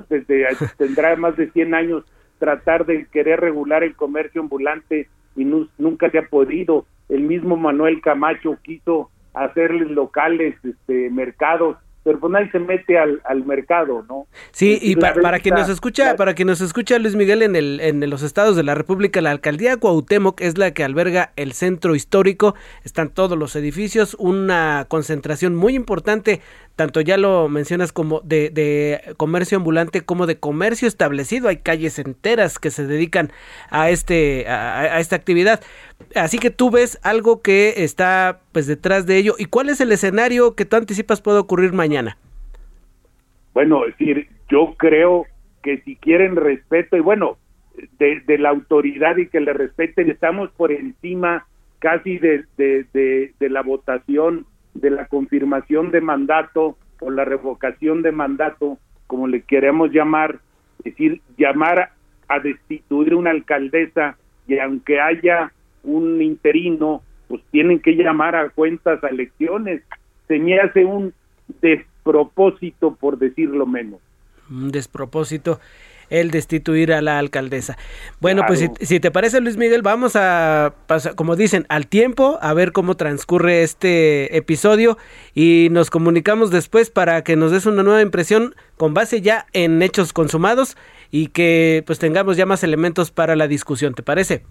desde 0.09 0.47
tendrá 0.79 1.17
más 1.17 1.37
de 1.37 1.51
100 1.51 1.75
años 1.75 2.05
tratar 2.41 2.87
de 2.87 3.07
querer 3.13 3.39
regular 3.39 3.85
el 3.85 3.95
comercio 3.95 4.41
ambulante 4.41 5.09
y 5.37 5.45
nunca 5.45 6.11
se 6.11 6.19
ha 6.19 6.27
podido. 6.27 6.87
El 7.09 7.23
mismo 7.23 7.57
Manuel 7.57 8.01
Camacho 8.01 8.59
quiso 8.65 9.11
hacerles 9.33 9.89
locales, 9.91 10.57
este, 10.65 11.11
mercados 11.11 11.77
pero 12.03 12.19
pues 12.19 12.33
nadie 12.33 12.51
se 12.51 12.59
mete 12.59 12.99
al, 12.99 13.21
al 13.25 13.45
mercado, 13.45 14.05
¿no? 14.09 14.27
Sí, 14.53 14.79
y, 14.81 14.97
para 14.97 15.39
quien 15.39 15.55
nos 15.55 15.69
escucha, 15.69 16.17
para 16.17 16.35
quien 16.35 16.49
nos 16.49 16.61
escucha 16.63 16.99
Luis 16.99 17.15
Miguel 17.15 17.43
en 17.43 17.57
el 17.57 17.79
en 17.81 18.09
los 18.09 18.23
estados 18.23 18.57
de 18.57 18.63
la 18.63 18.75
República, 18.75 19.21
la 19.21 19.31
alcaldía 19.31 19.77
Cuauhtémoc 19.77 20.41
es 20.41 20.57
la 20.57 20.73
que 20.73 20.83
alberga 20.83 21.33
el 21.37 21.53
centro 21.53 21.95
histórico, 21.95 22.55
están 22.85 23.11
todos 23.11 23.37
los 23.37 23.55
edificios, 23.55 24.17
una 24.19 24.87
concentración 24.89 25.55
muy 25.55 25.75
importante, 25.75 26.41
tanto 26.81 27.03
ya 27.03 27.19
lo 27.19 27.51
mencionas 27.51 27.93
como 27.93 28.23
de, 28.23 29.03
comercio 29.19 29.59
ambulante 29.59 30.01
como 30.01 30.25
de 30.25 30.39
comercio 30.39 30.89
establecido, 30.89 31.49
hay 31.49 31.59
calles 31.59 31.99
enteras 31.99 32.59
que 32.59 32.71
se 32.71 32.87
dedican 32.87 33.33
a 33.69 33.91
este 33.91 34.49
a 34.49 34.99
esta 34.99 35.15
actividad. 35.15 35.61
Así 36.15 36.39
que 36.39 36.49
tú 36.49 36.71
ves 36.71 36.99
algo 37.03 37.43
que 37.43 37.85
está 37.85 38.41
pues 38.53 38.67
detrás 38.67 39.05
de 39.05 39.19
ello. 39.19 39.35
¿Y 39.39 39.45
cuál 39.45 39.69
es 39.69 39.83
el 39.83 39.93
escenario 39.93 40.55
que 40.55 40.65
tú 40.65 40.77
anticipas 40.77 41.21
puede 41.21 41.39
ocurrir 41.39 41.75
mañana? 41.75 42.17
Bueno, 43.53 43.85
es 43.85 43.99
decir, 43.99 44.29
yo 44.49 44.75
creo 44.79 45.27
que 45.63 45.83
si 45.83 45.97
quieren 45.97 46.35
respeto 46.35 46.97
y 46.97 47.01
bueno, 47.01 47.37
de, 47.99 48.39
la 48.39 48.49
autoridad 48.49 49.19
y 49.19 49.29
que 49.29 49.41
le 49.41 49.53
respeten, 49.53 50.11
estamos 50.11 50.51
por 50.53 50.73
encima 50.73 51.47
casi 51.79 52.17
de, 52.19 53.35
la 53.39 53.61
votación, 53.61 54.47
de 54.75 54.91
la 54.91 55.07
confirmación 55.07 55.91
de 55.91 56.01
mandato 56.01 56.77
o 57.01 57.11
la 57.11 57.25
revocación 57.25 58.03
de 58.03 58.13
mandato, 58.13 58.79
como 59.07 59.27
le 59.27 59.43
queremos 59.43 59.91
llamar, 59.93 60.41
es 60.79 60.93
decir, 60.93 61.21
llamar 61.37 61.93
a 62.29 62.39
destituir 62.39 63.15
una 63.15 63.31
alcaldesa 63.31 64.17
y 64.47 64.59
aunque 64.59 65.01
haya 65.01 65.53
un 65.83 66.21
interino, 66.23 67.03
pues 67.29 67.43
tienen 67.51 67.81
que 67.81 67.93
llamar 67.93 68.37
a 68.37 68.51
cuentas 68.51 69.03
a 69.03 69.09
elecciones. 69.09 69.83
Se 70.29 70.39
me 70.39 70.59
hace 70.59 70.85
un 70.85 71.13
despropósito, 71.61 72.95
por 72.95 73.19
decirlo 73.19 73.67
menos. 73.67 74.01
Un 74.51 74.71
despropósito. 74.71 75.61
El 76.11 76.31
destituir 76.31 76.93
a 76.93 77.01
la 77.01 77.19
alcaldesa. 77.19 77.79
Bueno, 78.21 78.43
pues 78.47 78.69
si, 78.81 79.01
te 79.01 79.11
parece 79.11 79.41
Luis 79.41 79.57
Miguel, 79.57 79.83
vamos 79.83 80.17
a 80.17 80.75
pasar, 80.87 81.15
como 81.15 81.37
dicen, 81.37 81.67
al 81.69 81.87
tiempo, 81.87 82.39
a 82.43 82.53
ver 82.53 82.73
cómo 82.73 82.97
transcurre 82.97 83.63
este 83.63 84.37
episodio 84.37 84.99
y 85.35 85.69
nos 85.71 85.91
comunicamos 85.91 86.51
después 86.51 86.91
para 86.91 87.23
que 87.23 87.37
nos 87.37 87.53
des 87.53 87.67
una 87.67 87.83
nueva 87.83 88.03
impresión 88.03 88.55
con 88.77 88.93
base 88.95 89.21
ya 89.21 89.47
en 89.53 89.81
hechos 89.83 90.13
consumados 90.13 90.77
y 91.11 91.29
que 91.29 91.83
pues 91.87 91.99
tengamos 91.99 92.37
ya 92.37 92.47
más 92.47 92.63
elementos 92.63 93.11
para 93.11 93.37
la 93.37 93.49
discusión, 93.49 93.95
¿te 93.95 94.03
parece? 94.03 94.45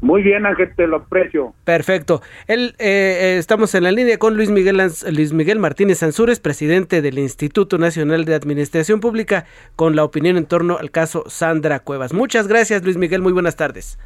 Muy 0.00 0.22
bien, 0.22 0.46
Ángel, 0.46 0.72
te 0.76 0.86
lo 0.86 0.98
aprecio. 0.98 1.54
Perfecto. 1.64 2.22
Eh, 2.46 2.72
eh, 2.78 3.36
estamos 3.38 3.74
en 3.74 3.82
la 3.82 3.90
línea 3.90 4.16
con 4.18 4.36
Luis 4.36 4.48
Miguel, 4.48 4.76
Luis 5.10 5.32
Miguel 5.32 5.58
Martínez 5.58 6.02
Ansúrez, 6.04 6.38
presidente 6.38 7.02
del 7.02 7.18
Instituto 7.18 7.78
Nacional 7.78 8.24
de 8.24 8.34
Administración 8.34 9.00
Pública, 9.00 9.46
con 9.74 9.96
la 9.96 10.04
opinión 10.04 10.36
en 10.36 10.46
torno 10.46 10.78
al 10.78 10.92
caso 10.92 11.24
Sandra 11.26 11.80
Cuevas. 11.80 12.12
Muchas 12.12 12.46
gracias, 12.46 12.84
Luis 12.84 12.96
Miguel. 12.96 13.22
Muy 13.22 13.32
buenas 13.32 13.56
tardes. 13.56 13.98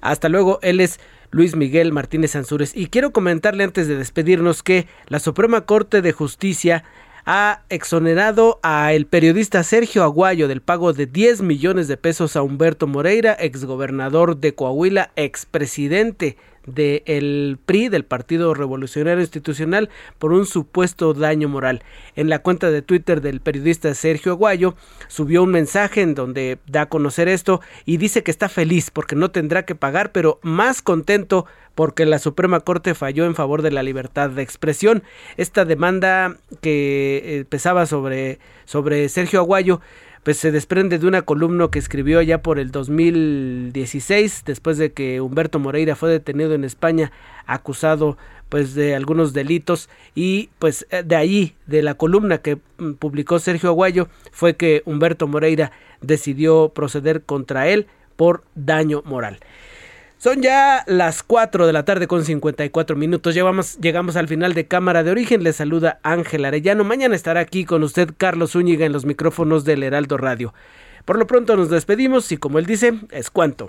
Hasta 0.00 0.30
luego. 0.30 0.60
Él 0.62 0.80
es 0.80 0.98
Luis 1.30 1.54
Miguel 1.54 1.92
Martínez 1.92 2.36
Ansúrez. 2.36 2.74
Y 2.74 2.86
quiero 2.86 3.12
comentarle 3.12 3.64
antes 3.64 3.86
de 3.86 3.96
despedirnos 3.96 4.62
que 4.62 4.86
la 5.08 5.18
Suprema 5.18 5.62
Corte 5.62 6.00
de 6.00 6.12
Justicia 6.12 6.84
ha 7.30 7.60
exonerado 7.68 8.58
a 8.62 8.94
el 8.94 9.04
periodista 9.04 9.62
Sergio 9.62 10.02
Aguayo 10.02 10.48
del 10.48 10.62
pago 10.62 10.94
de 10.94 11.04
10 11.04 11.42
millones 11.42 11.86
de 11.86 11.98
pesos 11.98 12.36
a 12.36 12.42
Humberto 12.42 12.86
Moreira, 12.86 13.34
exgobernador 13.34 14.38
de 14.38 14.54
Coahuila, 14.54 15.10
expresidente 15.14 16.38
del 16.74 17.58
PRI, 17.64 17.88
del 17.88 18.04
Partido 18.04 18.54
Revolucionario 18.54 19.20
Institucional, 19.20 19.88
por 20.18 20.32
un 20.32 20.46
supuesto 20.46 21.14
daño 21.14 21.48
moral. 21.48 21.82
En 22.16 22.28
la 22.28 22.40
cuenta 22.40 22.70
de 22.70 22.82
Twitter 22.82 23.20
del 23.20 23.40
periodista 23.40 23.92
Sergio 23.94 24.32
Aguayo 24.32 24.74
subió 25.08 25.42
un 25.42 25.50
mensaje 25.50 26.02
en 26.02 26.14
donde 26.14 26.58
da 26.66 26.82
a 26.82 26.88
conocer 26.88 27.28
esto 27.28 27.60
y 27.84 27.96
dice 27.96 28.22
que 28.22 28.30
está 28.30 28.48
feliz 28.48 28.90
porque 28.90 29.16
no 29.16 29.30
tendrá 29.30 29.64
que 29.64 29.74
pagar, 29.74 30.12
pero 30.12 30.38
más 30.42 30.82
contento 30.82 31.46
porque 31.74 32.06
la 32.06 32.18
Suprema 32.18 32.58
Corte 32.58 32.94
falló 32.94 33.24
en 33.24 33.36
favor 33.36 33.62
de 33.62 33.70
la 33.70 33.84
libertad 33.84 34.30
de 34.30 34.42
expresión. 34.42 35.04
Esta 35.36 35.64
demanda 35.64 36.36
que 36.60 37.22
eh, 37.24 37.44
pesaba 37.44 37.86
sobre, 37.86 38.40
sobre 38.64 39.08
Sergio 39.08 39.38
Aguayo 39.38 39.80
pues 40.28 40.36
se 40.36 40.52
desprende 40.52 40.98
de 40.98 41.06
una 41.06 41.22
columna 41.22 41.68
que 41.70 41.78
escribió 41.78 42.20
ya 42.20 42.42
por 42.42 42.58
el 42.58 42.70
2016 42.70 44.42
después 44.44 44.76
de 44.76 44.92
que 44.92 45.22
Humberto 45.22 45.58
Moreira 45.58 45.96
fue 45.96 46.10
detenido 46.10 46.52
en 46.52 46.64
España 46.64 47.12
acusado 47.46 48.18
pues 48.50 48.74
de 48.74 48.94
algunos 48.94 49.32
delitos 49.32 49.88
y 50.14 50.50
pues 50.58 50.86
eh, 50.90 51.02
de 51.02 51.16
ahí 51.16 51.54
de 51.66 51.80
la 51.80 51.94
columna 51.94 52.42
que 52.42 52.58
mm, 52.76 52.92
publicó 52.98 53.38
Sergio 53.38 53.70
Aguayo 53.70 54.08
fue 54.30 54.54
que 54.54 54.82
Humberto 54.84 55.26
Moreira 55.28 55.72
decidió 56.02 56.72
proceder 56.74 57.22
contra 57.22 57.66
él 57.68 57.86
por 58.16 58.44
daño 58.54 59.00
moral. 59.06 59.38
Son 60.18 60.42
ya 60.42 60.82
las 60.88 61.22
4 61.22 61.64
de 61.68 61.72
la 61.72 61.84
tarde 61.84 62.08
con 62.08 62.24
54 62.24 62.96
minutos. 62.96 63.36
Llegamos, 63.36 63.78
llegamos 63.78 64.16
al 64.16 64.26
final 64.26 64.52
de 64.52 64.66
Cámara 64.66 65.04
de 65.04 65.12
Origen. 65.12 65.44
Le 65.44 65.52
saluda 65.52 66.00
Ángel 66.02 66.44
Arellano. 66.44 66.82
Mañana 66.82 67.14
estará 67.14 67.38
aquí 67.38 67.64
con 67.64 67.84
usted 67.84 68.10
Carlos 68.16 68.50
Zúñiga 68.52 68.84
en 68.84 68.92
los 68.92 69.04
micrófonos 69.04 69.64
del 69.64 69.84
Heraldo 69.84 70.16
Radio. 70.16 70.52
Por 71.04 71.18
lo 71.18 71.26
pronto 71.28 71.56
nos 71.56 71.70
despedimos 71.70 72.32
y 72.32 72.36
como 72.36 72.58
él 72.58 72.66
dice, 72.66 72.94
es 73.12 73.30
cuanto. 73.30 73.68